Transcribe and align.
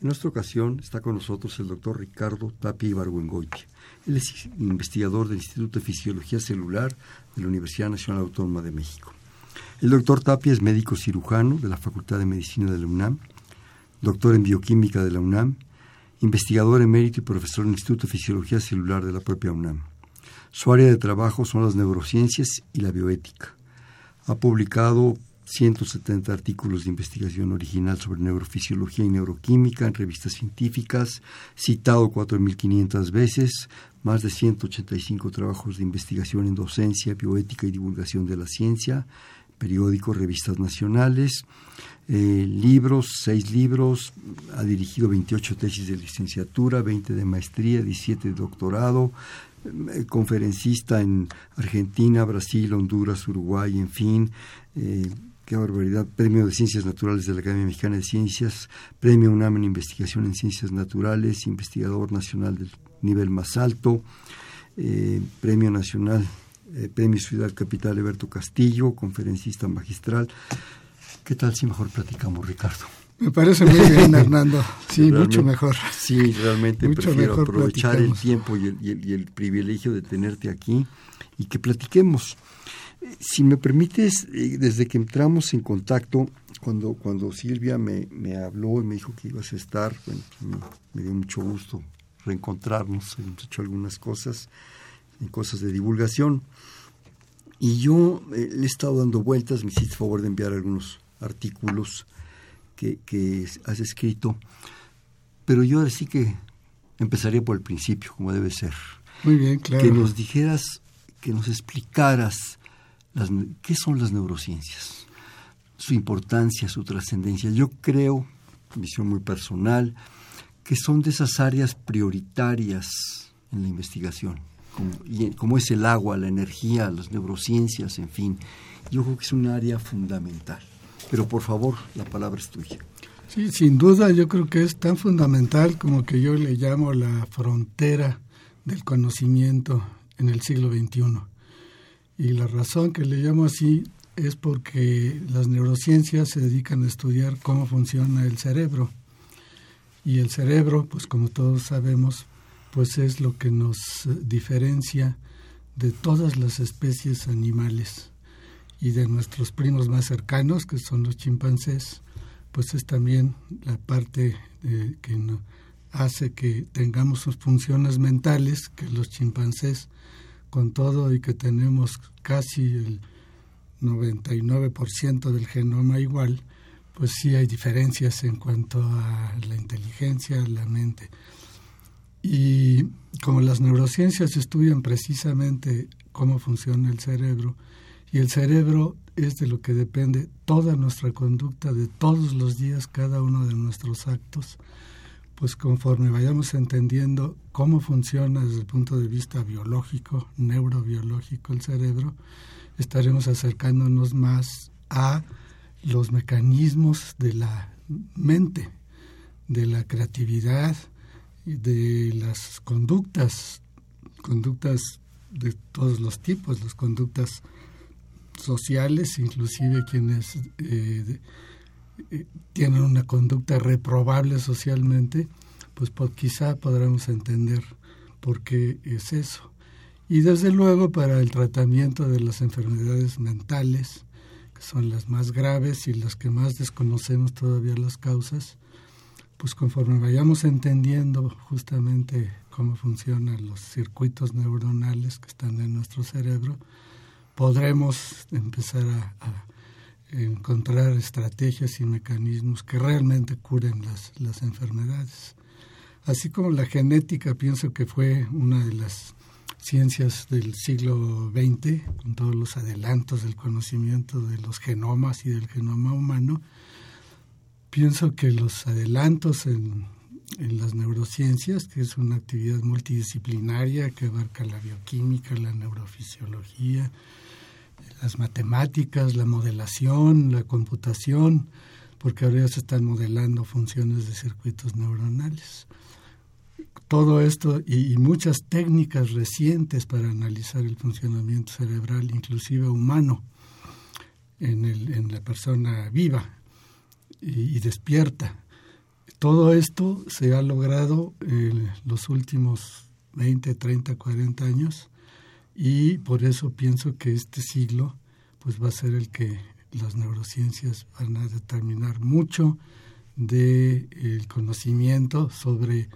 En 0.00 0.06
nuestra 0.06 0.28
ocasión 0.28 0.78
está 0.78 1.00
con 1.00 1.16
nosotros 1.16 1.58
el 1.58 1.66
doctor 1.66 1.98
Ricardo 1.98 2.52
Tapia 2.60 2.88
Ibargüengoitia. 2.88 3.66
Él 4.06 4.16
es 4.16 4.46
investigador 4.56 5.26
del 5.26 5.38
Instituto 5.38 5.80
de 5.80 5.84
Fisiología 5.84 6.38
Celular 6.38 6.96
de 7.34 7.42
la 7.42 7.48
Universidad 7.48 7.90
Nacional 7.90 8.22
Autónoma 8.22 8.62
de 8.62 8.70
México. 8.70 9.12
El 9.80 9.90
doctor 9.90 10.22
Tapia 10.22 10.52
es 10.52 10.62
médico 10.62 10.94
cirujano 10.94 11.56
de 11.56 11.68
la 11.68 11.76
Facultad 11.76 12.20
de 12.20 12.26
Medicina 12.26 12.70
de 12.70 12.78
la 12.78 12.86
UNAM, 12.86 13.18
doctor 14.00 14.36
en 14.36 14.44
bioquímica 14.44 15.02
de 15.02 15.10
la 15.10 15.18
UNAM, 15.18 15.56
investigador 16.20 16.80
emérito 16.80 17.20
y 17.20 17.24
profesor 17.24 17.64
en 17.64 17.70
el 17.70 17.78
Instituto 17.78 18.06
de 18.06 18.12
Fisiología 18.12 18.60
Celular 18.60 19.04
de 19.04 19.12
la 19.12 19.20
propia 19.20 19.50
UNAM. 19.50 19.82
Su 20.52 20.72
área 20.72 20.86
de 20.86 20.96
trabajo 20.96 21.44
son 21.44 21.64
las 21.64 21.74
neurociencias 21.74 22.62
y 22.72 22.82
la 22.82 22.92
bioética. 22.92 23.56
Ha 24.26 24.36
publicado 24.36 25.16
170 25.48 26.32
artículos 26.32 26.84
de 26.84 26.90
investigación 26.90 27.52
original 27.52 27.98
sobre 27.98 28.20
neurofisiología 28.20 29.04
y 29.04 29.08
neuroquímica 29.08 29.86
en 29.86 29.94
revistas 29.94 30.34
científicas, 30.34 31.22
citado 31.56 32.10
4.500 32.10 33.10
veces, 33.10 33.68
más 34.02 34.22
de 34.22 34.30
185 34.30 35.30
trabajos 35.30 35.78
de 35.78 35.84
investigación 35.84 36.46
en 36.46 36.54
docencia, 36.54 37.14
bioética 37.14 37.66
y 37.66 37.70
divulgación 37.70 38.26
de 38.26 38.36
la 38.36 38.46
ciencia, 38.46 39.06
periódicos, 39.56 40.16
revistas 40.16 40.58
nacionales, 40.58 41.44
eh, 42.08 42.46
libros, 42.48 43.06
seis 43.22 43.50
libros, 43.50 44.12
ha 44.56 44.62
dirigido 44.64 45.08
28 45.08 45.56
tesis 45.56 45.88
de 45.88 45.96
licenciatura, 45.96 46.82
20 46.82 47.14
de 47.14 47.24
maestría, 47.24 47.82
17 47.82 48.28
de 48.28 48.34
doctorado, 48.34 49.12
eh, 49.64 50.06
conferencista 50.08 51.00
en 51.00 51.28
Argentina, 51.56 52.24
Brasil, 52.24 52.72
Honduras, 52.72 53.26
Uruguay, 53.28 53.78
en 53.78 53.88
fin, 53.88 54.30
eh, 54.76 55.10
qué 55.48 55.56
barbaridad, 55.56 56.06
Premio 56.06 56.44
de 56.44 56.52
Ciencias 56.52 56.84
Naturales 56.84 57.24
de 57.24 57.32
la 57.32 57.40
Academia 57.40 57.64
Mexicana 57.64 57.96
de 57.96 58.02
Ciencias, 58.02 58.68
Premio 59.00 59.30
UNAM 59.30 59.56
en 59.56 59.64
Investigación 59.64 60.26
en 60.26 60.34
Ciencias 60.34 60.72
Naturales, 60.72 61.46
investigador 61.46 62.12
nacional 62.12 62.58
del 62.58 62.70
nivel 63.00 63.30
más 63.30 63.56
alto, 63.56 64.02
eh, 64.76 65.22
Premio 65.40 65.70
Nacional, 65.70 66.22
eh, 66.74 66.90
Premio 66.94 67.18
Ciudad 67.18 67.50
Capital 67.54 67.96
Eberto 67.96 68.28
Castillo, 68.28 68.94
conferencista 68.94 69.68
magistral. 69.68 70.28
¿Qué 71.24 71.34
tal 71.34 71.54
si 71.54 71.64
mejor 71.64 71.88
platicamos, 71.88 72.46
Ricardo? 72.46 72.84
Me 73.18 73.30
parece 73.30 73.64
muy 73.64 73.88
bien, 73.88 74.14
Hernando. 74.14 74.62
Sí, 74.90 75.10
mucho 75.10 75.42
mejor. 75.42 75.74
Sí, 75.98 76.30
realmente 76.32 76.90
prefiero 76.90 77.40
aprovechar 77.40 77.96
el 77.96 78.12
tiempo 78.12 78.54
y 78.54 78.66
el 79.14 79.24
privilegio 79.34 79.94
de 79.94 80.02
tenerte 80.02 80.50
aquí 80.50 80.86
y 81.38 81.46
que 81.46 81.58
platiquemos. 81.58 82.36
Si 83.20 83.44
me 83.44 83.56
permites, 83.56 84.26
eh, 84.32 84.58
desde 84.58 84.86
que 84.86 84.98
entramos 84.98 85.54
en 85.54 85.60
contacto, 85.60 86.28
cuando, 86.60 86.94
cuando 86.94 87.32
Silvia 87.32 87.78
me, 87.78 88.06
me 88.10 88.36
habló 88.36 88.80
y 88.80 88.84
me 88.84 88.94
dijo 88.94 89.14
que 89.14 89.28
ibas 89.28 89.52
a 89.52 89.56
estar, 89.56 89.94
bueno, 90.06 90.60
me, 90.92 91.02
dio 91.02 91.12
mucho 91.12 91.42
gusto 91.42 91.82
reencontrarnos, 92.24 93.18
hemos 93.18 93.44
hecho 93.44 93.62
algunas 93.62 93.98
cosas, 93.98 94.48
en 95.20 95.28
cosas 95.28 95.60
de 95.60 95.72
divulgación. 95.72 96.42
Y 97.58 97.80
yo 97.80 98.22
eh, 98.34 98.48
le 98.52 98.64
he 98.64 98.66
estado 98.66 98.98
dando 98.98 99.22
vueltas, 99.22 99.64
me 99.64 99.70
hiciste 99.70 99.96
favor 99.96 100.20
de 100.20 100.28
enviar 100.28 100.52
algunos 100.52 101.00
artículos 101.20 102.06
que, 102.76 102.98
que 103.04 103.46
has 103.64 103.80
escrito, 103.80 104.36
pero 105.44 105.62
yo 105.64 105.78
ahora 105.78 105.90
sí 105.90 106.06
que 106.06 106.36
empezaría 106.98 107.42
por 107.42 107.56
el 107.56 107.62
principio, 107.62 108.12
como 108.16 108.32
debe 108.32 108.50
ser. 108.50 108.74
Muy 109.24 109.36
bien, 109.36 109.58
claro. 109.58 109.82
Que 109.82 109.90
nos 109.90 110.14
dijeras, 110.14 110.82
que 111.20 111.32
nos 111.32 111.48
explicaras 111.48 112.57
¿Qué 113.62 113.74
son 113.74 113.98
las 113.98 114.12
neurociencias? 114.12 115.06
Su 115.76 115.94
importancia, 115.94 116.68
su 116.68 116.84
trascendencia. 116.84 117.50
Yo 117.50 117.70
creo, 117.80 118.26
visión 118.74 119.08
muy 119.08 119.20
personal, 119.20 119.94
que 120.62 120.76
son 120.76 121.00
de 121.02 121.10
esas 121.10 121.40
áreas 121.40 121.74
prioritarias 121.74 122.88
en 123.52 123.62
la 123.62 123.68
investigación, 123.68 124.40
como, 125.36 125.58
es 125.58 125.70
el 125.70 125.84
agua, 125.86 126.16
la 126.16 126.28
energía, 126.28 126.90
las 126.90 127.10
neurociencias, 127.10 127.98
en 127.98 128.08
fin. 128.08 128.38
Yo 128.90 129.02
creo 129.02 129.16
que 129.16 129.24
es 129.24 129.32
un 129.32 129.46
área 129.46 129.78
fundamental. 129.78 130.60
Pero 131.10 131.26
por 131.26 131.42
favor, 131.42 131.74
la 131.94 132.04
palabra 132.04 132.40
es 132.40 132.48
tuya. 132.48 132.78
Sí, 133.28 133.50
sin 133.50 133.78
duda 133.78 134.10
yo 134.10 134.28
creo 134.28 134.46
que 134.46 134.62
es 134.62 134.76
tan 134.76 134.96
fundamental 134.96 135.76
como 135.78 136.04
que 136.04 136.20
yo 136.20 136.34
le 136.34 136.54
llamo 136.54 136.92
la 136.92 137.26
frontera 137.30 138.20
del 138.64 138.84
conocimiento 138.84 139.82
en 140.18 140.28
el 140.28 140.40
siglo 140.42 140.70
XXI. 140.70 141.02
Y 142.18 142.32
la 142.32 142.48
razón 142.48 142.92
que 142.92 143.04
le 143.04 143.18
llamo 143.18 143.44
así 143.44 143.84
es 144.16 144.34
porque 144.34 145.20
las 145.30 145.46
neurociencias 145.46 146.28
se 146.30 146.40
dedican 146.40 146.82
a 146.82 146.88
estudiar 146.88 147.38
cómo 147.38 147.66
funciona 147.66 148.24
el 148.24 148.38
cerebro. 148.38 148.90
Y 150.04 150.18
el 150.18 150.28
cerebro, 150.28 150.86
pues 150.86 151.06
como 151.06 151.28
todos 151.28 151.62
sabemos, 151.62 152.26
pues 152.72 152.98
es 152.98 153.20
lo 153.20 153.38
que 153.38 153.52
nos 153.52 153.78
diferencia 154.22 155.16
de 155.76 155.92
todas 155.92 156.36
las 156.36 156.58
especies 156.58 157.28
animales 157.28 158.10
y 158.80 158.90
de 158.90 159.06
nuestros 159.06 159.52
primos 159.52 159.88
más 159.88 160.06
cercanos, 160.06 160.66
que 160.66 160.78
son 160.78 161.04
los 161.04 161.16
chimpancés, 161.16 162.02
pues 162.50 162.74
es 162.74 162.84
también 162.84 163.36
la 163.64 163.76
parte 163.76 164.36
eh, 164.64 164.96
que 165.02 165.18
hace 165.92 166.32
que 166.32 166.66
tengamos 166.72 167.28
funciones 167.38 167.98
mentales 167.98 168.68
que 168.68 168.88
los 168.90 169.08
chimpancés 169.08 169.88
con 170.50 170.72
todo 170.72 171.12
y 171.12 171.20
que 171.20 171.34
tenemos 171.34 171.98
casi 172.22 172.62
el 172.62 173.00
99% 173.80 175.30
del 175.30 175.46
genoma 175.46 176.00
igual, 176.00 176.42
pues 176.94 177.12
sí 177.12 177.34
hay 177.36 177.46
diferencias 177.46 178.24
en 178.24 178.36
cuanto 178.36 178.82
a 178.82 179.34
la 179.46 179.56
inteligencia, 179.56 180.36
la 180.48 180.66
mente. 180.66 181.10
Y 182.22 182.84
como 183.22 183.40
las 183.40 183.60
neurociencias 183.60 184.36
estudian 184.36 184.82
precisamente 184.82 185.88
cómo 186.12 186.38
funciona 186.38 186.90
el 186.90 186.98
cerebro, 186.98 187.56
y 188.10 188.18
el 188.18 188.30
cerebro 188.30 188.96
es 189.16 189.36
de 189.36 189.46
lo 189.46 189.60
que 189.60 189.74
depende 189.74 190.28
toda 190.44 190.76
nuestra 190.76 191.12
conducta 191.12 191.72
de 191.72 191.88
todos 191.88 192.32
los 192.34 192.58
días, 192.58 192.86
cada 192.86 193.22
uno 193.22 193.46
de 193.46 193.54
nuestros 193.54 194.08
actos, 194.08 194.58
pues 195.38 195.54
conforme 195.54 196.10
vayamos 196.10 196.52
entendiendo 196.54 197.36
cómo 197.52 197.80
funciona 197.80 198.44
desde 198.44 198.60
el 198.60 198.66
punto 198.66 198.98
de 198.98 199.06
vista 199.06 199.44
biológico, 199.44 200.28
neurobiológico 200.36 201.52
el 201.52 201.62
cerebro, 201.62 202.12
estaremos 202.76 203.28
acercándonos 203.28 204.14
más 204.14 204.72
a 204.90 205.22
los 205.84 206.10
mecanismos 206.10 207.14
de 207.18 207.34
la 207.34 207.72
mente, 208.16 208.68
de 209.46 209.66
la 209.66 209.84
creatividad, 209.84 210.76
de 211.44 212.12
las 212.14 212.60
conductas, 212.60 213.62
conductas 214.22 214.80
de 215.30 215.52
todos 215.70 216.00
los 216.00 216.18
tipos, 216.18 216.64
las 216.64 216.74
conductas 216.74 217.42
sociales, 218.36 219.20
inclusive 219.20 219.84
quienes 219.88 220.36
eh, 220.58 221.20
tienen 222.52 222.82
una 222.82 223.04
conducta 223.04 223.58
reprobable 223.58 224.38
socialmente, 224.38 225.28
pues 225.74 225.92
quizá 226.14 226.56
podremos 226.56 227.08
entender 227.08 227.62
por 228.20 228.42
qué 228.42 228.78
es 228.84 229.12
eso. 229.12 229.52
Y 230.08 230.22
desde 230.22 230.50
luego 230.50 230.90
para 230.90 231.20
el 231.20 231.30
tratamiento 231.30 232.08
de 232.08 232.20
las 232.20 232.40
enfermedades 232.40 233.20
mentales, 233.20 234.04
que 234.54 234.62
son 234.62 234.88
las 234.88 235.08
más 235.08 235.32
graves 235.32 235.86
y 235.86 235.94
las 235.94 236.16
que 236.16 236.30
más 236.30 236.58
desconocemos 236.58 237.32
todavía 237.32 237.74
las 237.76 237.96
causas, 237.96 238.56
pues 239.36 239.54
conforme 239.54 240.00
vayamos 240.00 240.44
entendiendo 240.44 241.30
justamente 241.48 242.32
cómo 242.50 242.74
funcionan 242.74 243.46
los 243.46 243.60
circuitos 243.60 244.34
neuronales 244.34 245.20
que 245.20 245.28
están 245.28 245.60
en 245.60 245.74
nuestro 245.74 246.02
cerebro, 246.02 246.58
podremos 247.36 248.26
empezar 248.32 248.84
a 249.20 249.44
encontrar 250.10 250.92
estrategias 250.92 251.80
y 251.80 251.84
mecanismos 251.84 252.62
que 252.62 252.78
realmente 252.78 253.36
curen 253.36 253.82
las, 253.82 254.12
las 254.18 254.42
enfermedades. 254.42 255.36
Así 256.04 256.30
como 256.30 256.50
la 256.50 256.66
genética 256.66 257.34
pienso 257.34 257.72
que 257.72 257.86
fue 257.86 258.26
una 258.32 258.64
de 258.64 258.74
las 258.74 259.14
ciencias 259.58 260.28
del 260.30 260.54
siglo 260.54 261.30
XX, 261.30 261.82
con 261.96 262.14
todos 262.14 262.34
los 262.34 262.56
adelantos 262.56 263.24
del 263.24 263.36
conocimiento 263.36 264.20
de 264.20 264.38
los 264.38 264.58
genomas 264.58 265.26
y 265.26 265.30
del 265.30 265.48
genoma 265.48 265.92
humano, 265.92 266.40
pienso 267.70 268.14
que 268.14 268.30
los 268.30 268.66
adelantos 268.66 269.46
en, 269.46 269.86
en 270.38 270.58
las 270.58 270.74
neurociencias, 270.74 271.66
que 271.68 271.80
es 271.80 271.98
una 271.98 272.16
actividad 272.16 272.60
multidisciplinaria 272.62 273.90
que 273.90 274.06
abarca 274.06 274.44
la 274.44 274.58
bioquímica, 274.58 275.34
la 275.34 275.52
neurofisiología, 275.52 276.90
las 278.02 278.18
matemáticas, 278.18 279.16
la 279.16 279.24
modelación, 279.24 280.32
la 280.32 280.44
computación, 280.44 281.48
porque 281.98 282.24
ahora 282.24 282.40
ya 282.40 282.48
se 282.48 282.60
están 282.60 282.84
modelando 282.84 283.44
funciones 283.44 284.06
de 284.06 284.14
circuitos 284.14 284.76
neuronales. 284.76 285.66
Todo 286.86 287.20
esto 287.20 287.60
y, 287.66 287.96
muchas 287.98 288.38
técnicas 288.48 289.10
recientes 289.10 289.84
para 289.84 290.10
analizar 290.10 290.62
el 290.62 290.76
funcionamiento 290.76 291.52
cerebral, 291.52 292.10
inclusive 292.10 292.68
humano, 292.68 293.22
en, 294.40 294.64
el, 294.64 294.94
en 294.94 295.12
la 295.12 295.20
persona 295.20 295.90
viva 295.90 296.38
y, 297.20 297.58
despierta. 297.60 298.36
Todo 299.18 299.52
esto 299.52 300.04
se 300.08 300.34
ha 300.34 300.42
logrado 300.42 301.12
en 301.20 301.68
los 301.84 302.08
últimos 302.08 302.88
20, 303.14 303.54
30, 303.54 303.96
40 303.96 304.44
años 304.44 304.88
y 305.60 305.98
por 305.98 306.22
eso 306.22 306.52
pienso 306.52 306.96
que 306.96 307.12
este 307.12 307.42
siglo 307.42 307.96
pues 308.38 308.62
va 308.62 308.68
a 308.68 308.70
ser 308.70 308.94
el 308.94 309.08
que 309.08 309.40
las 309.72 309.96
neurociencias 309.96 310.86
van 310.98 311.16
a 311.16 311.26
determinar 311.26 311.98
mucho 311.98 312.56
de 313.16 313.88
el 313.90 314.28
conocimiento 314.28 315.30
sobre 315.30 315.88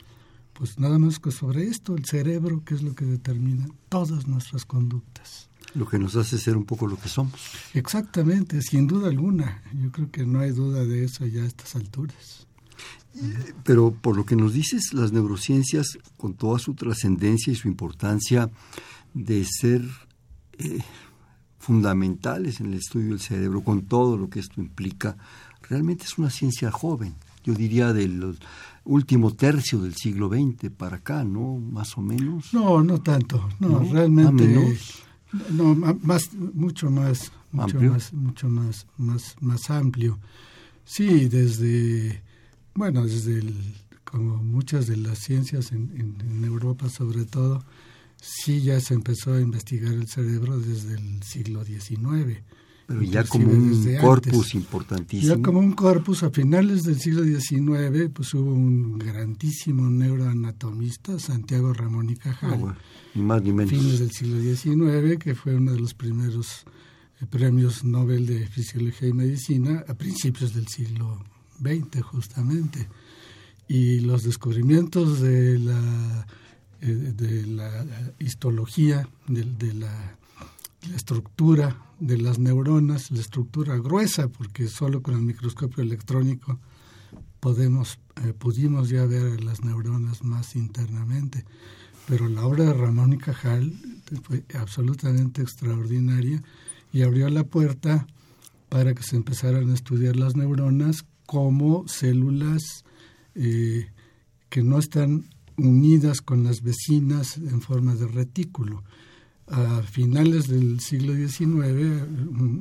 pues 0.52 0.80
nada 0.80 0.98
más 0.98 1.20
que 1.20 1.30
sobre 1.30 1.68
esto, 1.68 1.94
el 1.94 2.04
cerebro, 2.04 2.64
que 2.64 2.74
es 2.74 2.82
lo 2.82 2.94
que 2.94 3.04
determina 3.04 3.68
todas 3.88 4.26
nuestras 4.26 4.64
conductas. 4.64 5.48
Lo 5.74 5.88
que 5.88 5.98
nos 5.98 6.16
hace 6.16 6.38
ser 6.38 6.56
un 6.56 6.64
poco 6.64 6.88
lo 6.88 6.98
que 6.98 7.08
somos. 7.08 7.40
Exactamente, 7.72 8.60
sin 8.62 8.88
duda 8.88 9.08
alguna. 9.08 9.62
Yo 9.80 9.92
creo 9.92 10.10
que 10.10 10.26
no 10.26 10.40
hay 10.40 10.50
duda 10.50 10.84
de 10.84 11.04
eso 11.04 11.24
ya 11.24 11.42
a 11.42 11.46
estas 11.46 11.76
alturas. 11.76 12.46
Pero 13.64 13.92
por 13.92 14.16
lo 14.16 14.26
que 14.26 14.36
nos 14.36 14.54
dices, 14.54 14.92
las 14.92 15.12
neurociencias, 15.12 15.98
con 16.16 16.34
toda 16.34 16.58
su 16.58 16.74
trascendencia 16.74 17.52
y 17.52 17.56
su 17.56 17.68
importancia, 17.68 18.50
de 19.14 19.44
ser 19.44 19.82
eh, 20.58 20.78
fundamentales 21.58 22.60
en 22.60 22.66
el 22.66 22.74
estudio 22.74 23.10
del 23.10 23.20
cerebro, 23.20 23.62
con 23.62 23.82
todo 23.82 24.16
lo 24.16 24.28
que 24.28 24.40
esto 24.40 24.60
implica, 24.60 25.16
realmente 25.68 26.04
es 26.04 26.18
una 26.18 26.30
ciencia 26.30 26.70
joven. 26.70 27.14
Yo 27.44 27.54
diría 27.54 27.92
del 27.92 28.36
último 28.84 29.32
tercio 29.34 29.80
del 29.80 29.94
siglo 29.94 30.28
XX 30.28 30.70
para 30.70 30.96
acá, 30.96 31.24
¿no? 31.24 31.56
Más 31.56 31.96
o 31.96 32.00
menos. 32.00 32.52
No, 32.52 32.82
no 32.82 33.00
tanto. 33.00 33.48
No, 33.58 33.80
realmente. 33.80 34.76
No, 35.50 35.74
más, 35.74 36.32
mucho 36.34 36.90
más, 36.90 37.32
mucho 37.52 37.80
más, 37.80 38.12
mucho 38.12 38.48
más, 38.48 38.86
más, 38.98 39.36
más 39.40 39.70
amplio. 39.70 40.18
Sí, 40.84 41.28
desde, 41.28 42.22
bueno, 42.74 43.04
desde 43.04 43.38
el, 43.38 43.54
como 44.04 44.36
muchas 44.42 44.86
de 44.88 44.96
las 44.96 45.18
ciencias 45.18 45.72
en, 45.72 45.90
en 45.96 46.44
Europa 46.44 46.88
sobre 46.90 47.24
todo, 47.24 47.64
sí 48.22 48.62
ya 48.62 48.80
se 48.80 48.94
empezó 48.94 49.34
a 49.34 49.40
investigar 49.40 49.92
el 49.92 50.06
cerebro 50.06 50.58
desde 50.58 50.94
el 50.94 51.22
siglo 51.22 51.64
XIX. 51.64 52.40
Pero 52.86 53.02
ya 53.02 53.24
como 53.24 53.50
un 53.50 53.96
corpus 54.00 54.54
importantísimo. 54.54 55.34
Ya 55.34 55.42
como 55.42 55.58
un 55.58 55.72
corpus, 55.72 56.22
a 56.22 56.30
finales 56.30 56.84
del 56.84 57.00
siglo 57.00 57.24
XIX, 57.24 58.10
pues 58.12 58.32
hubo 58.34 58.52
un 58.52 58.98
grandísimo 58.98 59.88
neuroanatomista, 59.88 61.18
Santiago 61.18 61.72
Ramón 61.72 62.10
y 62.10 62.16
Cajal. 62.16 62.60
Ah, 62.64 62.76
ni 63.14 63.22
más 63.22 63.42
ni 63.42 63.52
menos. 63.52 63.70
Fines 63.72 63.98
del 63.98 64.10
siglo 64.12 64.40
XIX, 64.40 65.18
que 65.18 65.34
fue 65.34 65.54
uno 65.54 65.72
de 65.72 65.80
los 65.80 65.94
primeros 65.94 66.64
eh, 67.20 67.26
premios 67.26 67.84
Nobel 67.84 68.26
de 68.26 68.46
Fisiología 68.46 69.08
y 69.08 69.12
Medicina 69.12 69.84
a 69.88 69.94
principios 69.94 70.54
del 70.54 70.68
siglo 70.68 71.24
XX, 71.60 72.02
justamente. 72.02 72.88
Y 73.68 74.00
los 74.00 74.24
descubrimientos 74.24 75.20
de 75.20 75.58
la 75.58 76.26
de 76.86 77.46
la 77.46 77.86
histología, 78.18 79.08
de, 79.28 79.72
la, 79.74 80.16
estructura 80.94 81.76
de 82.00 82.18
las 82.18 82.38
neuronas, 82.38 83.10
la 83.12 83.20
estructura 83.20 83.76
gruesa, 83.76 84.28
porque 84.28 84.66
solo 84.66 85.00
con 85.00 85.14
el 85.14 85.22
microscopio 85.22 85.82
electrónico 85.82 86.58
podemos, 87.38 87.98
eh, 88.24 88.32
pudimos 88.32 88.88
ya 88.88 89.06
ver 89.06 89.44
las 89.44 89.62
neuronas 89.62 90.24
más 90.24 90.56
internamente. 90.56 91.44
Pero 92.08 92.28
la 92.28 92.44
obra 92.44 92.64
de 92.64 92.72
Ramón 92.72 93.12
y 93.12 93.18
Cajal 93.18 93.72
fue 94.24 94.44
absolutamente 94.54 95.40
extraordinaria 95.40 96.42
y 96.92 97.02
abrió 97.02 97.28
la 97.28 97.44
puerta 97.44 98.06
para 98.68 98.92
que 98.94 99.04
se 99.04 99.16
empezaran 99.16 99.70
a 99.70 99.74
estudiar 99.74 100.16
las 100.16 100.34
neuronas 100.34 101.04
como 101.26 101.86
células 101.86 102.84
eh, 103.34 103.88
que 104.48 104.62
no 104.62 104.78
están 104.78 105.24
unidas 105.62 106.20
con 106.20 106.44
las 106.44 106.62
vecinas 106.62 107.36
en 107.36 107.60
forma 107.60 107.94
de 107.94 108.06
retículo. 108.06 108.82
A 109.46 109.82
finales 109.82 110.48
del 110.48 110.80
siglo 110.80 111.14
XIX, 111.14 112.06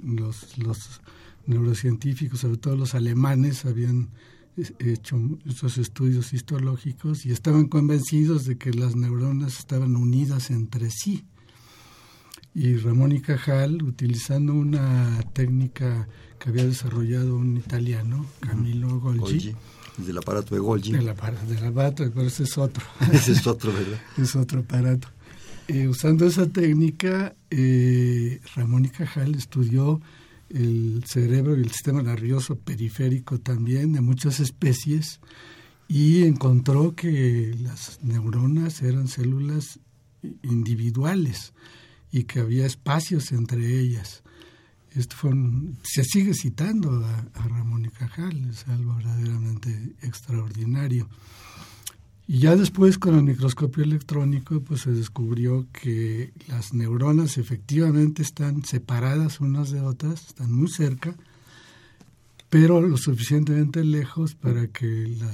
los, 0.04 0.58
los 0.58 1.02
neurocientíficos, 1.46 2.40
sobre 2.40 2.58
todo 2.58 2.76
los 2.76 2.96
alemanes, 2.96 3.66
habían 3.66 4.10
hecho 4.80 5.18
esos 5.46 5.78
estudios 5.78 6.34
histológicos 6.34 7.26
y 7.26 7.32
estaban 7.32 7.68
convencidos 7.68 8.46
de 8.46 8.58
que 8.58 8.72
las 8.72 8.96
neuronas 8.96 9.60
estaban 9.60 9.96
unidas 9.96 10.52
entre 10.52 10.90
sí. 10.90 11.26
Y 12.54 12.76
Ramón 12.76 13.14
y 13.14 13.22
Cajal, 13.22 13.82
utilizando 13.82 14.54
una 14.54 15.22
técnica 15.34 16.10
que 16.38 16.50
había 16.50 16.66
desarrollado 16.66 17.38
un 17.38 17.56
italiano, 17.56 18.26
Camilo 18.42 19.00
Golgi 19.00 19.56
del 19.98 20.18
aparato 20.18 20.56
de 20.56 20.62
Golgi. 20.62 20.92
Del 20.92 21.10
aparato, 21.10 21.46
del 21.46 21.66
aparato, 21.66 22.12
pero 22.14 22.28
ese 22.28 22.44
es 22.44 22.58
otro. 22.58 22.84
ese 23.12 23.34
es 23.34 23.46
otro, 23.48 23.74
¿verdad? 23.74 24.02
es 24.18 24.36
otro 24.36 24.62
aparato. 24.62 25.08
Eh, 25.68 25.88
usando 25.88 26.26
esa 26.26 26.48
técnica, 26.48 27.36
eh, 27.50 28.42
Ramón 28.56 28.86
y 28.86 28.90
Cajal 28.90 29.36
estudió 29.36 30.02
el 30.50 31.04
cerebro 31.08 31.58
y 31.58 31.62
el 31.62 31.72
sistema 31.72 32.04
nervioso 32.04 32.58
periférico 32.58 33.40
también 33.40 33.94
de 33.94 34.02
muchas 34.02 34.40
especies 34.40 35.20
y 35.88 36.24
encontró 36.24 36.96
que 36.96 37.56
las 37.62 38.00
neuronas 38.02 38.82
eran 38.82 39.08
células 39.08 39.80
individuales 40.44 41.54
y 42.12 42.24
que 42.24 42.40
había 42.40 42.66
espacios 42.66 43.32
entre 43.32 43.80
ellas. 43.80 44.24
Esto 44.94 45.16
fue 45.16 45.32
se 45.84 46.04
sigue 46.04 46.34
citando 46.34 46.92
a, 47.06 47.48
Ramón 47.48 47.86
y 47.86 47.90
Cajal, 47.90 48.50
es 48.50 48.68
algo 48.68 48.96
verdaderamente 48.96 49.96
extraordinario. 50.02 51.08
Y 52.28 52.40
ya 52.40 52.56
después 52.56 52.98
con 52.98 53.16
el 53.16 53.24
microscopio 53.24 53.84
electrónico 53.84 54.62
pues 54.62 54.82
se 54.82 54.92
descubrió 54.92 55.66
que 55.72 56.34
las 56.48 56.74
neuronas 56.74 57.38
efectivamente 57.38 58.22
están 58.22 58.64
separadas 58.64 59.40
unas 59.40 59.72
de 59.72 59.82
otras, 59.82 60.28
están 60.28 60.52
muy 60.52 60.70
cerca, 60.70 61.16
pero 62.50 62.82
lo 62.82 62.98
suficientemente 62.98 63.84
lejos 63.84 64.36
para 64.36 64.68
que 64.68 65.08
la 65.08 65.32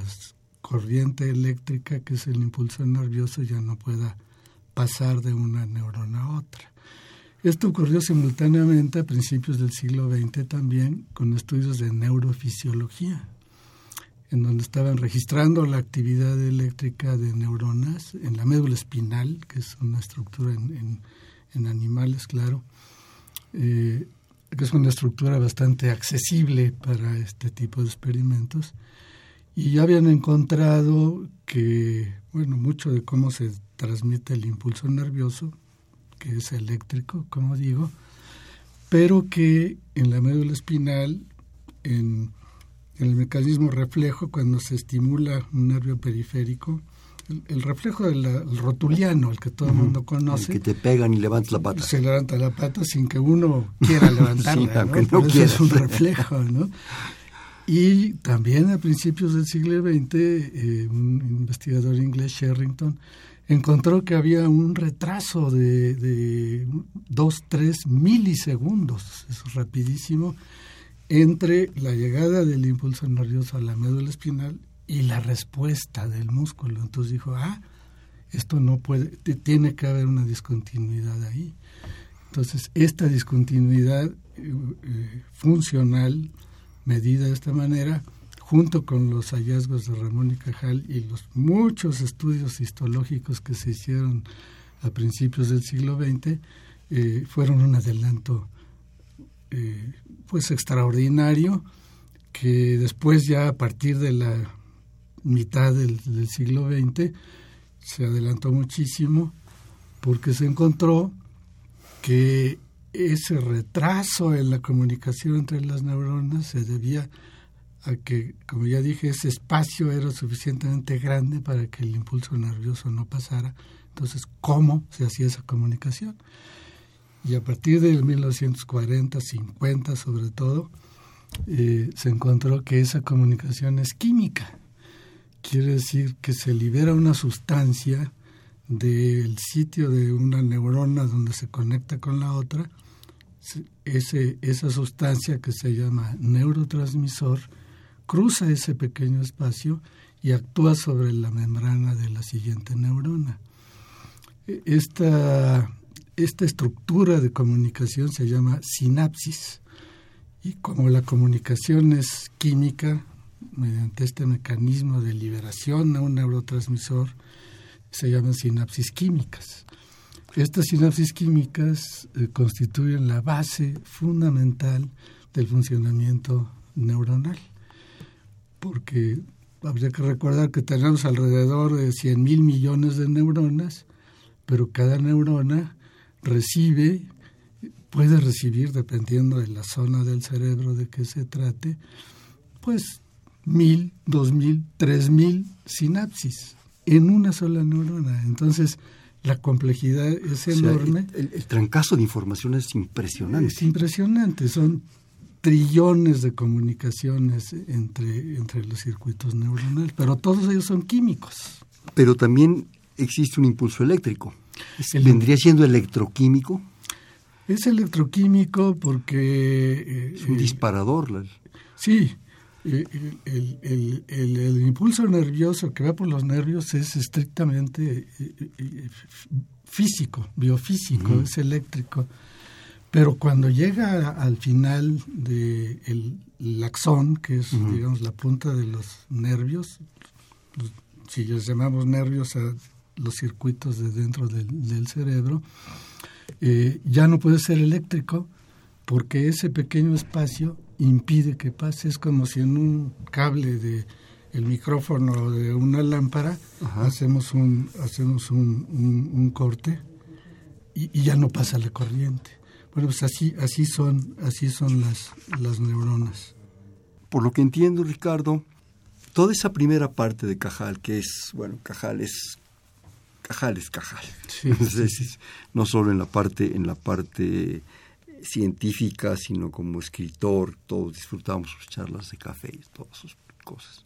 corriente 0.60 1.30
eléctrica, 1.30 2.00
que 2.00 2.14
es 2.14 2.26
el 2.26 2.36
impulso 2.36 2.86
nervioso, 2.86 3.42
ya 3.42 3.60
no 3.60 3.76
pueda 3.76 4.16
pasar 4.74 5.20
de 5.20 5.34
una 5.34 5.66
neurona 5.66 6.22
a 6.22 6.38
otra. 6.38 6.70
Esto 7.44 7.68
ocurrió 7.68 8.00
simultáneamente 8.00 8.98
a 8.98 9.04
principios 9.04 9.60
del 9.60 9.70
siglo 9.70 10.10
XX 10.10 10.48
también 10.48 11.06
con 11.12 11.32
estudios 11.34 11.78
de 11.78 11.92
neurofisiología, 11.92 13.28
en 14.32 14.42
donde 14.42 14.64
estaban 14.64 14.96
registrando 14.96 15.64
la 15.64 15.76
actividad 15.76 16.36
eléctrica 16.40 17.16
de 17.16 17.32
neuronas 17.32 18.16
en 18.16 18.36
la 18.36 18.44
médula 18.44 18.74
espinal, 18.74 19.38
que 19.46 19.60
es 19.60 19.76
una 19.80 20.00
estructura 20.00 20.52
en, 20.52 21.00
animales, 21.54 22.26
claro, 22.26 22.64
eh, 23.52 24.08
que 24.50 24.64
es 24.64 24.72
una 24.72 24.88
estructura 24.88 25.38
bastante 25.38 25.90
accesible 25.90 26.72
para 26.72 27.18
este 27.18 27.50
tipo 27.50 27.82
de 27.82 27.86
experimentos. 27.86 28.74
Y 29.54 29.72
ya 29.72 29.82
habían 29.82 30.08
encontrado 30.08 31.28
que, 31.46 32.14
bueno, 32.32 32.56
mucho 32.56 32.90
de 32.90 33.04
cómo 33.04 33.30
se 33.30 33.52
transmite 33.76 34.34
el 34.34 34.44
impulso 34.44 34.88
nervioso 34.88 35.56
que 36.18 36.36
es 36.36 36.52
eléctrico, 36.52 37.26
como 37.30 37.56
digo, 37.56 37.90
pero 38.88 39.28
que 39.28 39.78
en 39.94 40.10
la 40.10 40.20
médula 40.20 40.52
espinal, 40.52 41.20
en, 41.84 42.32
el 42.96 43.14
mecanismo 43.14 43.70
reflejo, 43.70 44.28
cuando 44.28 44.58
se 44.58 44.74
estimula 44.74 45.46
un 45.52 45.68
nervio 45.68 45.98
periférico, 45.98 46.82
el, 47.48 47.62
reflejo 47.62 48.06
del 48.06 48.56
rotuliano, 48.56 49.30
el 49.30 49.38
que 49.38 49.50
todo 49.50 49.68
el 49.68 49.74
mundo 49.74 50.02
conoce. 50.02 50.52
El 50.52 50.58
que 50.58 50.72
te 50.72 50.74
pegan 50.74 51.14
y 51.14 51.18
levantas 51.18 51.52
la 51.52 51.60
pata. 51.60 51.82
Se 51.82 52.00
levanta 52.00 52.36
la 52.36 52.50
pata 52.50 52.82
sin 52.84 53.06
que 53.06 53.18
uno 53.18 53.74
quiera 53.80 54.10
levantarla, 54.10 54.84
¿no? 54.84 55.26
es 55.26 55.60
un 55.60 55.70
reflejo, 55.70 56.42
¿no? 56.42 56.70
Y 57.66 58.14
también 58.14 58.70
a 58.70 58.78
principios 58.78 59.34
del 59.34 59.44
siglo 59.44 59.82
XX, 59.82 60.14
eh, 60.14 60.88
un 60.90 61.22
investigador 61.38 61.96
inglés, 61.96 62.32
Sherrington, 62.32 62.98
encontró 63.48 64.04
que 64.04 64.14
había 64.14 64.48
un 64.48 64.74
retraso 64.74 65.50
de, 65.50 65.94
de 65.94 66.68
dos, 67.08 67.42
tres 67.48 67.86
milisegundos, 67.86 69.26
es 69.28 69.54
rapidísimo, 69.54 70.36
entre 71.08 71.70
la 71.76 71.92
llegada 71.92 72.44
del 72.44 72.66
impulso 72.66 73.08
nervioso 73.08 73.56
a 73.56 73.60
la 73.60 73.74
médula 73.76 74.10
espinal 74.10 74.60
y 74.86 75.02
la 75.02 75.20
respuesta 75.20 76.06
del 76.06 76.30
músculo. 76.30 76.80
Entonces 76.82 77.12
dijo, 77.12 77.34
ah, 77.34 77.60
esto 78.30 78.60
no 78.60 78.78
puede, 78.78 79.16
tiene 79.16 79.74
que 79.74 79.86
haber 79.86 80.06
una 80.06 80.24
discontinuidad 80.24 81.22
ahí. 81.24 81.54
Entonces, 82.26 82.70
esta 82.74 83.06
discontinuidad 83.06 84.04
eh, 84.04 84.54
eh, 84.82 85.22
funcional, 85.32 86.30
medida 86.84 87.26
de 87.26 87.32
esta 87.32 87.52
manera, 87.52 88.02
junto 88.48 88.86
con 88.86 89.10
los 89.10 89.32
hallazgos 89.32 89.86
de 89.86 89.94
Ramón 89.94 90.30
y 90.30 90.36
Cajal 90.36 90.82
y 90.88 91.00
los 91.00 91.26
muchos 91.34 92.00
estudios 92.00 92.62
histológicos 92.62 93.42
que 93.42 93.52
se 93.52 93.72
hicieron 93.72 94.24
a 94.80 94.88
principios 94.88 95.50
del 95.50 95.62
siglo 95.62 95.98
XX, 95.98 96.38
eh, 96.88 97.26
fueron 97.28 97.60
un 97.60 97.74
adelanto 97.74 98.48
pues 100.26 100.50
extraordinario 100.50 101.62
que 102.32 102.78
después 102.78 103.26
ya 103.26 103.48
a 103.48 103.52
partir 103.52 103.98
de 103.98 104.12
la 104.12 104.50
mitad 105.24 105.74
del, 105.74 106.00
siglo 106.28 106.70
XX 106.70 107.12
se 107.80 108.06
adelantó 108.06 108.50
muchísimo 108.50 109.34
porque 110.00 110.32
se 110.32 110.46
encontró 110.46 111.12
que 112.00 112.58
ese 112.94 113.38
retraso 113.40 114.34
en 114.34 114.48
la 114.48 114.60
comunicación 114.60 115.36
entre 115.36 115.60
las 115.60 115.82
neuronas 115.82 116.46
se 116.46 116.64
debía 116.64 117.10
que, 118.04 118.34
como 118.46 118.66
ya 118.66 118.80
dije, 118.80 119.08
ese 119.08 119.28
espacio 119.28 119.90
era 119.92 120.10
suficientemente 120.10 120.98
grande 120.98 121.40
para 121.40 121.66
que 121.68 121.84
el 121.84 121.96
impulso 121.96 122.36
nervioso 122.36 122.90
no 122.90 123.06
pasara. 123.06 123.54
Entonces, 123.88 124.22
¿cómo 124.40 124.84
se 124.90 125.04
hacía 125.04 125.26
esa 125.26 125.42
comunicación? 125.42 126.16
Y 127.24 127.34
a 127.34 127.42
partir 127.42 127.80
del 127.80 128.04
1940, 128.04 129.20
50 129.20 129.96
sobre 129.96 130.30
todo, 130.30 130.70
eh, 131.46 131.90
se 131.96 132.08
encontró 132.08 132.62
que 132.62 132.80
esa 132.80 133.02
comunicación 133.02 133.78
es 133.78 133.94
química. 133.94 134.58
Quiere 135.42 135.74
decir 135.74 136.16
que 136.16 136.32
se 136.32 136.54
libera 136.54 136.94
una 136.94 137.14
sustancia 137.14 138.12
del 138.66 139.38
sitio 139.38 139.90
de 139.90 140.12
una 140.12 140.42
neurona 140.42 141.04
donde 141.04 141.32
se 141.32 141.48
conecta 141.48 141.98
con 141.98 142.20
la 142.20 142.32
otra, 142.32 142.70
ese, 143.84 144.38
esa 144.42 144.68
sustancia 144.68 145.38
que 145.38 145.52
se 145.52 145.74
llama 145.74 146.16
neurotransmisor 146.20 147.40
cruza 148.08 148.50
ese 148.50 148.74
pequeño 148.74 149.20
espacio 149.20 149.80
y 150.22 150.32
actúa 150.32 150.74
sobre 150.74 151.12
la 151.12 151.30
membrana 151.30 151.94
de 151.94 152.08
la 152.10 152.22
siguiente 152.22 152.74
neurona. 152.74 153.38
E, 154.48 154.62
esta, 154.64 155.70
esta 156.16 156.44
estructura 156.44 157.20
de 157.20 157.30
comunicación 157.30 158.10
se 158.10 158.26
llama 158.26 158.58
sinapsis 158.62 159.60
y 160.42 160.54
como 160.54 160.88
la 160.88 161.02
comunicación 161.02 161.92
es 161.92 162.30
química, 162.38 163.04
mediante 163.52 164.04
este 164.04 164.24
mecanismo 164.24 165.00
de 165.00 165.12
liberación 165.12 165.94
a 165.96 166.00
un 166.00 166.14
neurotransmisor, 166.14 167.10
se 167.90 168.10
llaman 168.10 168.34
sinapsis 168.34 168.90
químicas. 168.90 169.66
Estas 170.34 170.66
sinapsis 170.66 171.12
químicas 171.12 172.08
eh, 172.14 172.28
constituyen 172.32 173.08
la 173.08 173.20
base 173.20 173.74
fundamental 173.82 174.88
del 175.34 175.46
funcionamiento 175.46 176.50
neuronal, 176.74 177.38
porque 178.58 179.20
habría 179.62 179.90
que 179.90 180.02
recordar 180.02 180.50
que 180.50 180.62
tenemos 180.62 181.04
alrededor 181.04 181.76
de 181.76 181.92
100 181.92 182.22
mil 182.22 182.42
millones 182.42 182.96
de 182.96 183.08
neuronas, 183.08 183.86
pero 184.46 184.70
cada 184.70 184.98
neurona 184.98 185.76
recibe, 186.22 187.06
puede 187.90 188.18
recibir, 188.18 188.72
dependiendo 188.72 189.38
de 189.38 189.48
la 189.48 189.62
zona 189.62 190.04
del 190.04 190.22
cerebro 190.22 190.74
de 190.74 190.88
que 190.88 191.04
se 191.04 191.24
trate, 191.24 191.76
pues 192.60 193.02
mil, 193.44 193.92
dos 194.06 194.32
mil, 194.32 194.64
tres 194.76 195.10
mil 195.10 195.46
sinapsis 195.64 196.56
en 196.86 197.10
una 197.10 197.32
sola 197.32 197.64
neurona. 197.64 198.22
Entonces, 198.24 198.78
la 199.22 199.36
complejidad 199.40 200.08
es 200.08 200.48
enorme. 200.48 201.06
El, 201.14 201.44
trancazo 201.44 201.96
de 201.96 202.02
información 202.02 202.54
es 202.54 202.74
impresionante. 202.74 203.52
Es 203.52 203.62
impresionante, 203.62 204.48
son 204.48 204.82
trillones 205.48 206.20
de 206.20 206.34
comunicaciones 206.34 207.54
entre, 207.54 208.36
entre 208.36 208.62
los 208.66 208.80
circuitos 208.80 209.34
neuronales, 209.34 209.94
pero 209.96 210.16
todos 210.16 210.46
ellos 210.50 210.66
son 210.66 210.82
químicos. 210.82 211.64
Pero 211.94 212.14
también 212.14 212.68
existe 212.98 213.40
un 213.40 213.46
impulso 213.46 213.82
eléctrico. 213.82 214.34
¿Vendría 214.92 215.38
siendo 215.38 215.64
electroquímico? 215.64 216.60
Es 217.46 217.66
electroquímico 217.66 218.76
porque... 218.76 219.72
Eh, 219.86 220.12
es 220.16 220.28
un 220.28 220.36
disparador. 220.36 221.24
Sí, 221.76 222.14
el, 222.64 224.04
el, 224.06 224.60
impulso 224.60 225.06
nervioso 225.06 225.72
que 225.72 225.82
va 225.84 225.94
por 225.94 226.08
los 226.08 226.24
nervios 226.24 226.74
es 226.74 226.94
estrictamente 226.94 228.06
eh, 228.18 228.50
eh, 228.58 228.88
físico, 229.64 230.28
biofísico, 230.36 231.22
es 231.22 231.38
eléctrico. 231.38 232.06
Pero 232.90 233.16
cuando 233.16 233.50
llega 233.50 234.08
al 234.10 234.38
final 234.38 235.02
del 235.06 236.18
de 236.38 236.64
axón, 236.64 237.16
que 237.16 237.40
es, 237.40 237.50
digamos, 237.50 238.00
la 238.00 238.12
punta 238.12 238.54
de 238.54 238.66
los 238.66 239.06
nervios, 239.10 239.78
si 241.08 241.24
los 241.24 241.46
llamamos 241.46 241.86
nervios 241.86 242.36
a 242.36 242.54
los 242.96 243.14
circuitos 243.14 243.78
de 243.78 243.90
dentro 243.90 244.26
del, 244.26 244.86
cerebro, 244.86 245.42
eh, 246.40 246.80
ya 246.84 247.08
no 247.08 247.18
puede 247.18 247.38
ser 247.38 247.58
eléctrico 247.58 248.26
porque 248.84 249.28
ese 249.28 249.50
pequeño 249.50 249.94
espacio 249.94 250.56
impide 250.78 251.36
que 251.36 251.52
pase. 251.52 251.88
Es 251.88 251.98
como 251.98 252.26
si 252.26 252.40
en 252.40 252.56
un 252.56 252.94
cable 253.10 253.58
de 253.58 253.86
el 254.32 254.44
micrófono 254.44 255.30
de 255.30 255.54
una 255.54 255.82
lámpara 255.82 256.38
hacemos 256.76 257.32
un 257.32 257.70
hacemos 257.82 258.30
un, 258.30 259.10
un, 259.12 259.30
corte 259.30 259.80
y, 260.74 261.02
ya 261.02 261.16
no 261.16 261.28
pasa 261.28 261.58
la 261.58 261.70
corriente. 261.70 262.37
Bueno, 262.78 262.90
pues 262.90 263.02
así 263.02 263.34
así 263.40 263.66
son 263.66 264.14
así 264.22 264.50
son 264.50 264.82
las 264.82 265.10
las 265.40 265.58
neuronas. 265.58 266.36
Por 267.08 267.24
lo 267.24 267.32
que 267.32 267.42
entiendo, 267.42 267.82
Ricardo, 267.82 268.44
toda 269.14 269.32
esa 269.32 269.52
primera 269.52 269.90
parte 269.90 270.28
de 270.28 270.38
Cajal, 270.38 270.78
que 270.78 270.98
es, 270.98 271.32
bueno, 271.32 271.58
Cajal 271.64 272.00
es 272.00 272.38
Cajal 273.22 273.58
es 273.58 273.68
Cajal. 273.68 274.04
no 275.54 275.66
solo 275.66 275.90
en 275.90 275.98
la 275.98 276.04
parte 276.06 276.54
en 276.54 276.68
la 276.68 276.76
parte 276.76 277.64
científica, 278.22 279.16
sino 279.16 279.50
como 279.50 279.80
escritor, 279.80 280.56
todos 280.68 280.92
disfrutamos 280.92 281.50
sus 281.50 281.66
charlas 281.66 282.10
de 282.12 282.16
café 282.16 282.52
y 282.54 282.60
todas 282.72 282.96
sus 282.96 283.16
cosas. 283.42 283.84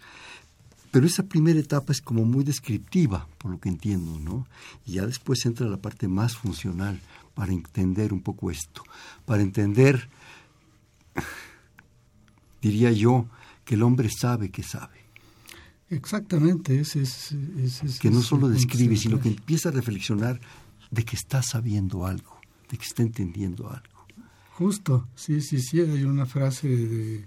Pero 0.91 1.07
esa 1.07 1.23
primera 1.23 1.59
etapa 1.59 1.95
es 1.95 2.03
como 2.03 2.27
muy 2.27 2.45
descriptiva, 2.45 3.27
por 3.39 3.53
lo 3.53 3.59
que 3.59 3.71
entiendo, 3.71 4.19
¿no? 4.21 4.47
Y 4.85 4.97
ya 4.97 5.07
después 5.07 5.47
entra 5.47 5.67
la 5.67 5.79
parte 5.79 6.09
más 6.09 6.37
funcional 6.37 7.01
para 7.35 7.53
entender 7.53 8.13
un 8.13 8.23
poco 8.23 8.51
esto, 8.51 8.83
para 9.25 9.43
entender, 9.43 10.09
diría 12.61 12.93
yo, 12.93 13.27
que 13.65 13.75
el 13.75 13.83
hombre 13.83 14.09
sabe 14.11 14.51
que 14.51 14.63
sabe. 14.63 15.03
Exactamente, 15.89 16.81
ese 16.81 17.03
es... 17.03 17.35
que 18.01 18.11
no 18.11 18.23
solo 18.23 18.49
describe, 18.49 18.97
sino 18.97 19.21
que 19.21 19.29
empieza 19.29 19.69
a 19.69 19.73
reflexionar 19.73 20.41
de 20.91 21.05
que 21.05 21.17
está 21.17 21.43
sabiendo 21.43 22.07
algo, 22.07 22.41
de 22.71 22.79
que 22.79 22.85
está 22.85 23.03
entendiendo 23.03 23.69
algo. 23.69 24.07
Justo, 24.53 25.09
sí, 25.15 25.41
sí, 25.41 25.61
sí, 25.61 25.81
hay 25.81 26.05
una 26.05 26.25
frase 26.25 26.69
de, 26.69 27.25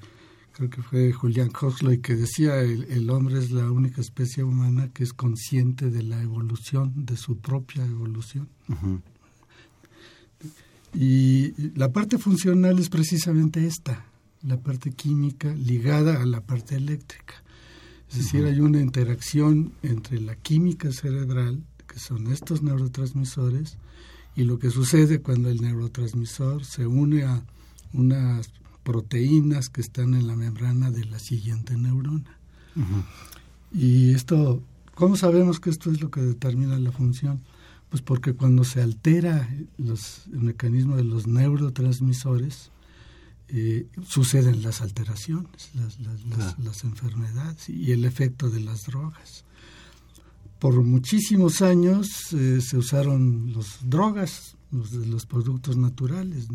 creo 0.51 0.69
que 0.69 0.81
fue 0.81 1.11
Julian 1.11 1.49
Huxley, 1.49 1.99
que 1.99 2.15
decía, 2.15 2.59
el, 2.61 2.85
el, 2.85 3.09
hombre 3.09 3.39
es 3.39 3.51
la 3.51 3.69
única 3.71 4.01
especie 4.01 4.43
humana 4.43 4.89
que 4.93 5.03
es 5.03 5.13
consciente 5.13 5.89
de 5.89 6.01
la 6.01 6.21
evolución, 6.21 7.05
de 7.05 7.17
su 7.17 7.37
propia 7.37 7.85
evolución. 7.85 8.47
Y 10.93 11.53
la 11.77 11.91
parte 11.91 12.17
funcional 12.17 12.79
es 12.79 12.89
precisamente 12.89 13.67
esta, 13.67 14.05
la 14.43 14.57
parte 14.57 14.91
química 14.91 15.53
ligada 15.53 16.21
a 16.21 16.25
la 16.25 16.41
parte 16.41 16.75
eléctrica. 16.75 17.33
Es 18.09 18.19
decir, 18.19 18.45
hay 18.45 18.59
una 18.59 18.79
interacción 18.79 19.73
entre 19.83 20.21
la 20.21 20.35
química 20.35 20.91
cerebral, 20.91 21.61
que 21.87 21.99
son 21.99 22.31
estos 22.31 22.61
neurotransmisores, 22.61 23.77
y 24.35 24.43
lo 24.43 24.59
que 24.59 24.69
sucede 24.69 25.21
cuando 25.21 25.49
el 25.49 25.61
neurotransmisor 25.61 26.63
se 26.63 26.85
une 26.85 27.23
a 27.23 27.43
unas 27.93 28.49
proteínas 28.83 29.69
que 29.69 29.81
están 29.81 30.13
en 30.13 30.27
la 30.27 30.35
membrana 30.35 30.91
de 30.91 31.05
la 31.05 31.19
siguiente 31.19 31.75
neurona. 31.75 32.37
Y 33.73 34.13
esto, 34.13 34.61
¿cómo 34.93 35.17
sabemos 35.17 35.59
que 35.59 35.69
esto 35.69 35.91
es 35.91 36.01
lo 36.01 36.11
que 36.11 36.21
determina 36.21 36.77
la 36.77 36.91
función? 36.91 37.41
Pues 37.95 38.03
porque 38.03 38.33
cuando 38.33 38.65
se 38.65 38.81
altera 38.81 39.49
los, 39.77 40.27
el 40.27 40.41
mecanismo 40.41 40.97
de 40.97 41.05
los 41.05 41.27
neurotransmisores, 41.27 42.69
eh, 43.47 43.87
suceden 44.05 44.63
las 44.63 44.81
alteraciones, 44.81 45.69
las, 45.75 46.59
las 46.59 46.83
enfermedades 46.83 47.69
y 47.69 47.93
el 47.93 48.03
efecto 48.03 48.49
de 48.49 48.59
las 48.59 48.83
drogas. 48.87 49.45
Por 50.59 50.83
muchísimos 50.83 51.61
años 51.61 52.33
eh, 52.33 52.59
se 52.59 52.75
usaron 52.75 53.53
las 53.55 53.79
drogas, 53.89 54.57
los, 54.71 54.91
los 54.91 55.25
productos 55.25 55.77
naturales, 55.77 56.47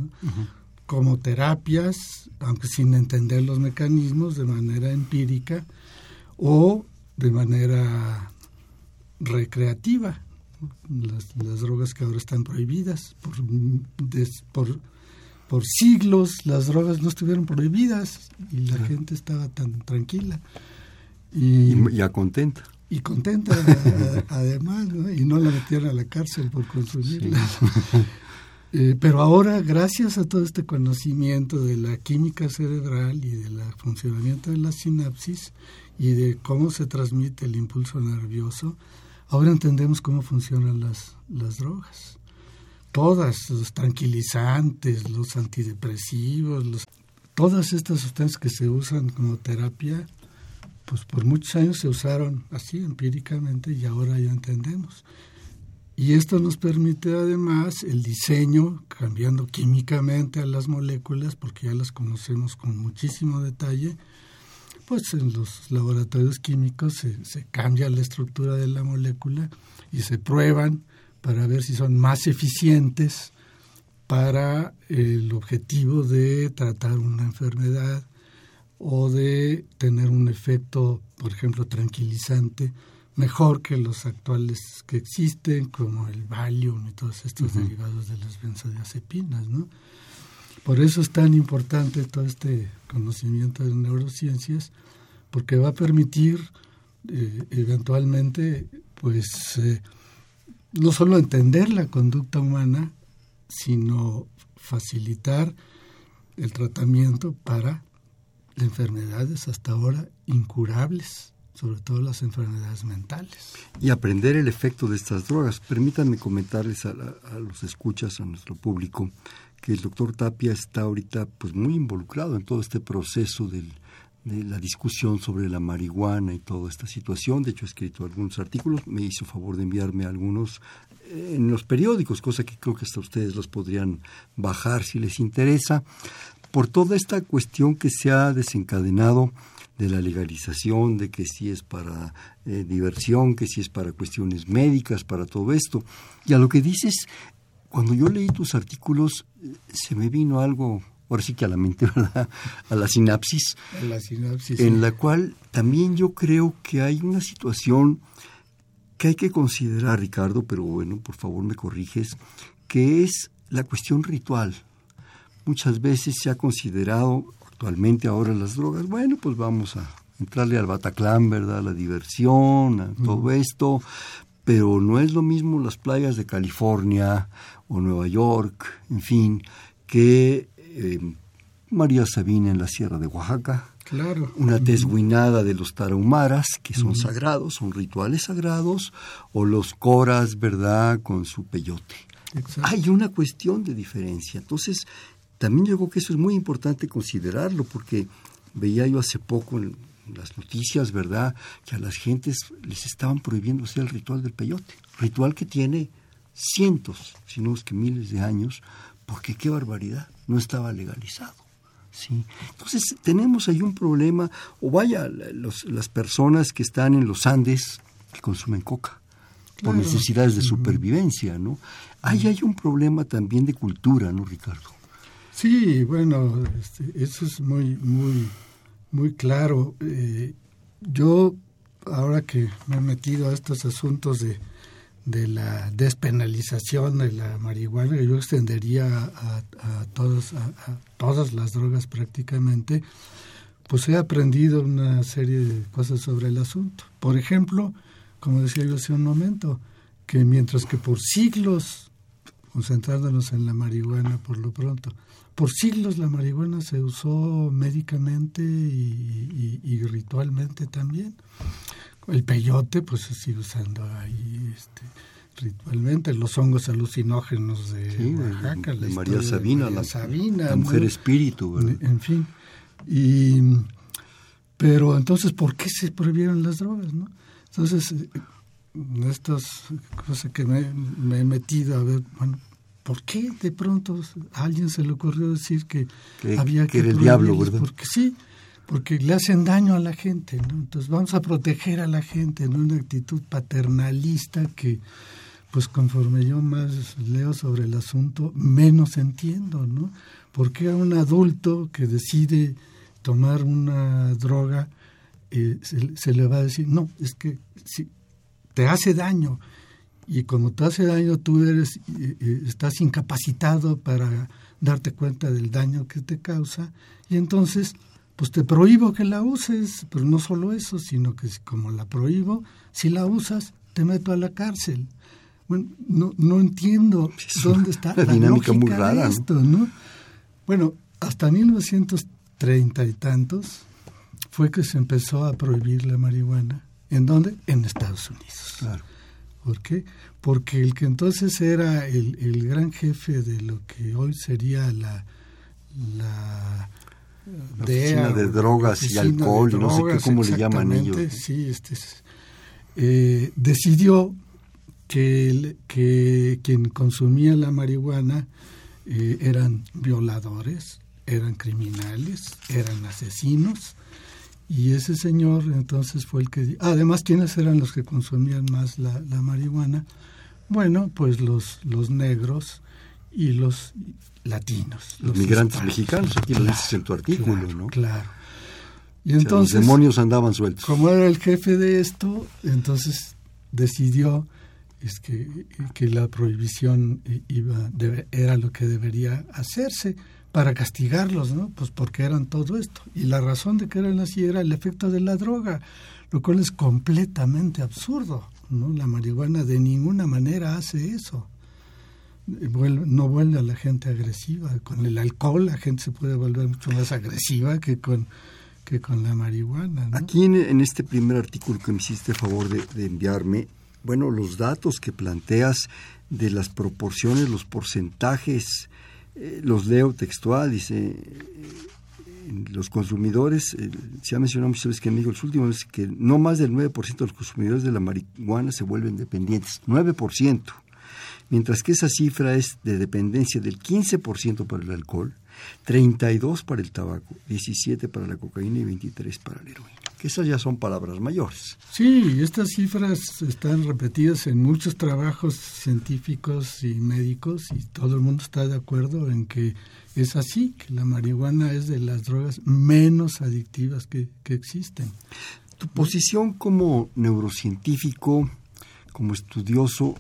como 0.85 1.21
terapias, 1.21 2.29
aunque 2.39 2.69
sin 2.69 2.93
entender 2.93 3.45
los 3.45 3.59
mecanismos 3.59 4.37
de 4.37 4.45
manera 4.45 4.93
empírica, 4.93 5.65
o 6.37 6.85
de 7.17 7.31
manera 7.31 8.31
recreativa. 9.21 10.21
Las, 10.89 11.35
las 11.37 11.61
drogas 11.61 11.95
que 11.95 12.05
ahora 12.05 12.17
están 12.17 12.45
prohibidas. 12.45 13.17
Por, 13.21 13.35
por, 14.53 14.79
por 15.49 15.65
siglos 15.65 16.47
las 16.47 16.69
drogas 16.69 17.03
no 17.03 17.09
estuvieron 17.09 17.45
prohibidas 17.45 18.31
y 18.53 18.69
la 18.69 18.79
gente 18.79 19.15
estaba 19.15 19.49
tan 19.49 19.81
tranquila. 19.81 20.41
Y, 21.33 21.75
ya 21.93 22.11
contenta. 22.11 22.63
y 22.89 23.01
contenta 23.01 23.57
además 24.29 24.89
y 25.17 25.25
no 25.25 25.39
la 25.39 25.51
metieron 25.51 25.89
a 25.89 25.93
la 25.93 26.05
cárcel 26.05 26.51
por 26.51 26.67
consumirla 26.67 27.39
eh, 28.73 28.97
pero 28.99 29.21
ahora 29.21 29.61
gracias 29.61 30.19
a 30.19 30.25
todo 30.25 30.43
este 30.43 30.67
conocimiento 30.67 31.65
de 31.65 31.77
la 31.77 31.99
química 31.99 32.49
cerebral 32.49 33.25
y 33.25 33.31
del 33.31 33.61
funcionamiento 33.77 34.51
de 34.51 34.57
la 34.57 34.73
sinapsis 34.73 35.53
y 36.01 36.13
de 36.13 36.39
cómo 36.43 36.71
se 36.71 36.87
transmite 36.87 37.45
el 37.45 37.57
impulso 37.57 38.01
nervioso, 38.01 38.77
ahora 39.31 39.51
entendemos 39.51 40.01
cómo 40.01 40.23
funcionan 40.23 40.81
las, 40.81 41.17
las 41.29 41.59
drogas. 41.59 42.19
Todas, 42.93 43.49
los 43.51 43.73
tranquilizantes, 43.73 45.09
los 45.09 45.37
antidepresivos, 45.37 46.67
los, 46.67 46.85
todas 47.35 47.73
estas 47.73 48.01
sustancias 48.01 48.39
que 48.39 48.51
se 48.51 48.69
usan 48.69 49.09
como 49.11 49.37
terapia, 49.37 50.05
pues 50.85 51.05
por 51.05 51.25
muchos 51.25 51.55
años 51.55 51.79
se 51.79 51.89
usaron 51.89 52.45
así 52.51 52.79
empíricamente 52.79 53.73
y 53.73 53.87
ahora 53.87 54.19
ya 54.19 54.31
entendemos. 54.31 55.05
Y 55.95 56.15
esto 56.15 56.41
nos 56.41 56.57
permite 56.57 57.15
además 57.15 57.85
el 57.85 58.03
diseño, 58.03 58.83
cambiando 58.89 59.47
químicamente 59.47 60.41
a 60.41 60.47
las 60.47 60.67
moléculas, 60.67 61.37
porque 61.37 61.67
ya 61.67 61.75
las 61.75 61.93
conocemos 61.93 62.57
con 62.57 62.77
muchísimo 62.77 63.41
detalle, 63.41 63.97
pues 64.91 65.15
en 65.15 65.33
los 65.33 65.71
laboratorios 65.71 66.41
químicos 66.41 66.95
se, 66.95 67.47
cambia 67.53 67.89
la 67.89 68.01
estructura 68.01 68.57
de 68.57 68.67
la 68.67 68.83
molécula 68.83 69.49
y 69.93 70.03
se 70.03 70.19
prueban 70.19 70.83
para 71.21 71.47
ver 71.47 71.63
si 71.63 71.77
son 71.77 71.97
más 71.97 72.27
eficientes 72.27 73.33
para 74.09 74.75
el 74.89 75.33
objetivo 75.33 76.03
de 76.03 76.51
tratar 76.51 76.99
una 76.99 77.23
enfermedad 77.23 78.05
o 78.79 79.09
de 79.11 79.65
tener 79.79 80.11
un 80.11 80.29
efecto, 80.29 81.01
por 81.19 81.31
ejemplo, 81.31 81.69
tranquilizante 81.69 82.73
mejor 83.15 83.63
que 83.63 83.77
los 83.77 84.07
actuales 84.07 84.83
que 84.89 84.97
existen, 84.97 85.67
como 85.67 86.09
el 86.09 86.25
Valium 86.25 86.89
y 86.89 86.93
todos 86.95 87.25
estos 87.27 87.55
derivados 87.55 88.09
de 88.09 88.19
las 88.19 88.43
benzodiazepinas, 88.43 89.47
¿no? 89.47 89.69
Por 90.65 90.81
eso 90.81 91.01
es 91.01 91.11
tan 91.11 91.35
importante 91.35 92.05
todo 92.05 92.25
este 92.25 92.71
conocimiento 92.89 93.65
de 93.65 93.75
neurociencias, 93.75 94.73
porque 95.31 95.57
va 95.57 95.69
a 95.69 95.75
permitir 95.75 96.41
eh, 97.09 97.45
eventualmente, 97.51 98.67
pues, 98.95 99.59
eh, 99.59 99.83
no 100.73 100.93
solo 100.93 101.19
entender 101.19 101.73
la 101.73 101.87
conducta 101.87 102.41
humana, 102.41 102.93
sino 103.49 104.27
facilitar 104.57 105.55
el 106.37 106.53
tratamiento 106.53 107.33
para 107.33 107.83
enfermedades 108.57 109.49
hasta 109.49 109.73
ahora 109.73 110.09
incurables, 110.27 111.33
sobre 111.55 111.81
todo 111.81 112.01
las 112.01 112.23
enfermedades 112.23 112.85
mentales. 112.85 113.55
Y 113.81 113.91
aprender 113.91 114.37
el 114.37 114.49
efecto 114.49 114.87
de 114.87 114.97
estas 114.97 115.27
drogas. 115.29 115.61
Permítanme 115.61 116.19
comentarles 116.19 116.87
a, 116.87 116.91
a 116.91 117.39
los 117.39 117.63
escuchas, 117.63 118.21
a 118.21 118.25
nuestro 118.25 118.55
público, 118.55 119.11
que 119.61 119.73
el 119.73 119.81
doctor 119.81 120.15
Tapia 120.15 120.53
está 120.53 120.83
ahorita 120.83 121.27
pues 121.27 121.55
muy 121.55 121.75
involucrado 121.75 122.37
en 122.37 122.45
todo 122.45 122.61
este 122.61 122.81
proceso 122.81 123.47
del, 123.47 123.73
de 124.25 124.45
la 124.45 124.59
discusión 124.59 125.19
sobre 125.19 125.49
la 125.49 125.61
marihuana 125.61 126.35
y 126.35 126.39
toda 126.39 126.69
esta 126.69 126.87
situación. 126.87 127.43
De 127.43 127.53
hecho, 127.53 127.65
ha 127.65 127.69
escrito 127.69 128.05
algunos 128.05 128.39
artículos, 128.39 128.87
me 128.87 129.03
hizo 129.03 129.25
favor 129.25 129.57
de 129.57 129.63
enviarme 129.63 130.05
algunos 130.05 130.61
eh, 131.07 131.35
en 131.37 131.51
los 131.51 131.65
periódicos, 131.65 132.21
cosa 132.21 132.45
que 132.45 132.59
creo 132.59 132.75
que 132.75 132.85
hasta 132.85 133.01
ustedes 133.01 133.35
los 133.35 133.49
podrían 133.49 134.01
bajar 134.37 134.85
si 134.85 134.99
les 134.99 135.21
interesa, 135.21 135.83
por 136.51 136.69
toda 136.69 136.97
esta 136.97 137.21
cuestión 137.21 137.77
que 137.77 137.91
se 137.91 138.11
ha 138.11 138.33
desencadenado 138.33 139.33
de 139.79 139.89
la 139.89 140.03
legalización, 140.03 140.99
de 140.99 141.11
que 141.11 141.25
si 141.25 141.49
es 141.49 141.63
para 141.63 142.13
eh, 142.45 142.65
diversión, 142.69 143.35
que 143.35 143.47
si 143.47 143.63
es 143.63 143.71
para 143.71 143.93
cuestiones 143.93 144.47
médicas, 144.47 145.05
para 145.05 145.25
todo 145.25 145.53
esto. 145.53 145.83
Y 146.27 146.35
a 146.35 146.39
lo 146.39 146.51
que 146.51 146.61
dices, 146.61 147.07
cuando 147.71 147.95
yo 147.95 148.09
leí 148.09 148.27
tus 148.27 148.55
artículos, 148.55 149.25
se 149.73 149.95
me 149.95 150.09
vino 150.09 150.41
algo, 150.41 150.83
ahora 151.09 151.23
sí 151.23 151.35
que 151.35 151.45
a 151.45 151.49
la 151.49 151.57
mente, 151.57 151.87
a 152.69 152.75
la 152.75 152.89
sinapsis, 152.89 153.57
la 153.89 154.01
sinapsis 154.01 154.61
en 154.61 154.81
la 154.81 154.93
cual 154.93 155.37
también 155.53 155.97
yo 155.97 156.13
creo 156.13 156.55
que 156.63 156.83
hay 156.83 157.01
una 157.03 157.21
situación 157.21 158.01
que 158.99 159.09
hay 159.09 159.15
que 159.15 159.31
considerar, 159.31 160.01
Ricardo, 160.01 160.43
pero 160.43 160.65
bueno, 160.65 160.99
por 160.99 161.15
favor 161.15 161.43
me 161.45 161.55
corriges, 161.55 162.17
que 162.67 163.03
es 163.05 163.31
la 163.49 163.65
cuestión 163.65 164.03
ritual. 164.03 164.55
Muchas 165.47 165.81
veces 165.81 166.17
se 166.21 166.29
ha 166.29 166.35
considerado, 166.35 167.25
actualmente 167.47 168.09
ahora 168.09 168.35
las 168.35 168.57
drogas, 168.57 168.87
bueno, 168.87 169.17
pues 169.17 169.37
vamos 169.37 169.77
a 169.77 169.89
entrarle 170.19 170.59
al 170.59 170.67
Bataclan, 170.67 171.31
¿verdad? 171.31 171.59
A 171.59 171.63
la 171.63 171.73
diversión, 171.73 172.81
a 172.81 173.05
todo 173.05 173.31
esto, 173.31 173.81
pero 174.51 174.81
no 174.81 174.99
es 174.99 175.13
lo 175.13 175.23
mismo 175.23 175.61
las 175.61 175.77
playas 175.77 176.17
de 176.17 176.27
California 176.27 177.29
o 177.69 177.81
Nueva 177.81 178.09
York, 178.09 178.67
en 178.91 179.01
fin, 179.01 179.43
que 179.87 180.49
eh, 180.59 180.99
María 181.71 182.05
Sabina 182.05 182.51
en 182.51 182.59
la 182.59 182.67
Sierra 182.67 182.99
de 182.99 183.07
Oaxaca. 183.07 183.69
Claro. 183.85 184.33
Una 184.35 184.59
tesguinada 184.59 185.45
de 185.45 185.55
los 185.55 185.75
tarahumaras, 185.75 186.47
que 186.65 186.75
son 186.75 186.97
sagrados, 186.97 187.55
son 187.55 187.71
rituales 187.71 188.25
sagrados, 188.25 188.93
o 189.33 189.45
los 189.45 189.73
coras, 189.73 190.41
¿verdad?, 190.41 191.01
con 191.01 191.27
su 191.27 191.45
peyote. 191.45 191.95
Hay 192.63 192.89
una 192.89 193.11
cuestión 193.11 193.63
de 193.63 193.75
diferencia. 193.75 194.41
Entonces, 194.41 194.85
también 195.39 195.67
yo 195.67 195.77
creo 195.77 195.91
que 195.91 196.01
eso 196.01 196.13
es 196.13 196.19
muy 196.19 196.35
importante 196.35 196.89
considerarlo, 196.89 197.63
porque 197.63 198.09
veía 198.55 198.85
yo 198.89 198.99
hace 198.99 199.21
poco 199.21 199.59
en 199.59 199.77
las 200.17 200.37
noticias, 200.37 200.93
¿verdad?, 200.93 201.35
que 201.65 201.77
a 201.77 201.79
las 201.79 201.97
gentes 201.97 202.37
les 202.63 202.87
estaban 202.87 203.21
prohibiendo 203.21 203.65
hacer 203.65 203.85
el 203.85 203.89
ritual 203.89 204.23
del 204.23 204.33
peyote. 204.33 204.75
Ritual 204.99 205.35
que 205.35 205.47
tiene 205.47 205.91
cientos, 206.33 207.15
si 207.27 207.41
no 207.41 207.55
es 207.55 207.65
que 207.65 207.75
miles 207.75 208.11
de 208.11 208.21
años, 208.21 208.63
porque 209.07 209.35
qué 209.35 209.51
barbaridad, 209.51 210.09
no 210.27 210.39
estaba 210.39 210.73
legalizado. 210.73 211.35
¿sí? 211.91 212.25
Entonces 212.51 212.97
tenemos 213.03 213.49
ahí 213.49 213.63
un 213.63 213.75
problema, 213.75 214.31
o 214.61 214.71
vaya, 214.71 215.09
las 215.09 215.89
personas 215.89 216.53
que 216.53 216.63
están 216.63 216.95
en 216.95 217.07
los 217.07 217.27
Andes 217.27 217.81
que 218.13 218.21
consumen 218.21 218.61
coca 218.61 219.01
por 219.63 219.75
necesidades 219.75 220.37
de 220.37 220.43
supervivencia, 220.43 221.39
¿no? 221.39 221.59
Ahí 222.03 222.27
hay 222.27 222.39
un 222.43 222.55
problema 222.55 223.05
también 223.05 223.45
de 223.45 223.53
cultura, 223.53 224.11
¿no, 224.11 224.25
Ricardo? 224.25 224.71
Sí, 225.33 225.85
bueno, 225.85 226.43
este, 226.59 226.91
eso 226.95 227.27
es 227.27 227.41
muy, 227.41 227.77
muy, 227.77 228.29
muy 228.93 229.15
claro. 229.15 229.75
Eh, 229.81 230.35
yo, 230.81 231.35
ahora 231.87 232.23
que 232.23 232.49
me 232.67 232.77
he 232.77 232.81
metido 232.81 233.29
a 233.29 233.33
estos 233.33 233.65
asuntos 233.65 234.21
de 234.21 234.39
de 235.05 235.27
la 235.27 235.71
despenalización 235.71 236.99
de 236.99 237.13
la 237.13 237.39
marihuana, 237.39 238.01
yo 238.01 238.17
extendería 238.17 238.87
a, 238.87 239.39
a, 239.39 239.85
todas, 239.93 240.33
a, 240.35 240.79
todas 240.97 241.33
las 241.33 241.53
drogas 241.53 241.87
prácticamente, 241.87 242.83
pues 243.67 243.89
he 243.89 243.97
aprendido 243.97 244.63
una 244.63 245.03
serie 245.03 245.39
de 245.39 245.63
cosas 245.71 246.01
sobre 246.01 246.29
el 246.29 246.39
asunto. 246.39 246.85
Por 246.99 247.17
ejemplo, 247.17 247.73
como 248.19 248.43
decía 248.43 248.65
yo 248.65 248.77
hace 248.77 248.93
un 248.93 249.03
momento, 249.03 249.61
que 250.07 250.25
mientras 250.25 250.67
que 250.67 250.77
por 250.77 251.01
siglos, 251.01 251.91
concentrándonos 252.53 253.33
en 253.33 253.47
la 253.47 253.55
marihuana 253.55 254.19
por 254.19 254.39
lo 254.39 254.51
pronto, 254.51 254.93
por 255.41 255.51
siglos 255.51 255.97
la 255.97 256.07
marihuana 256.07 256.61
se 256.61 256.83
usó 256.83 257.51
médicamente 257.51 258.43
y, 258.43 259.61
y 259.65 259.83
ritualmente 259.85 260.67
también 260.67 261.15
el 262.09 262.25
peyote 262.25 262.83
pues 262.83 263.03
se 263.03 263.15
sigue 263.15 263.39
usando 263.39 263.83
ahí 263.85 264.53
este, 264.55 264.83
ritualmente, 265.37 266.13
los 266.13 266.37
hongos 266.39 266.69
alucinógenos 266.69 267.73
de 267.73 268.17
Oaxaca, 268.17 268.75
de, 268.75 268.89
María 268.91 269.23
Sabina, 269.23 269.71
la, 269.71 270.57
mujer 270.57 270.85
espíritu, 270.85 271.59
En 271.59 272.01
fin. 272.01 272.27
Y, 272.87 273.41
pero 274.59 274.97
entonces, 274.97 275.33
¿por 275.33 275.57
qué 275.57 275.69
se 275.69 275.91
prohibieron 275.91 276.43
las 276.43 276.59
drogas? 276.59 276.93
¿no? 276.93 277.09
Entonces, 277.47 277.93
eh, 277.93 278.11
estas 279.09 279.65
cosas 280.07 280.31
que 280.33 280.45
me, 280.45 280.61
he 281.19 281.25
metido 281.25 281.79
a 281.79 281.85
ver, 281.85 282.03
bueno, 282.19 282.39
¿por 282.83 283.03
qué 283.03 283.31
de 283.41 283.53
pronto 283.53 284.01
a 284.33 284.45
alguien 284.45 284.69
se 284.71 284.83
le 284.83 284.93
ocurrió 284.93 285.33
decir 285.33 285.67
que, 285.67 285.87
había 286.39 286.67
que... 286.67 286.73
Que 286.73 286.79
era 286.81 286.91
el 286.91 286.99
diablo, 286.99 287.37
¿verdad? 287.39 287.61
Porque 287.61 287.85
sí, 287.85 288.17
porque 288.67 288.99
le 288.99 289.15
hacen 289.15 289.45
daño 289.45 289.75
a 289.75 289.81
la 289.81 289.93
gente, 289.93 290.37
¿no? 290.37 290.55
Entonces 290.55 290.89
vamos 290.89 291.15
a 291.15 291.21
proteger 291.21 291.81
a 291.81 291.87
la 291.87 292.03
gente 292.03 292.45
en 292.45 292.55
una 292.55 292.77
actitud 292.77 293.23
paternalista 293.29 294.47
que, 294.55 294.81
pues 295.51 295.69
conforme 295.69 296.25
yo 296.25 296.41
más 296.41 296.97
leo 296.99 297.33
sobre 297.33 297.65
el 297.65 297.75
asunto, 297.75 298.33
menos 298.35 298.97
entiendo, 298.97 299.67
¿no? 299.67 299.91
Porque 300.33 300.71
a 300.71 300.77
un 300.77 300.93
adulto 300.93 301.69
que 301.73 301.87
decide 301.87 302.55
tomar 303.03 303.43
una 303.43 304.15
droga 304.15 304.69
eh, 305.31 305.59
se, 305.63 306.13
le 306.13 306.27
va 306.27 306.39
a 306.39 306.43
decir, 306.43 306.67
no, 306.67 306.89
es 306.99 307.15
que 307.15 307.39
si 307.65 307.89
te 308.53 308.67
hace 308.67 308.95
daño 308.95 309.39
y 310.13 310.25
como 310.25 310.51
te 310.51 310.65
hace 310.65 310.87
daño 310.87 311.19
tú 311.19 311.45
eres, 311.45 311.77
eh, 312.01 312.17
eh, 312.19 312.43
estás 312.45 312.81
incapacitado 312.81 313.77
para 313.79 314.29
darte 314.61 314.91
cuenta 314.91 315.31
del 315.31 315.53
daño 315.53 315.87
que 315.87 316.01
te 316.01 316.19
causa 316.19 316.73
y 317.09 317.17
entonces 317.17 317.75
pues 318.17 318.33
te 318.33 318.43
prohíbo 318.43 318.93
que 318.93 319.05
la 319.05 319.23
uses, 319.23 319.87
pero 319.89 320.05
no 320.05 320.19
solo 320.19 320.53
eso, 320.53 320.81
sino 320.81 321.15
que 321.15 321.29
como 321.45 321.71
la 321.71 321.85
prohíbo, 321.85 322.43
si 322.73 322.91
la 322.91 323.07
usas, 323.07 323.55
te 323.73 323.85
meto 323.85 324.11
a 324.11 324.17
la 324.17 324.31
cárcel. 324.31 324.89
Bueno, 325.47 325.71
no, 325.87 326.13
no 326.19 326.41
entiendo 326.41 327.13
dónde 327.45 327.71
está 327.71 327.95
la 327.97 328.05
dinámica 328.05 328.53
muy 328.53 328.69
rara, 328.69 329.05
de 329.05 329.11
esto, 329.11 329.35
¿no? 329.35 329.69
Bueno, 330.45 330.75
hasta 330.99 331.31
1930 331.31 332.85
y 332.85 332.93
tantos 332.95 333.61
fue 334.33 334.51
que 334.51 334.65
se 334.65 334.77
empezó 334.77 335.25
a 335.25 335.35
prohibir 335.35 335.87
la 335.87 335.97
marihuana. 335.97 336.67
¿En 336.91 337.07
dónde? 337.07 337.37
En 337.47 337.65
Estados 337.65 338.11
Unidos. 338.11 338.57
Claro. 338.59 338.85
¿Por 339.45 339.61
qué? 339.63 339.85
Porque 340.21 340.61
el 340.61 340.75
que 340.75 340.85
entonces 340.85 341.41
era 341.41 341.87
el, 341.87 342.19
el 342.21 342.47
gran 342.47 342.73
jefe 342.73 343.23
de 343.23 343.41
lo 343.41 343.61
que 343.67 343.95
hoy 343.95 344.13
sería 344.15 344.71
la, 344.73 345.05
la 345.97 346.69
oficina 347.63 348.11
de 348.11 348.29
drogas 348.29 348.83
y 348.83 348.99
alcohol, 348.99 349.59
no 349.59 349.71
sé 349.75 349.83
qué, 349.93 350.03
cómo 350.03 350.23
le 350.23 350.37
llaman 350.37 350.73
ellos. 350.73 350.97
Sí, 351.13 351.49
este 351.49 351.75
eh, 352.77 353.33
decidió 353.37 354.15
que, 354.89 355.57
que 355.67 356.41
quien 356.43 356.69
consumía 356.69 357.35
la 357.37 357.51
marihuana 357.51 358.27
eh, 358.87 359.19
eran 359.21 359.65
violadores, 359.73 360.81
eran 361.07 361.35
criminales, 361.35 362.37
eran 362.49 362.85
asesinos. 362.87 363.77
Y 364.51 364.73
ese 364.73 364.97
señor 364.97 365.45
entonces 365.45 366.07
fue 366.07 366.23
el 366.23 366.29
que... 366.29 366.57
Además, 366.59 367.05
¿quiénes 367.05 367.39
eran 367.39 367.61
los 367.61 367.73
que 367.73 367.85
consumían 367.85 368.47
más 368.51 368.81
la, 368.81 369.01
la 369.09 369.23
marihuana? 369.23 369.87
Bueno, 370.49 370.91
pues 370.93 371.21
los, 371.21 371.61
los 371.63 371.89
negros 371.89 372.61
y 373.13 373.33
los 373.35 373.75
latinos. 374.25 374.97
Los, 374.99 375.17
migrantes 375.17 375.63
mexicanos, 375.63 376.17
aquí 376.17 376.35
lo 376.35 376.45
dices 376.45 376.73
en 376.73 376.83
tu 376.83 376.93
artículo, 376.93 377.47
¿no? 377.55 377.69
Claro. 377.69 378.11
Y 379.05 379.13
entonces, 379.13 379.55
los 379.55 379.63
demonios 379.63 379.99
andaban 379.99 380.35
sueltos. 380.35 380.65
Como 380.65 380.89
era 380.89 381.07
el 381.07 381.19
jefe 381.19 381.57
de 381.57 381.79
esto, 381.79 382.27
entonces 382.43 383.15
decidió 383.53 384.27
es 384.81 384.99
que, 384.99 385.47
que 385.75 385.89
la 385.89 386.09
prohibición 386.09 387.03
iba 387.29 387.71
era 388.11 388.37
lo 388.37 388.51
que 388.51 388.67
debería 388.67 389.25
hacerse 389.33 389.95
para 390.33 390.55
castigarlos, 390.55 391.33
¿no? 391.33 391.51
Pues 391.51 391.71
porque 391.71 392.05
eran 392.05 392.27
todo 392.27 392.57
esto. 392.57 392.83
Y 392.95 393.05
la 393.05 393.21
razón 393.21 393.59
de 393.59 393.69
que 393.69 393.81
eran 393.81 394.01
así 394.01 394.25
era 394.25 394.41
el 394.41 394.53
efecto 394.53 394.91
de 394.91 395.01
la 395.01 395.17
droga, 395.17 395.61
lo 396.11 396.23
cual 396.23 396.39
es 396.39 396.51
completamente 396.51 397.63
absurdo, 397.63 398.29
¿no? 398.49 398.69
La 398.71 398.87
marihuana 398.87 399.45
de 399.45 399.59
ninguna 399.59 400.07
manera 400.07 400.57
hace 400.57 400.91
eso 400.91 401.27
no 402.27 403.09
vuelve 403.09 403.39
a 403.39 403.43
la 403.43 403.57
gente 403.57 403.89
agresiva. 403.89 404.51
Con 404.63 404.87
el 404.87 404.99
alcohol 404.99 405.47
la 405.47 405.57
gente 405.57 405.85
se 405.85 405.93
puede 405.93 406.15
volver 406.15 406.49
mucho 406.49 406.71
más 406.71 406.93
agresiva 406.93 407.59
que 407.59 407.79
con, 407.79 408.07
que 408.65 408.81
con 408.81 409.03
la 409.03 409.15
marihuana. 409.15 409.91
Aquí 409.93 410.25
en, 410.25 410.61
este 410.61 410.85
primer 410.85 411.17
artículo 411.17 411.59
que 411.59 411.73
me 411.73 411.79
hiciste 411.79 412.15
favor 412.15 412.49
de, 412.49 412.87
enviarme, 412.87 413.49
bueno, 413.83 414.11
los 414.11 414.37
datos 414.37 414.81
que 414.81 414.93
planteas 414.93 415.69
de 416.11 416.31
las 416.31 416.49
proporciones, 416.49 417.29
los 417.29 417.45
porcentajes, 417.45 418.45
eh, 418.45 418.70
los 419.43 419.67
leo 419.67 419.93
textual, 419.93 420.51
dice, 420.51 420.79
eh, 420.79 422.45
los 422.51 422.71
consumidores, 422.71 423.55
eh, 423.59 423.71
se 424.03 424.17
ha 424.17 424.19
mencionado 424.19 424.49
muchas 424.49 424.67
veces 424.67 424.81
que 424.81 424.91
México 424.91 425.11
los 425.11 425.25
últimos 425.25 425.65
que 425.65 425.87
no 425.87 426.19
más 426.19 426.39
del 426.39 426.53
9% 426.53 427.05
de 427.05 427.07
los 427.07 427.17
consumidores 427.17 427.63
de 427.63 427.73
la 427.73 427.81
marihuana 427.81 428.53
se 428.53 428.65
vuelven 428.65 428.97
dependientes, 428.97 429.61
9% 429.67 430.43
mientras 431.31 431.63
que 431.63 431.73
esa 431.73 431.89
cifra 431.89 432.35
es 432.35 432.59
de 432.63 432.77
dependencia 432.77 433.41
del 433.41 433.59
15% 433.59 434.47
para 434.47 434.63
el 434.63 434.71
alcohol, 434.73 435.15
32 435.65 436.43
para 436.43 436.61
el 436.61 436.71
tabaco, 436.71 437.17
17 437.29 437.89
para 437.89 438.07
la 438.07 438.17
cocaína 438.17 438.59
y 438.59 438.65
23 438.65 439.19
para 439.21 439.43
la 439.43 439.51
heroína. 439.51 439.80
Que 440.01 440.09
esas 440.09 440.27
ya 440.27 440.39
son 440.39 440.57
palabras 440.57 440.99
mayores. 440.99 441.59
Sí, 441.71 442.21
estas 442.23 442.49
cifras 442.57 443.21
están 443.21 443.65
repetidas 443.65 444.27
en 444.29 444.43
muchos 444.43 444.77
trabajos 444.79 445.35
científicos 445.35 446.65
y 446.65 446.75
médicos 446.77 447.49
y 447.55 447.65
todo 447.65 447.97
el 447.97 448.01
mundo 448.01 448.23
está 448.23 448.49
de 448.49 448.57
acuerdo 448.57 449.11
en 449.11 449.27
que 449.27 449.55
es 449.95 450.17
así, 450.17 450.55
que 450.57 450.73
la 450.73 450.87
marihuana 450.87 451.53
es 451.53 451.69
de 451.69 451.81
las 451.81 452.05
drogas 452.05 452.41
menos 452.47 453.21
adictivas 453.21 453.87
que, 453.87 454.09
que 454.23 454.33
existen. 454.33 454.91
Tu 455.59 455.69
posición 455.69 456.33
como 456.33 456.89
neurocientífico, 456.95 458.31
como 458.93 459.13
estudioso, 459.13 459.97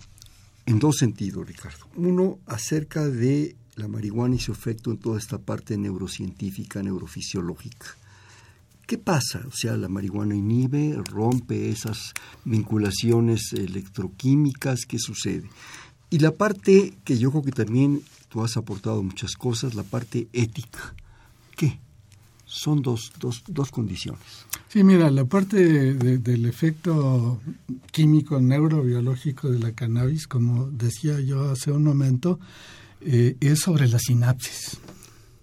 en 0.64 0.78
dos 0.78 0.96
sentidos, 0.96 1.46
Ricardo. 1.46 1.86
Uno, 1.96 2.38
acerca 2.46 3.06
de 3.06 3.54
la 3.76 3.86
marihuana 3.86 4.36
y 4.36 4.38
su 4.38 4.50
efecto 4.52 4.92
en 4.92 4.96
toda 4.96 5.18
esta 5.18 5.36
parte 5.36 5.76
neurocientífica, 5.76 6.82
neurofisiológica. 6.82 7.98
¿Qué 8.90 8.98
pasa? 8.98 9.44
O 9.46 9.52
sea, 9.52 9.76
la 9.76 9.88
marihuana 9.88 10.34
inhibe, 10.34 11.00
rompe 11.04 11.70
esas 11.70 12.12
vinculaciones 12.44 13.52
electroquímicas, 13.52 14.84
¿qué 14.84 14.98
sucede? 14.98 15.48
Y 16.10 16.18
la 16.18 16.32
parte 16.32 16.94
que 17.04 17.16
yo 17.16 17.30
creo 17.30 17.44
que 17.44 17.52
también 17.52 18.02
tú 18.28 18.42
has 18.42 18.56
aportado 18.56 19.00
muchas 19.04 19.36
cosas, 19.36 19.76
la 19.76 19.84
parte 19.84 20.26
ética. 20.32 20.96
¿Qué? 21.56 21.78
Son 22.46 22.82
dos, 22.82 23.12
dos, 23.20 23.44
dos 23.46 23.70
condiciones. 23.70 24.44
Sí, 24.66 24.82
mira, 24.82 25.08
la 25.12 25.24
parte 25.24 25.94
del 25.94 26.46
efecto 26.46 27.40
químico 27.92 28.40
neurobiológico 28.40 29.50
de 29.50 29.60
la 29.60 29.70
cannabis, 29.70 30.26
como 30.26 30.68
decía 30.68 31.20
yo 31.20 31.48
hace 31.48 31.70
un 31.70 31.84
momento, 31.84 32.40
eh, 33.02 33.36
es 33.38 33.60
sobre 33.60 33.86
la 33.86 34.00
sinapsis, 34.00 34.80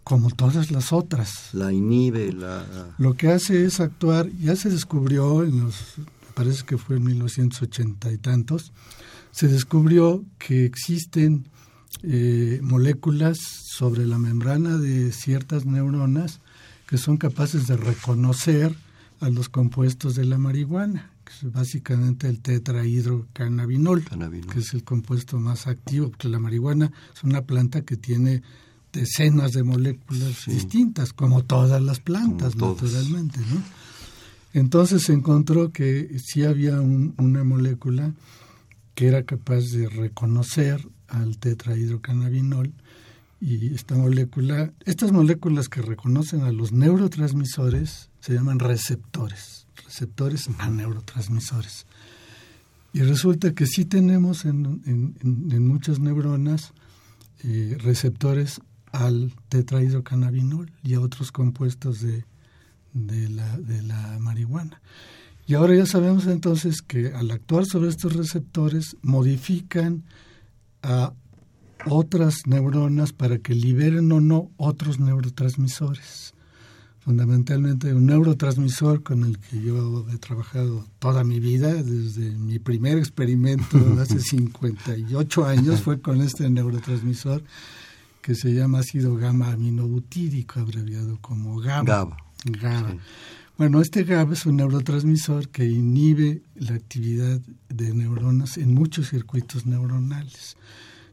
como 0.07 0.29
todas 0.29 0.71
las 0.71 0.93
otras. 0.93 1.49
La 1.51 1.73
inhibe, 1.73 2.31
la... 2.31 2.65
Lo 2.97 3.15
que 3.15 3.27
hace 3.27 3.65
es 3.65 3.81
actuar, 3.81 4.29
ya 4.39 4.55
se 4.55 4.69
descubrió 4.69 5.43
en 5.43 5.59
los, 5.59 5.95
parece 6.33 6.63
que 6.63 6.77
fue 6.77 6.95
en 6.95 7.03
1980 7.03 8.13
y 8.13 8.17
tantos, 8.17 8.71
se 9.31 9.49
descubrió 9.49 10.23
que 10.37 10.63
existen 10.63 11.49
eh, 12.03 12.61
moléculas 12.63 13.37
sobre 13.37 14.07
la 14.07 14.17
membrana 14.17 14.77
de 14.77 15.11
ciertas 15.11 15.65
neuronas 15.65 16.39
que 16.87 16.97
son 16.97 17.17
capaces 17.17 17.67
de 17.67 17.75
reconocer 17.75 18.73
a 19.19 19.29
los 19.29 19.49
compuestos 19.49 20.15
de 20.15 20.23
la 20.23 20.37
marihuana, 20.37 21.11
que 21.25 21.33
es 21.33 21.51
básicamente 21.51 22.29
el 22.29 22.39
tetrahidrocannabinol, 22.39 24.05
que 24.53 24.59
es 24.59 24.73
el 24.73 24.85
compuesto 24.85 25.37
más 25.37 25.67
activo, 25.67 26.11
porque 26.11 26.29
la 26.29 26.39
marihuana 26.39 26.93
es 27.13 27.25
una 27.25 27.41
planta 27.41 27.81
que 27.81 27.97
tiene 27.97 28.41
decenas 28.93 29.53
de 29.53 29.63
moléculas 29.63 30.45
distintas, 30.45 31.13
como 31.13 31.43
todas 31.43 31.81
las 31.81 31.99
plantas, 31.99 32.55
naturalmente. 32.55 33.39
¿no? 33.39 33.61
Entonces 34.53 35.03
se 35.03 35.13
encontró 35.13 35.71
que 35.71 36.17
sí 36.19 36.43
había 36.43 36.81
una 36.81 37.43
molécula 37.43 38.13
que 38.95 39.07
era 39.07 39.23
capaz 39.23 39.65
de 39.71 39.87
reconocer 39.87 40.87
al 41.07 41.37
tetrahidrocannabinol 41.37 42.73
y 43.39 43.75
esta 43.75 43.95
molécula, 43.95 44.73
estas 44.85 45.11
moléculas 45.11 45.69
que 45.69 45.81
reconocen 45.81 46.41
a 46.41 46.51
los 46.51 46.71
neurotransmisores 46.71 48.09
se 48.19 48.33
llaman 48.33 48.57
receptores, 48.59 49.67
receptores 49.85 50.49
a 50.57 50.69
neurotransmisores. 50.69 51.85
Y 52.93 53.01
resulta 53.01 53.53
que 53.53 53.67
sí 53.67 53.85
tenemos 53.85 54.45
en, 54.45 54.81
en, 54.85 55.67
muchas 55.67 55.99
neuronas 55.99 56.73
eh, 57.43 57.77
receptores 57.79 58.59
al 58.97 59.31
tetrahidrocannabinol 59.49 60.71
y 60.83 60.95
a 60.95 61.01
otros 61.01 61.31
compuestos 61.31 62.01
de, 62.01 62.25
de, 62.93 63.29
la, 63.29 63.57
de 63.59 63.83
la 63.83 64.17
marihuana. 64.19 64.81
Y 65.45 65.53
ahora 65.53 65.75
ya 65.75 65.85
sabemos 65.85 66.25
entonces 66.25 66.81
que 66.81 67.13
al 67.13 67.29
actuar 67.29 67.65
sobre 67.65 67.89
estos 67.89 68.15
receptores 68.15 68.97
modifican 69.03 70.03
a 70.81 71.13
otras 71.85 72.47
neuronas 72.47 73.13
para 73.13 73.37
que 73.37 73.53
liberen 73.53 74.11
o 74.11 74.19
no 74.19 74.49
otros 74.57 74.99
neurotransmisores. 74.99 76.33
Fundamentalmente 76.99 77.93
un 77.93 78.07
neurotransmisor 78.07 79.03
con 79.03 79.23
el 79.23 79.37
que 79.37 79.61
yo 79.61 80.09
he 80.09 80.17
trabajado 80.17 80.87
toda 80.97 81.23
mi 81.23 81.39
vida, 81.39 81.71
desde 81.75 82.31
mi 82.31 82.57
primer 82.57 82.97
experimento 82.97 83.77
hace 84.01 84.19
58 84.19 85.45
años 85.45 85.81
fue 85.81 86.01
con 86.01 86.21
este 86.21 86.49
neurotransmisor 86.49 87.43
que 88.27 88.35
se 88.35 88.53
llama 88.53 88.79
ácido 88.79 89.15
gamma 89.15 89.53
aminobutírico, 89.53 90.59
abreviado 90.59 91.17
como 91.21 91.61
GABA. 91.61 92.17
GABA. 92.43 92.97
Bueno, 93.57 93.79
este 93.79 94.03
GABA 94.03 94.33
es 94.33 94.45
un 94.45 94.57
neurotransmisor 94.57 95.47
que 95.47 95.63
inhibe 95.63 96.41
la 96.55 96.75
actividad 96.75 97.39
de 97.69 97.93
neuronas 97.93 98.57
en 98.57 98.73
muchos 98.73 99.11
circuitos 99.11 99.65
neuronales 99.65 100.57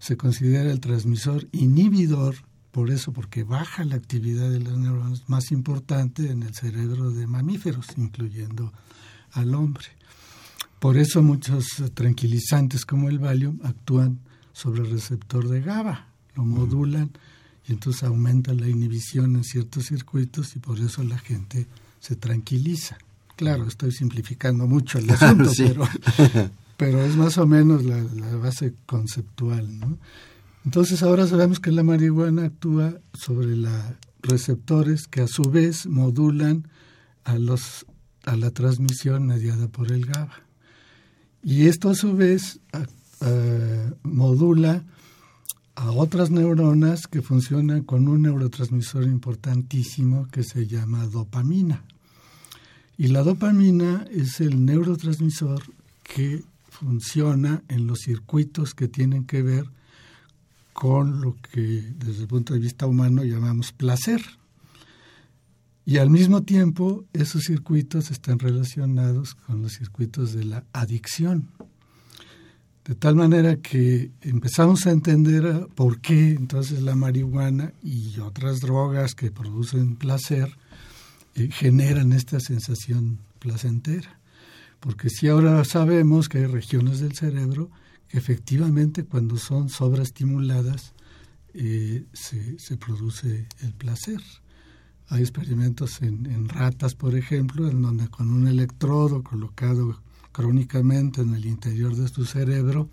se 0.01 0.17
considera 0.17 0.73
el 0.73 0.81
transmisor 0.81 1.47
inhibidor 1.53 2.35
por 2.73 2.91
eso, 2.91 3.13
porque 3.13 3.45
baja 3.45 3.85
la 3.85 3.95
actividad 3.95 4.51
de 4.51 4.59
las 4.59 4.77
neuronas 4.77 5.29
más 5.29 5.53
importante 5.53 6.33
en 6.33 6.43
el 6.43 6.53
cerebro 6.53 7.13
de 7.13 7.29
mamíferos, 7.29 7.87
incluyendo 7.97 8.73
al 9.31 9.55
hombre. 9.55 9.87
Por 10.81 10.97
eso 10.97 11.23
muchos 11.23 11.81
tranquilizantes 11.95 12.85
como 12.85 13.09
el 13.09 13.21
Valium 13.21 13.61
actúan 13.63 14.19
sobre 14.53 14.83
el 14.83 14.91
receptor 14.91 15.49
de 15.49 15.61
GABA, 15.61 16.09
lo 16.37 16.45
modulan 16.45 17.11
y 17.67 17.73
entonces 17.73 18.03
aumenta 18.03 18.53
la 18.53 18.69
inhibición 18.69 19.37
en 19.37 19.45
ciertos 19.45 19.87
circuitos 19.87 20.55
y 20.57 20.59
por 20.59 20.79
eso 20.79 21.03
la 21.03 21.19
gente 21.19 21.67
se 22.01 22.17
tranquiliza. 22.17 22.99
Claro, 23.37 23.67
estoy 23.67 23.93
simplificando 23.93 24.67
mucho 24.67 24.99
el 24.99 25.11
asunto, 25.11 25.51
pero, 25.57 25.89
pero 26.77 27.05
es 27.05 27.17
más 27.17 27.39
o 27.39 27.47
menos 27.47 27.85
la, 27.85 28.03
la 28.03 28.37
base 28.37 28.75
conceptual. 28.87 29.81
¿no? 29.81 29.99
Entonces 30.65 31.03
ahora 31.03 31.27
sabemos 31.27 31.61
que 31.61 31.73
la 31.73 31.83
marihuana 31.83 32.45
actúa 32.45 32.95
sobre 33.13 33.57
los 33.57 33.73
receptores 34.23 35.07
que 35.07 35.23
a 35.23 35.27
su 35.27 35.43
vez 35.43 35.87
modulan 35.87 36.69
a, 37.25 37.39
los, 37.39 37.87
a 38.25 38.37
la 38.37 38.51
transmisión 38.51 39.27
mediada 39.27 39.69
por 39.69 39.91
el 39.91 40.07
GABA. 40.07 40.43
Y 41.43 41.67
esto 41.67 41.91
a 41.91 41.95
su 41.95 42.15
vez 42.15 42.61
modula 44.03 44.85
a 45.77 45.91
otras 45.91 46.31
neuronas 46.31 47.07
que 47.07 47.23
funcionan 47.23 47.83
con 47.83 48.09
un 48.09 48.23
neurotransmisor 48.23 49.05
importantísimo 49.05 50.29
que 50.29 50.45
se 50.45 50.67
llama 50.67 51.07
dopamina. 51.07 51.83
Y 52.97 53.09
la 53.09 53.23
dopamina 53.23 54.07
es 54.11 54.41
el 54.41 54.65
neurotransmisor 54.65 55.63
que 56.03 56.45
funciona 56.71 57.63
en 57.69 57.87
los 57.87 58.01
circuitos 58.01 58.75
que 58.75 58.89
tienen 58.89 59.25
que 59.25 59.43
ver 59.43 59.67
con 60.73 61.21
lo 61.21 61.37
que 61.37 61.93
desde 61.97 62.23
el 62.23 62.29
punto 62.29 62.53
de 62.53 62.61
vista 62.61 62.87
humano 62.87 63.25
llamamos 63.25 63.73
placer. 63.73 64.23
Y 65.87 65.99
al 65.99 66.11
mismo 66.11 66.43
tiempo 66.43 67.05
esos 67.13 67.43
circuitos 67.45 68.11
están 68.11 68.39
relacionados 68.39 69.35
con 69.35 69.63
los 69.63 69.73
circuitos 69.73 70.33
de 70.33 70.45
la 70.45 70.65
adicción. 70.73 71.49
De 72.85 72.95
tal 72.95 73.17
manera 73.17 73.57
que 73.57 74.11
empezamos 74.21 74.87
a 74.87 74.91
entender 74.91 75.69
por 75.75 76.01
qué 76.01 76.33
entonces 76.33 76.83
la 76.83 76.95
marihuana 76.95 77.73
y 77.83 78.19
otras 78.21 78.61
drogas 78.61 79.15
que 79.15 79.31
producen 79.31 79.97
placer 79.97 80.55
eh, 81.35 81.49
generan 81.51 82.13
esta 82.13 82.41
sensación 82.41 83.19
placentera. 83.39 84.21
Porque 84.81 85.09
si 85.09 85.29
ahora 85.29 85.65
sabemos 85.65 86.29
que 86.29 86.39
hay 86.39 86.47
regiones 86.47 87.01
del 87.01 87.15
cerebro 87.15 87.71
efectivamente 88.11 89.05
cuando 89.05 89.39
son 89.39 89.71
sobreestimuladas 89.71 90.93
eh, 91.55 92.05
se, 92.13 92.59
se, 92.59 92.77
produce 92.77 93.47
el 93.63 93.73
placer. 93.73 94.21
Hay 95.09 95.23
experimentos 95.23 96.03
en, 96.03 96.27
en, 96.27 96.49
ratas, 96.49 96.95
por 96.95 97.15
ejemplo, 97.17 97.69
en 97.69 97.81
donde 97.81 98.09
con 98.09 98.31
un 98.31 98.49
electrodo 98.49 99.23
colocado 99.23 100.01
crónicamente 100.35 101.23
en 101.23 101.33
el 101.35 101.47
interior 101.47 101.95
de 101.95 102.09
su 102.09 102.25
cerebro 102.27 102.91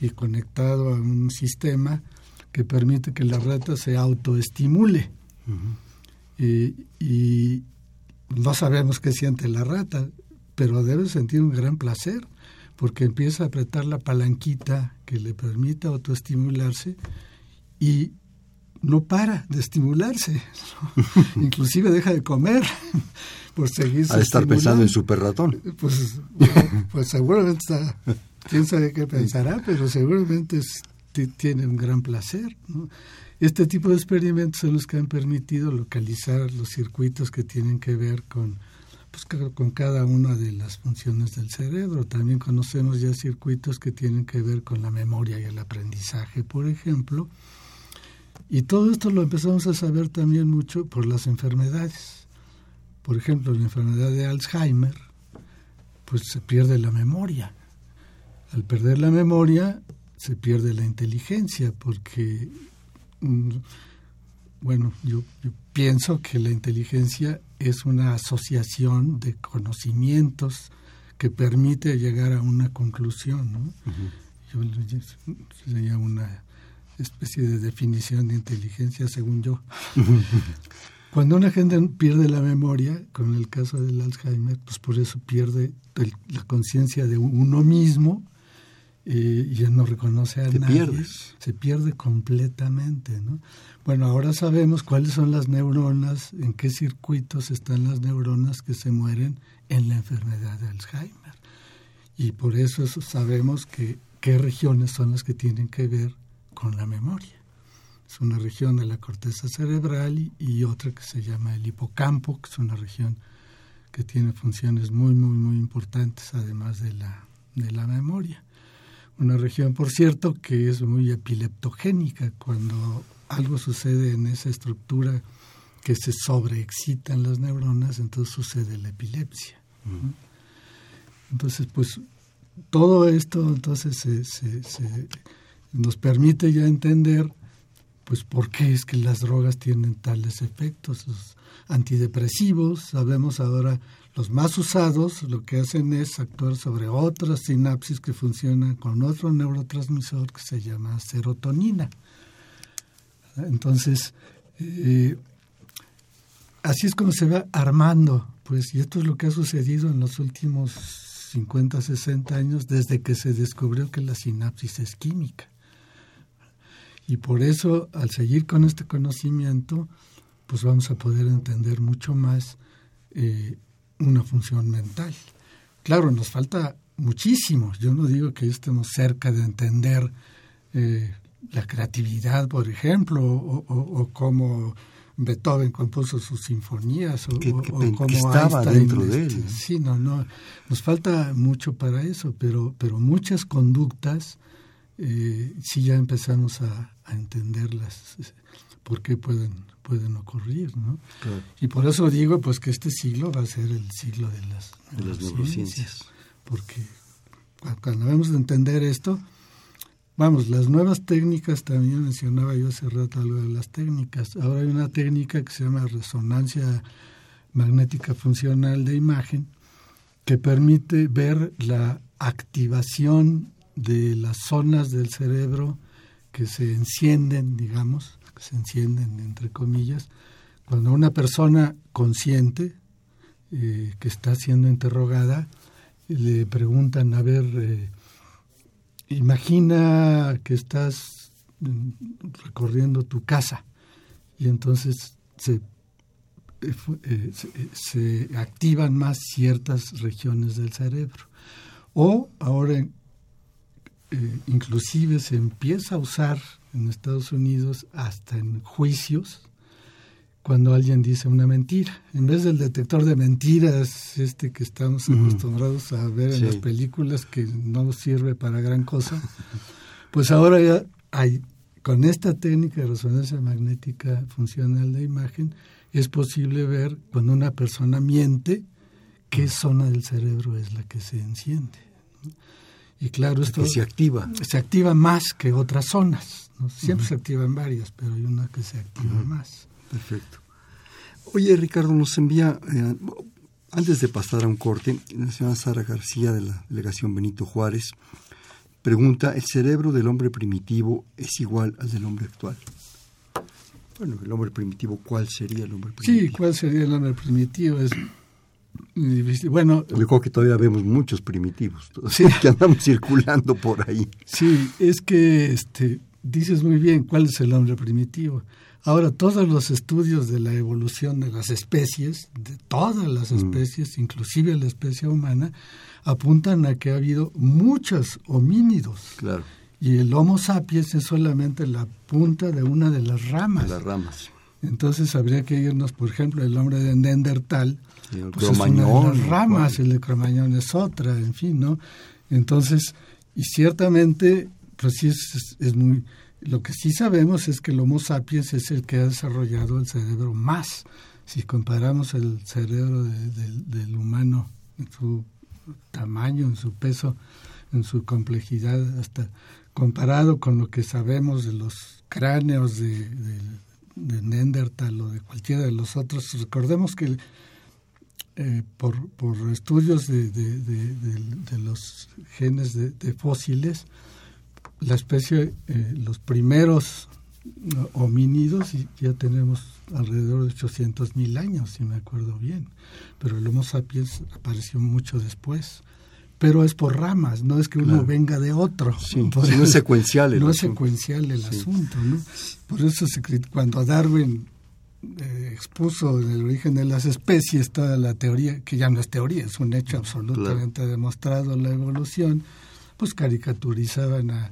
y 0.00 0.10
conectado 0.10 0.88
a 0.88 0.94
un 0.94 1.30
sistema 1.30 2.02
que 2.50 2.64
permite 2.64 3.14
que 3.14 3.24
la 3.24 3.38
rata 3.38 3.76
se 3.76 3.96
autoestimule. 3.96 5.10
y 6.38 7.62
no 8.28 8.54
sabemos 8.54 8.98
qué 8.98 9.12
siente 9.12 9.46
la 9.48 9.62
rata, 9.62 10.08
pero 10.56 10.82
debe 10.82 11.08
sentir 11.08 11.40
un 11.40 11.50
gran 11.50 11.76
placer 11.76 12.26
porque 12.74 13.04
empieza 13.04 13.44
a 13.44 13.46
apretar 13.46 13.84
la 13.84 13.98
palanquita 13.98 14.96
que 15.04 15.20
le 15.20 15.34
permite 15.34 15.86
autoestimularse 15.86 16.96
y 17.78 18.10
no 18.82 19.04
para 19.04 19.46
de 19.48 19.60
estimularse, 19.60 20.42
inclusive 21.36 21.90
deja 21.90 22.12
de 22.12 22.22
comer 22.22 22.62
por 23.54 23.68
seguirse. 23.68 24.14
A 24.14 24.20
estar 24.20 24.46
pensando 24.46 24.82
en 24.82 24.88
super 24.88 25.20
ratón. 25.20 25.60
Pues, 25.78 26.20
pues 26.92 27.08
seguramente 27.08 27.58
está, 27.60 27.96
quién 28.48 28.66
sabe 28.66 28.92
qué 28.92 29.06
pensará, 29.06 29.62
pero 29.64 29.88
seguramente 29.88 30.60
tiene 31.36 31.66
un 31.66 31.76
gran 31.76 32.02
placer. 32.02 32.56
Este 33.38 33.66
tipo 33.66 33.88
de 33.88 33.96
experimentos 33.96 34.60
son 34.60 34.74
los 34.74 34.86
que 34.86 34.96
han 34.96 35.06
permitido 35.06 35.70
localizar 35.72 36.52
los 36.52 36.68
circuitos 36.68 37.30
que 37.30 37.44
tienen 37.44 37.80
que 37.80 37.96
ver 37.96 38.22
con 38.24 38.58
pues, 39.12 39.26
con 39.52 39.70
cada 39.72 40.06
una 40.06 40.34
de 40.34 40.52
las 40.52 40.78
funciones 40.78 41.34
del 41.36 41.50
cerebro. 41.50 42.06
También 42.06 42.38
conocemos 42.38 43.00
ya 43.00 43.12
circuitos 43.12 43.78
que 43.78 43.92
tienen 43.92 44.24
que 44.24 44.40
ver 44.40 44.62
con 44.62 44.80
la 44.80 44.90
memoria 44.90 45.38
y 45.38 45.44
el 45.44 45.58
aprendizaje, 45.58 46.42
por 46.42 46.66
ejemplo. 46.66 47.28
Y 48.48 48.62
todo 48.62 48.90
esto 48.90 49.10
lo 49.10 49.22
empezamos 49.22 49.66
a 49.66 49.74
saber 49.74 50.08
también 50.08 50.48
mucho 50.48 50.86
por 50.86 51.06
las 51.06 51.26
enfermedades. 51.26 52.26
Por 53.02 53.16
ejemplo, 53.16 53.52
la 53.54 53.62
enfermedad 53.62 54.10
de 54.10 54.26
Alzheimer, 54.26 54.94
pues 56.04 56.22
se 56.30 56.40
pierde 56.40 56.78
la 56.78 56.90
memoria. 56.90 57.54
Al 58.52 58.64
perder 58.64 58.98
la 58.98 59.10
memoria, 59.10 59.82
se 60.18 60.36
pierde 60.36 60.74
la 60.74 60.84
inteligencia, 60.84 61.72
porque, 61.72 62.48
mm, 63.20 63.50
bueno, 64.60 64.92
yo, 65.02 65.22
yo 65.42 65.50
pienso 65.72 66.20
que 66.20 66.38
la 66.38 66.50
inteligencia 66.50 67.40
es 67.58 67.84
una 67.84 68.14
asociación 68.14 69.18
de 69.18 69.34
conocimientos 69.36 70.70
que 71.18 71.30
permite 71.30 71.98
llegar 71.98 72.32
a 72.32 72.42
una 72.42 72.72
conclusión. 72.72 73.52
¿no? 73.52 73.72
sería 75.64 75.96
una 75.96 76.42
especie 76.98 77.42
de 77.42 77.58
definición 77.58 78.28
de 78.28 78.34
inteligencia 78.34 79.08
según 79.08 79.42
yo. 79.42 79.62
Cuando 81.12 81.36
una 81.36 81.50
gente 81.50 81.78
pierde 81.98 82.28
la 82.28 82.40
memoria, 82.40 83.04
con 83.12 83.34
el 83.34 83.48
caso 83.50 83.78
del 83.78 84.00
Alzheimer, 84.00 84.58
pues 84.64 84.78
por 84.78 84.98
eso 84.98 85.18
pierde 85.18 85.72
la 86.28 86.42
conciencia 86.44 87.06
de 87.06 87.18
uno 87.18 87.62
mismo 87.62 88.24
y 89.04 89.52
ya 89.54 89.68
no 89.68 89.84
reconoce 89.84 90.40
a 90.40 90.48
nadie. 90.48 91.04
Se 91.38 91.52
pierde 91.52 91.92
completamente, 91.92 93.20
¿no? 93.20 93.40
Bueno, 93.84 94.06
ahora 94.06 94.32
sabemos 94.32 94.82
cuáles 94.82 95.12
son 95.12 95.32
las 95.32 95.48
neuronas, 95.48 96.32
en 96.32 96.54
qué 96.54 96.70
circuitos 96.70 97.50
están 97.50 97.84
las 97.84 98.00
neuronas 98.00 98.62
que 98.62 98.74
se 98.74 98.90
mueren 98.90 99.38
en 99.68 99.88
la 99.88 99.96
enfermedad 99.96 100.58
de 100.60 100.68
Alzheimer. 100.68 101.34
Y 102.16 102.32
por 102.32 102.56
eso 102.56 102.86
sabemos 102.86 103.66
que 103.66 103.98
qué 104.20 104.38
regiones 104.38 104.92
son 104.92 105.10
las 105.10 105.24
que 105.24 105.34
tienen 105.34 105.68
que 105.68 105.88
ver 105.88 106.14
con 106.54 106.76
la 106.76 106.86
memoria. 106.86 107.40
Es 108.08 108.20
una 108.20 108.38
región 108.38 108.76
de 108.76 108.86
la 108.86 108.98
corteza 108.98 109.48
cerebral 109.48 110.18
y, 110.18 110.32
y 110.38 110.64
otra 110.64 110.92
que 110.92 111.02
se 111.02 111.22
llama 111.22 111.54
el 111.54 111.66
hipocampo, 111.66 112.40
que 112.40 112.50
es 112.50 112.58
una 112.58 112.76
región 112.76 113.16
que 113.90 114.04
tiene 114.04 114.32
funciones 114.32 114.90
muy, 114.90 115.14
muy, 115.14 115.36
muy 115.36 115.56
importantes, 115.56 116.34
además 116.34 116.80
de 116.80 116.94
la, 116.94 117.26
de 117.54 117.70
la 117.70 117.86
memoria. 117.86 118.42
Una 119.18 119.36
región, 119.36 119.74
por 119.74 119.90
cierto, 119.90 120.34
que 120.34 120.68
es 120.68 120.80
muy 120.82 121.10
epileptogénica. 121.10 122.32
Cuando 122.38 123.04
algo 123.28 123.58
sucede 123.58 124.12
en 124.12 124.26
esa 124.26 124.48
estructura 124.48 125.22
que 125.82 125.94
se 125.94 126.12
sobreexcitan 126.12 127.22
las 127.22 127.38
neuronas, 127.38 127.98
entonces 127.98 128.34
sucede 128.34 128.78
la 128.78 128.88
epilepsia. 128.88 129.60
Entonces, 131.30 131.66
pues 131.72 132.00
todo 132.70 133.08
esto 133.08 133.48
entonces 133.48 133.96
se, 133.96 134.22
nos 135.72 135.96
permite 135.96 136.52
ya 136.52 136.66
entender 136.66 137.32
pues 138.04 138.24
por 138.24 138.50
qué 138.50 138.72
es 138.72 138.84
que 138.84 138.96
las 138.96 139.20
drogas 139.20 139.58
tienen 139.58 139.94
tales 139.94 140.42
efectos. 140.42 141.06
Los 141.06 141.36
antidepresivos, 141.68 142.80
sabemos 142.80 143.40
ahora 143.40 143.80
los 144.14 144.28
más 144.28 144.58
usados 144.58 145.22
lo 145.22 145.44
que 145.44 145.60
hacen 145.60 145.92
es 145.94 146.18
actuar 146.18 146.56
sobre 146.56 146.88
otras 146.88 147.40
sinapsis 147.46 148.00
que 148.00 148.12
funcionan 148.12 148.76
con 148.76 149.02
otro 149.02 149.32
neurotransmisor 149.32 150.30
que 150.32 150.42
se 150.42 150.60
llama 150.60 151.00
serotonina. 151.00 151.88
Entonces, 153.36 154.12
eh, 154.58 155.16
así 156.62 156.86
es 156.86 156.94
como 156.94 157.12
se 157.12 157.26
va 157.26 157.46
armando, 157.52 158.28
pues, 158.42 158.74
y 158.74 158.80
esto 158.80 158.98
es 158.98 159.06
lo 159.06 159.16
que 159.16 159.28
ha 159.28 159.30
sucedido 159.30 159.88
en 159.88 160.00
los 160.00 160.18
últimos 160.18 160.72
50, 161.30 161.80
60 161.80 162.36
años 162.36 162.66
desde 162.66 163.00
que 163.00 163.14
se 163.14 163.32
descubrió 163.32 163.90
que 163.90 164.02
la 164.02 164.14
sinapsis 164.14 164.78
es 164.78 164.96
química. 164.96 165.51
Y 167.12 167.18
por 167.18 167.42
eso, 167.42 167.90
al 167.92 168.08
seguir 168.08 168.46
con 168.46 168.64
este 168.64 168.86
conocimiento, 168.86 169.86
pues 170.46 170.64
vamos 170.64 170.90
a 170.90 170.94
poder 170.94 171.26
entender 171.26 171.78
mucho 171.78 172.14
más 172.14 172.56
eh, 173.10 173.58
una 173.98 174.22
función 174.22 174.70
mental. 174.70 175.12
Claro, 175.82 176.10
nos 176.10 176.30
falta 176.30 176.74
muchísimo. 176.96 177.74
Yo 177.78 177.92
no 177.92 178.06
digo 178.06 178.32
que 178.32 178.46
estemos 178.46 178.88
cerca 178.94 179.30
de 179.30 179.42
entender 179.42 180.10
eh, 180.72 181.14
la 181.50 181.66
creatividad, 181.66 182.48
por 182.48 182.66
ejemplo, 182.66 183.22
o, 183.22 184.08
cómo 184.14 184.74
Beethoven 185.18 185.70
compuso 185.70 186.18
sus 186.18 186.40
sinfonías, 186.40 187.28
o, 187.28 187.38
cómo 187.94 188.06
estaba 188.08 188.64
dentro 188.64 189.04
de 189.04 189.26
este, 189.26 189.34
él. 189.34 189.48
Sí, 189.50 189.78
no, 189.78 189.98
no, 189.98 190.24
nos 190.70 190.80
falta 190.80 191.34
mucho 191.34 191.74
para 191.74 192.02
eso, 192.04 192.34
pero, 192.38 192.74
pero 192.78 192.98
muchas 192.98 193.44
conductas 193.44 194.38
eh, 195.04 195.52
sí 195.60 195.82
ya 195.82 195.96
empezamos 195.96 196.60
a, 196.62 196.94
entenderlas, 197.10 198.16
por 198.84 199.02
qué 199.02 199.16
pueden, 199.16 199.64
pueden 199.82 200.16
ocurrir, 200.16 200.76
¿no? 200.76 200.98
Y 201.60 201.66
por 201.66 201.86
eso 201.86 202.08
digo 202.08 202.40
pues 202.40 202.60
que 202.60 202.70
este 202.70 202.90
siglo 202.90 203.32
va 203.32 203.42
a 203.42 203.46
ser 203.46 203.64
el 203.64 203.90
siglo 203.90 204.30
de 204.30 204.46
las, 204.46 204.70
de 204.96 205.04
las 205.04 205.20
neurociencias. 205.20 206.04
Porque 206.44 206.86
cuando 207.80 208.06
vamos 208.06 208.30
a 208.30 208.34
entender 208.34 208.84
esto, 208.84 209.18
vamos, 210.16 210.48
las 210.48 210.68
nuevas 210.68 211.04
técnicas, 211.04 211.64
también 211.64 212.04
mencionaba 212.04 212.54
yo 212.54 212.68
hace 212.68 212.88
rato 212.88 213.20
algo 213.20 213.42
de 213.42 213.48
las 213.48 213.68
técnicas. 213.70 214.36
Ahora 214.36 214.60
hay 214.60 214.68
una 214.68 214.88
técnica 214.88 215.42
que 215.42 215.52
se 215.52 215.64
llama 215.64 215.84
resonancia 215.86 216.84
magnética 217.52 218.14
funcional 218.14 218.84
de 218.84 218.94
imagen, 218.94 219.48
que 220.24 220.38
permite 220.38 221.08
ver 221.08 221.52
la 221.58 222.00
activación 222.20 223.52
de 223.76 224.16
las 224.16 224.38
zonas 224.38 224.90
del 224.90 225.08
cerebro 225.10 225.78
que 226.30 226.46
se 226.46 226.72
encienden, 226.72 227.56
digamos, 227.56 228.18
que 228.34 228.42
se 228.42 228.56
encienden 228.56 229.20
entre 229.20 229.50
comillas, 229.50 230.08
cuando 230.64 230.92
una 230.92 231.10
persona 231.10 231.74
consciente 231.92 232.74
eh, 233.50 233.94
que 233.98 234.08
está 234.08 234.34
siendo 234.34 234.68
interrogada 234.68 235.48
le 236.08 236.46
preguntan, 236.46 237.14
a 237.14 237.22
ver, 237.22 237.44
eh, 237.44 237.90
imagina 239.08 240.40
que 240.42 240.54
estás 240.54 241.32
mm, 241.60 241.90
recorriendo 242.44 243.02
tu 243.02 243.24
casa 243.24 243.64
y 244.38 244.48
entonces 244.48 245.16
se 245.36 245.60
eh, 246.62 246.74
eh, 247.04 247.68
se, 247.72 248.30
activan 248.36 248.94
más 248.94 249.18
ciertas 249.18 250.00
regiones 250.00 250.56
del 250.56 250.72
cerebro. 250.72 251.24
O 251.92 252.30
ahora 252.38 252.86
inclusive 254.46 255.18
se 255.18 255.36
empieza 255.36 255.96
a 255.96 255.98
usar 255.98 256.40
en 256.74 256.88
Estados 256.88 257.32
Unidos 257.32 257.86
hasta 257.92 258.38
en 258.38 258.60
juicios 258.62 259.42
cuando 260.42 260.74
alguien 260.74 261.02
dice 261.02 261.28
una 261.28 261.46
mentira. 261.46 262.02
En 262.14 262.26
vez 262.26 262.42
del 262.42 262.58
detector 262.58 263.04
de 263.04 263.16
mentiras, 263.16 264.18
este 264.18 264.50
que 264.50 264.64
estamos 264.64 265.08
acostumbrados 265.08 265.92
a 265.92 266.08
ver 266.08 266.32
en 266.32 266.46
las 266.46 266.56
películas 266.56 267.26
que 267.26 267.44
no 267.44 267.92
sirve 267.92 268.34
para 268.34 268.60
gran 268.60 268.82
cosa, 268.82 269.22
pues 270.10 270.30
ahora 270.30 270.60
ya 270.60 270.84
hay, 271.12 271.42
con 271.82 272.04
esta 272.04 272.34
técnica 272.34 272.80
de 272.80 272.88
resonancia 272.88 273.40
magnética 273.40 274.24
funcional 274.28 274.92
de 274.92 275.04
imagen, 275.04 275.54
es 275.92 276.08
posible 276.08 276.64
ver 276.64 276.98
cuando 277.12 277.32
una 277.32 277.52
persona 277.52 278.00
miente 278.00 278.64
qué 279.30 279.48
zona 279.48 279.90
del 279.90 280.02
cerebro 280.02 280.56
es 280.56 280.72
la 280.74 280.82
que 280.82 281.00
se 281.00 281.20
enciende. 281.20 281.78
Y 283.02 283.10
claro, 283.10 283.42
esto 283.42 283.66
se 283.66 283.82
activa. 283.82 284.30
Se 284.48 284.58
activa 284.58 284.94
más 284.94 285.34
que 285.36 285.52
otras 285.52 285.86
zonas. 285.86 286.52
Siempre 286.72 287.04
se 287.04 287.14
activan 287.14 287.52
varias, 287.52 287.90
pero 287.90 288.14
hay 288.14 288.24
una 288.24 288.46
que 288.46 288.62
se 288.62 288.78
activa 288.78 289.24
más. 289.24 289.66
Perfecto. 289.90 290.38
Oye, 291.34 291.56
Ricardo, 291.56 291.92
nos 291.92 292.16
envía, 292.16 292.60
eh, 292.72 292.94
antes 293.72 293.98
de 293.98 294.06
pasar 294.06 294.44
a 294.44 294.46
un 294.46 294.56
corte, 294.56 295.00
la 295.16 295.32
señora 295.32 295.56
Sara 295.56 295.82
García 295.82 296.30
de 296.30 296.42
la 296.42 296.64
delegación 296.68 297.12
Benito 297.12 297.44
Juárez 297.44 297.90
pregunta, 298.82 299.34
¿el 299.34 299.42
cerebro 299.42 299.90
del 299.90 300.06
hombre 300.06 300.30
primitivo 300.30 301.04
es 301.16 301.40
igual 301.40 301.74
al 301.80 301.90
del 301.90 302.04
hombre 302.04 302.26
actual? 302.26 302.56
Bueno, 303.98 304.16
el 304.24 304.30
hombre 304.30 304.52
primitivo, 304.52 305.00
¿cuál 305.04 305.28
sería 305.28 305.64
el 305.64 305.72
hombre 305.72 305.90
primitivo? 305.90 306.28
Sí, 306.28 306.36
¿cuál 306.36 306.54
sería 306.54 306.84
el 306.84 306.92
hombre 306.92 307.14
primitivo? 307.14 307.80
Es 307.80 307.90
Bueno, 309.48 309.86
yo 309.88 310.06
creo 310.06 310.20
que 310.20 310.30
todavía 310.30 310.56
vemos 310.56 310.84
muchos 310.84 311.20
primitivos, 311.20 311.90
sí. 312.10 312.24
que 312.40 312.48
andamos 312.48 312.82
circulando 312.82 313.54
por 313.54 313.88
ahí. 313.88 314.08
Sí, 314.24 314.70
es 314.78 315.00
que 315.00 315.52
este, 315.52 316.00
dices 316.22 316.62
muy 316.62 316.76
bien 316.76 317.04
cuál 317.04 317.26
es 317.26 317.40
el 317.40 317.52
hombre 317.52 317.76
primitivo. 317.76 318.42
Ahora, 318.84 319.12
todos 319.12 319.48
los 319.48 319.70
estudios 319.70 320.28
de 320.28 320.40
la 320.40 320.52
evolución 320.52 321.20
de 321.20 321.30
las 321.30 321.50
especies, 321.50 322.30
de 322.38 322.56
todas 322.68 323.06
las 323.06 323.30
mm. 323.30 323.36
especies, 323.36 323.96
inclusive 323.96 324.56
la 324.56 324.66
especie 324.66 325.06
humana, 325.06 325.52
apuntan 326.02 326.66
a 326.66 326.74
que 326.74 326.90
ha 326.90 326.96
habido 326.96 327.30
muchos 327.34 328.18
homínidos. 328.26 329.14
Claro 329.16 329.44
y 329.82 329.98
el 329.98 330.14
Homo 330.14 330.38
sapiens 330.38 330.94
es 330.94 331.02
solamente 331.02 331.66
la 331.66 331.88
punta 332.06 332.52
de 332.52 332.62
una 332.62 332.88
de 332.88 333.02
las 333.02 333.30
ramas. 333.30 333.64
De 333.64 333.70
las 333.70 333.82
ramas. 333.82 334.30
Entonces 334.62 335.16
habría 335.16 335.42
que 335.42 335.56
irnos, 335.56 335.90
por 335.90 336.08
ejemplo, 336.08 336.44
el 336.44 336.56
hombre 336.56 336.78
de 336.78 336.94
Neandertal, 336.94 337.80
el 338.12 338.30
pues 338.30 338.48
es 338.48 338.58
una 338.58 338.84
de 338.84 339.18
las 339.18 339.26
ramas, 339.26 339.78
el 339.78 339.90
de 339.90 340.00
Cromañón 340.00 340.54
es 340.56 340.74
otra, 340.74 341.16
en 341.16 341.34
fin, 341.34 341.60
¿no? 341.60 341.78
Entonces, 342.30 342.94
y 343.34 343.42
ciertamente, 343.44 344.48
pues 344.76 344.94
sí 344.98 345.08
es, 345.08 345.56
es, 345.58 345.74
muy... 345.74 346.04
Lo 346.40 346.62
que 346.62 346.72
sí 346.72 346.92
sabemos 346.92 347.48
es 347.48 347.60
que 347.60 347.70
el 347.70 347.80
Homo 347.80 347.98
sapiens 347.98 348.52
es 348.52 348.70
el 348.70 348.84
que 348.84 348.96
ha 348.96 349.08
desarrollado 349.08 349.78
el 349.78 349.86
cerebro 349.86 350.34
más. 350.34 350.84
Si 351.24 351.42
comparamos 351.42 352.14
el 352.14 352.44
cerebro 352.44 353.04
del 353.04 353.94
humano 353.94 354.50
en 354.78 354.90
su 354.90 355.24
tamaño, 355.92 356.46
en 356.46 356.56
su 356.56 356.72
peso, 356.72 357.16
en 357.72 357.84
su 357.84 358.04
complejidad, 358.04 358.98
hasta 358.98 359.30
comparado 359.74 360.38
con 360.38 360.58
lo 360.58 360.68
que 360.68 360.82
sabemos 360.82 361.44
de 361.44 361.52
los 361.52 362.04
cráneos 362.08 362.78
de, 362.78 363.08
de, 363.94 364.22
Neandertal 364.22 365.00
o 365.00 365.08
de 365.08 365.20
cualquiera 365.20 365.62
de 365.62 365.72
los 365.72 365.96
otros, 365.96 366.32
recordemos 366.38 366.96
que 366.96 367.16
eh, 368.36 368.62
por, 368.78 369.08
por, 369.10 369.36
estudios 369.50 370.06
de, 370.06 370.30
de, 370.30 371.58
los 371.58 372.08
genes 372.36 372.74
de, 372.74 373.12
fósiles, 373.12 373.86
la 374.80 374.94
especie, 374.94 375.52
eh, 375.68 375.94
los 375.96 376.18
primeros 376.18 377.08
homínidos, 377.92 378.72
ya 379.00 379.12
tenemos 379.12 379.62
alrededor 379.94 380.42
de 380.42 380.48
800 380.48 381.16
mil 381.16 381.36
años, 381.36 381.70
si 381.70 381.84
me 381.84 381.96
acuerdo 381.96 382.38
bien, 382.38 382.68
pero 383.18 383.36
el 383.36 383.46
Homo 383.46 383.64
sapiens 383.64 384.22
apareció 384.34 384.80
mucho 384.80 385.18
después. 385.18 385.82
Pero 386.38 386.64
es 386.64 386.74
por 386.74 386.98
ramas, 386.98 387.44
no 387.44 387.60
es 387.60 387.68
que 387.68 387.78
uno 387.78 388.04
venga 388.04 388.40
de 388.40 388.52
otro. 388.52 388.98
Sí, 388.98 389.30
no 389.32 389.62
es 389.62 389.70
secuencial 389.70 390.32
el 390.32 390.40
No 390.40 390.50
es 390.50 390.56
secuencial 390.56 391.30
el 391.30 391.44
asunto, 391.44 391.96
¿no? 392.02 392.20
Por 392.66 392.80
eso 392.80 393.06
se, 393.06 393.22
cuando 393.52 393.84
Darwin 393.84 394.48
eh, 395.02 395.50
expuso 395.52 396.20
en 396.20 396.30
el 396.30 396.44
origen 396.44 396.74
de 396.74 396.84
las 396.84 397.04
especies 397.04 397.70
toda 397.70 397.96
la 397.96 398.14
teoría, 398.14 398.60
que 398.60 398.76
ya 398.76 398.88
no 398.88 399.00
es 399.00 399.08
teoría, 399.08 399.44
es 399.44 399.58
un 399.58 399.72
hecho 399.72 399.98
absolutamente 399.98 400.86
demostrado 400.86 401.56
la 401.56 401.70
evolución, 401.70 402.44
pues 402.96 403.12
caricaturizaban 403.12 404.30
a, 404.30 404.48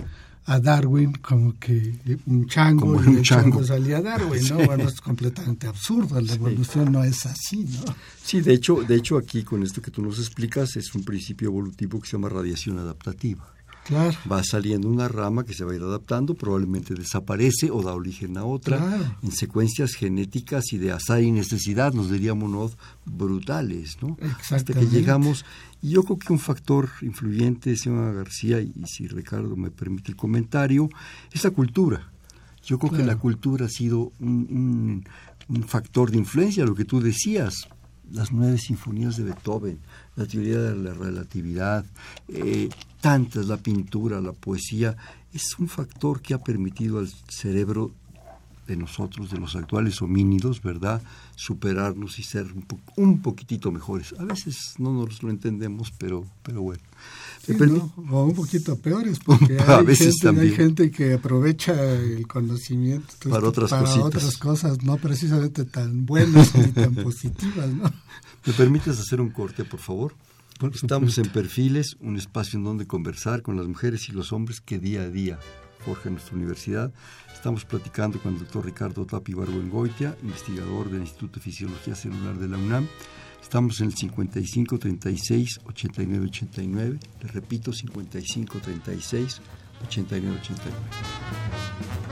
a 0.47 0.59
Darwin 0.59 1.13
como 1.13 1.57
que 1.59 1.95
un 2.27 2.47
chango 2.47 3.01
y 3.01 3.07
un 3.07 3.23
chango 3.23 3.63
salía 3.63 4.03
Darwin, 4.03 4.43
¿no? 4.49 4.67
Bueno, 4.67 4.89
es 4.89 5.01
completamente 5.01 5.69
absurdo, 5.69 6.21
la 6.21 6.35
evolución 6.35 6.91
no 6.91 7.05
es 7.05 7.27
así, 7.27 7.65
¿no? 7.65 7.95
Sí, 8.21 8.41
de 8.41 8.55
hecho, 8.55 8.83
de 8.83 8.97
hecho 8.97 9.17
aquí 9.17 9.45
con 9.45 9.63
esto 9.63 9.81
que 9.81 9.93
tú 9.93 10.03
nos 10.03 10.19
explicas 10.19 10.75
es 10.75 10.93
un 10.97 11.05
principio 11.05 11.49
evolutivo 11.49 12.01
que 12.01 12.09
se 12.09 12.17
llama 12.17 12.29
radiación 12.29 12.79
adaptativa. 12.79 13.47
Claro. 13.91 14.17
Va 14.31 14.45
saliendo 14.45 14.89
una 14.89 15.09
rama 15.09 15.45
que 15.45 15.53
se 15.53 15.65
va 15.65 15.73
a 15.73 15.75
ir 15.75 15.83
adaptando, 15.83 16.35
probablemente 16.35 16.95
desaparece 16.95 17.73
o 17.73 17.83
da 17.83 17.93
origen 17.93 18.37
a 18.37 18.45
otra 18.45 19.17
en 19.21 19.33
secuencias 19.33 19.95
genéticas 19.95 20.73
y 20.73 20.79
de 20.79 20.93
azar 20.93 21.21
y 21.21 21.33
necesidad, 21.33 21.93
nos 21.93 22.09
diríamos 22.09 22.77
brutales, 23.05 23.99
¿no? 24.01 24.17
Hasta 24.49 24.73
que 24.73 24.87
llegamos. 24.87 25.45
Y 25.83 25.91
yo 25.91 26.05
creo 26.05 26.21
que 26.21 26.33
un 26.33 26.39
factor 26.39 26.89
influyente, 27.03 27.77
señora 27.77 28.13
García, 28.13 28.61
y, 28.61 28.73
si 28.87 29.09
Ricardo 29.09 29.57
me 29.57 29.73
permite 29.73 30.13
el 30.13 30.17
comentario, 30.17 30.89
es 31.33 31.43
la 31.43 31.51
cultura. 31.51 32.13
Yo 32.63 32.79
creo 32.79 32.93
que 32.93 33.05
la 33.05 33.17
cultura 33.17 33.67
ha 33.67 33.71
sido 33.71 34.13
un, 34.21 35.05
un 35.49 35.63
factor 35.65 36.13
de 36.13 36.19
influencia, 36.19 36.65
lo 36.65 36.77
que 36.77 36.85
tú 36.85 37.01
decías, 37.01 37.67
las 38.13 38.33
nueve 38.33 38.59
sinfonías 38.59 39.17
de 39.17 39.25
Beethoven, 39.25 39.81
la 40.21 40.27
teoría 40.27 40.59
de 40.59 40.77
la 40.77 40.93
relatividad, 40.93 41.85
eh, 42.29 42.69
tantas, 43.01 43.47
la 43.47 43.57
pintura, 43.57 44.21
la 44.21 44.33
poesía, 44.33 44.95
es 45.33 45.59
un 45.59 45.67
factor 45.67 46.21
que 46.21 46.35
ha 46.35 46.39
permitido 46.39 46.99
al 46.99 47.09
cerebro 47.29 47.93
de 48.67 48.77
nosotros, 48.77 49.31
de 49.31 49.39
los 49.39 49.57
actuales 49.57 50.03
homínidos, 50.03 50.63
¿verdad? 50.63 51.03
Superarnos 51.37 52.19
y 52.19 52.23
ser 52.23 52.53
un, 52.53 52.67
un 52.97 53.23
poquitito 53.23 53.73
mejores. 53.73 54.15
A 54.19 54.25
veces 54.25 54.75
no 54.79 54.93
nos 54.93 55.23
lo 55.23 55.31
entendemos, 55.31 55.91
pero, 55.99 56.27
pero 56.43 56.61
bueno. 56.61 56.83
O 58.11 58.25
un 58.25 58.35
poquito 58.35 58.77
peores, 58.79 59.19
porque 59.25 59.59
hay, 59.59 59.97
gente, 59.97 60.29
hay 60.29 60.51
gente 60.53 60.91
que 60.91 61.15
aprovecha 61.15 61.73
el 61.95 62.27
conocimiento 62.27 63.29
para 63.29 63.49
otras, 63.49 63.71
para 63.71 63.95
otras 64.05 64.37
cosas 64.37 64.83
no 64.83 64.97
precisamente 64.97 65.65
tan 65.65 66.07
buenas 66.07 66.55
ni 66.55 66.69
tan 66.73 66.95
positivas. 66.95 67.69
¿no? 67.69 67.93
¿Me 68.45 68.53
permites 68.53 68.99
hacer 68.99 69.21
un 69.21 69.31
corte, 69.31 69.65
por 69.65 69.81
favor? 69.81 70.15
Estamos 70.75 71.17
en 71.17 71.31
Perfiles, 71.31 71.97
un 72.01 72.17
espacio 72.17 72.59
en 72.59 72.65
donde 72.65 72.87
conversar 72.87 73.41
con 73.41 73.57
las 73.57 73.67
mujeres 73.67 74.09
y 74.11 74.13
los 74.13 74.31
hombres 74.33 74.61
que 74.61 74.79
día 74.79 75.03
a 75.03 75.09
día 75.09 75.39
forja 75.79 76.11
nuestra 76.11 76.37
universidad. 76.37 76.93
Estamos 77.33 77.65
platicando 77.65 78.21
con 78.21 78.35
el 78.35 78.41
doctor 78.41 78.67
Ricardo 78.67 79.07
Tapi 79.07 79.33
Barbuengoitia, 79.33 80.17
investigador 80.23 80.91
del 80.91 81.01
Instituto 81.01 81.37
de 81.37 81.41
Fisiología 81.41 81.95
Celular 81.95 82.39
de 82.39 82.49
la 82.49 82.59
UNAM. 82.59 82.87
Estamos 83.51 83.81
en 83.81 83.89
el 83.89 83.97
55 83.97 84.79
36 84.79 85.61
89 85.65 86.27
89. 86.27 87.01
Le 87.21 87.29
repito, 87.33 87.73
55 87.73 88.61
36 88.61 89.41
89 89.83 90.39
89. 90.41 92.10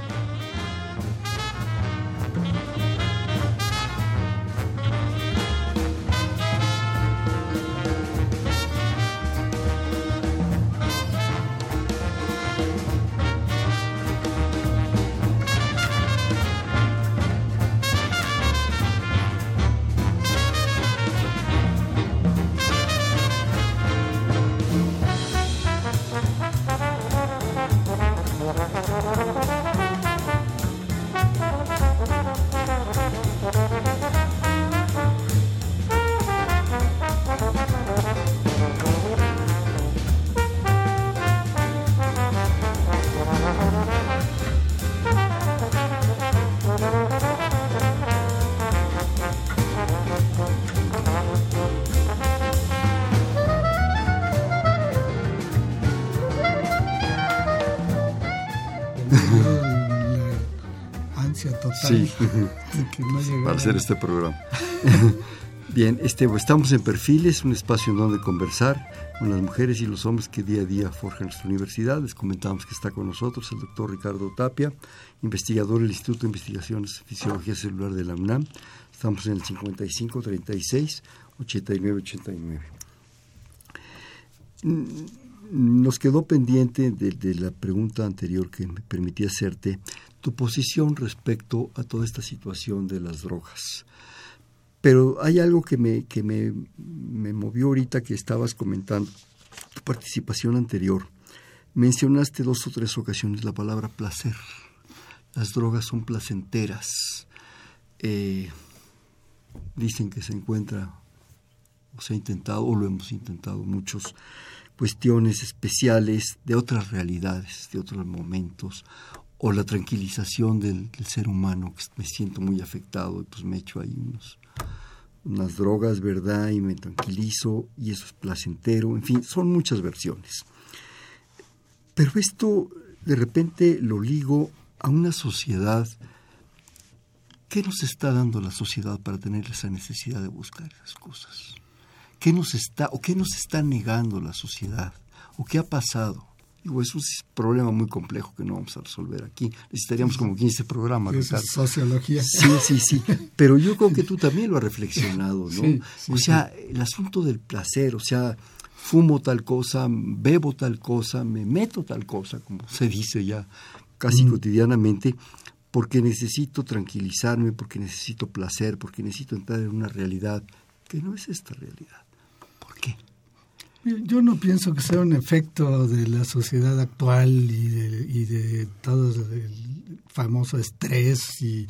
Sí, 61.89 62.11
para 63.45 63.57
hacer 63.57 63.76
este 63.76 63.97
programa. 63.97 64.39
Bien, 65.74 65.99
este, 66.03 66.24
estamos 66.34 66.72
en 66.72 66.80
Perfiles, 66.80 67.45
un 67.45 67.53
espacio 67.53 67.93
en 67.93 67.99
donde 67.99 68.20
conversar 68.20 68.91
con 69.18 69.30
las 69.30 69.41
mujeres 69.41 69.80
y 69.80 69.86
los 69.86 70.07
hombres 70.07 70.28
que 70.28 70.43
día 70.43 70.62
a 70.62 70.64
día 70.64 70.91
forjan 70.91 71.28
nuestra 71.28 71.49
universidad. 71.49 72.01
Les 72.01 72.14
comentamos 72.14 72.64
que 72.64 72.74
está 72.74 72.91
con 72.91 73.07
nosotros 73.07 73.51
el 73.53 73.61
doctor 73.61 73.91
Ricardo 73.91 74.32
Tapia, 74.34 74.72
investigador 75.22 75.80
del 75.80 75.91
Instituto 75.91 76.20
de 76.20 76.28
Investigaciones 76.28 77.03
Fisiología 77.05 77.55
Celular 77.55 77.93
de 77.93 78.05
la 78.05 78.14
UNAM. 78.14 78.45
Estamos 78.93 79.26
en 79.26 79.34
el 79.34 79.43
55 79.43 80.22
36 80.22 81.03
89 81.39 82.01
89. 82.03 82.61
Nos 85.51 85.99
quedó 85.99 86.22
pendiente 86.22 86.91
de 86.91 87.34
la 87.34 87.51
pregunta 87.51 88.05
anterior 88.05 88.51
que 88.51 88.66
me 88.66 88.80
permití 88.80 89.24
hacerte 89.24 89.78
tu 90.21 90.35
posición 90.35 90.97
respecto 90.97 91.71
a 91.75 91.85
toda 91.85 92.05
esta 92.05 92.23
situación 92.23 92.87
de 92.87 93.01
las 93.01 93.23
drogas. 93.23 93.87
Pero 94.81 95.23
hay 95.23 95.41
algo 95.41 95.62
que 95.62 95.77
me, 95.77 96.05
que 96.05 96.23
me, 96.23 96.53
me 96.77 97.33
movió 97.33 97.66
ahorita 97.66 98.03
que 98.03 98.14
estabas 98.14 98.55
comentando, 98.55 99.11
tu 99.75 99.83
participación 99.83 100.57
anterior. 100.57 101.09
Mencionaste 101.75 102.43
dos 102.43 102.66
o 102.66 102.71
tres 102.71 102.97
ocasiones 102.97 103.45
la 103.45 103.53
palabra 103.53 103.89
placer. 103.89 104.35
Las 105.35 105.53
drogas 105.53 105.85
son 105.85 106.05
placenteras. 106.05 107.27
Eh, 107.99 108.51
dicen 109.77 110.11
que 110.11 110.23
se 110.23 110.33
encuentra, 110.33 110.95
o 111.97 112.01
se 112.01 112.14
ha 112.14 112.16
intentado, 112.16 112.64
o 112.64 112.75
lo 112.75 112.87
hemos 112.87 113.12
intentado, 113.12 113.59
muchos 113.59 114.14
cuestiones 114.77 115.43
especiales 115.43 116.39
de 116.45 116.55
otras 116.55 116.91
realidades, 116.93 117.69
de 117.73 117.81
otros 117.81 118.07
momentos, 118.07 118.85
o 119.39 119.53
la 119.53 119.64
tranquilización 119.64 120.59
del, 120.59 120.91
ser 121.07 121.28
humano, 121.28 121.72
que 121.74 121.84
me 121.97 122.05
siento 122.05 122.41
muy 122.41 122.61
afectado, 122.61 123.24
pues 123.24 123.45
me 123.45 123.59
echo 123.59 123.80
ahí 123.80 123.97
unas 125.24 125.57
drogas, 125.57 126.01
¿verdad? 126.01 126.51
Y 126.51 126.61
me 126.61 126.74
tranquilizo 126.74 127.68
y 127.76 127.93
eso 127.93 128.05
es 128.05 128.12
placentero, 128.12 128.97
en 128.97 129.03
fin, 129.03 129.22
son 129.22 129.53
muchas 129.53 129.80
versiones. 129.80 130.45
Pero 131.95 132.12
esto 132.16 132.68
de 133.05 133.16
repente 133.16 133.78
lo 133.80 134.01
ligo 134.01 134.51
a 134.78 134.89
una 134.89 135.12
sociedad. 135.12 135.86
¿Qué 137.49 137.62
nos 137.62 137.82
está 137.82 138.12
dando 138.12 138.41
la 138.41 138.51
sociedad 138.51 139.01
para 139.01 139.18
tener 139.18 139.47
esa 139.51 139.70
necesidad 139.70 140.20
de 140.20 140.28
buscar 140.28 140.68
esas 140.72 140.95
cosas? 140.95 141.55
¿Qué 142.18 142.32
nos 142.32 142.55
está 142.55 142.89
o 142.93 143.01
qué 143.01 143.14
nos 143.14 143.34
está 143.36 143.62
negando 143.62 144.20
la 144.20 144.32
sociedad? 144.32 144.93
¿O 145.36 145.45
qué 145.45 145.59
ha 145.59 145.62
pasado? 145.62 146.28
Digo, 146.63 146.83
es 146.83 146.95
un 146.95 147.03
problema 147.35 147.71
muy 147.71 147.87
complejo 147.87 148.35
que 148.37 148.45
no 148.45 148.55
vamos 148.55 148.77
a 148.77 148.81
resolver 148.81 149.25
aquí. 149.25 149.51
Necesitaríamos 149.71 150.17
como 150.17 150.35
15 150.35 150.65
programas. 150.65 151.15
Es 151.15 151.33
sociología. 151.51 152.23
Sí, 152.23 152.49
sí, 152.63 152.79
sí. 152.79 153.03
Pero 153.37 153.59
yo 153.59 153.77
creo 153.77 153.93
que 153.93 154.03
tú 154.03 154.17
también 154.17 154.51
lo 154.51 154.57
has 154.57 154.65
reflexionado, 154.65 155.49
¿no? 155.51 155.85
o 156.09 156.19
sea, 156.19 156.53
el 156.69 156.81
asunto 156.81 157.23
del 157.23 157.39
placer, 157.39 157.95
o 157.95 158.01
sea, 158.01 158.37
fumo 158.75 159.21
tal 159.21 159.45
cosa, 159.45 159.87
bebo 159.91 160.55
tal 160.55 160.79
cosa, 160.79 161.25
me 161.25 161.45
meto 161.45 161.85
tal 161.85 162.07
cosa, 162.07 162.41
como 162.41 162.67
se 162.69 162.89
dice 162.89 163.25
ya 163.25 163.47
casi 163.99 164.25
mm. 164.25 164.31
cotidianamente, 164.31 165.15
porque 165.71 166.01
necesito 166.01 166.65
tranquilizarme, 166.65 167.53
porque 167.53 167.79
necesito 167.79 168.29
placer, 168.29 168.79
porque 168.79 169.03
necesito 169.03 169.37
entrar 169.37 169.61
en 169.61 169.69
una 169.69 169.89
realidad 169.89 170.43
que 170.89 171.03
no 171.03 171.15
es 171.15 171.29
esta 171.29 171.55
realidad. 171.55 172.08
Yo 174.05 174.22
no 174.22 174.36
pienso 174.36 174.74
que 174.74 174.80
sea 174.80 175.01
un 175.01 175.12
efecto 175.12 175.86
de 175.86 176.09
la 176.09 176.24
sociedad 176.24 176.78
actual 176.80 177.30
y 177.30 177.68
de, 177.68 178.07
y 178.09 178.24
de 178.24 178.66
todo 178.80 179.11
el 179.32 180.01
famoso 180.09 180.59
estrés 180.59 181.41
y, 181.43 181.66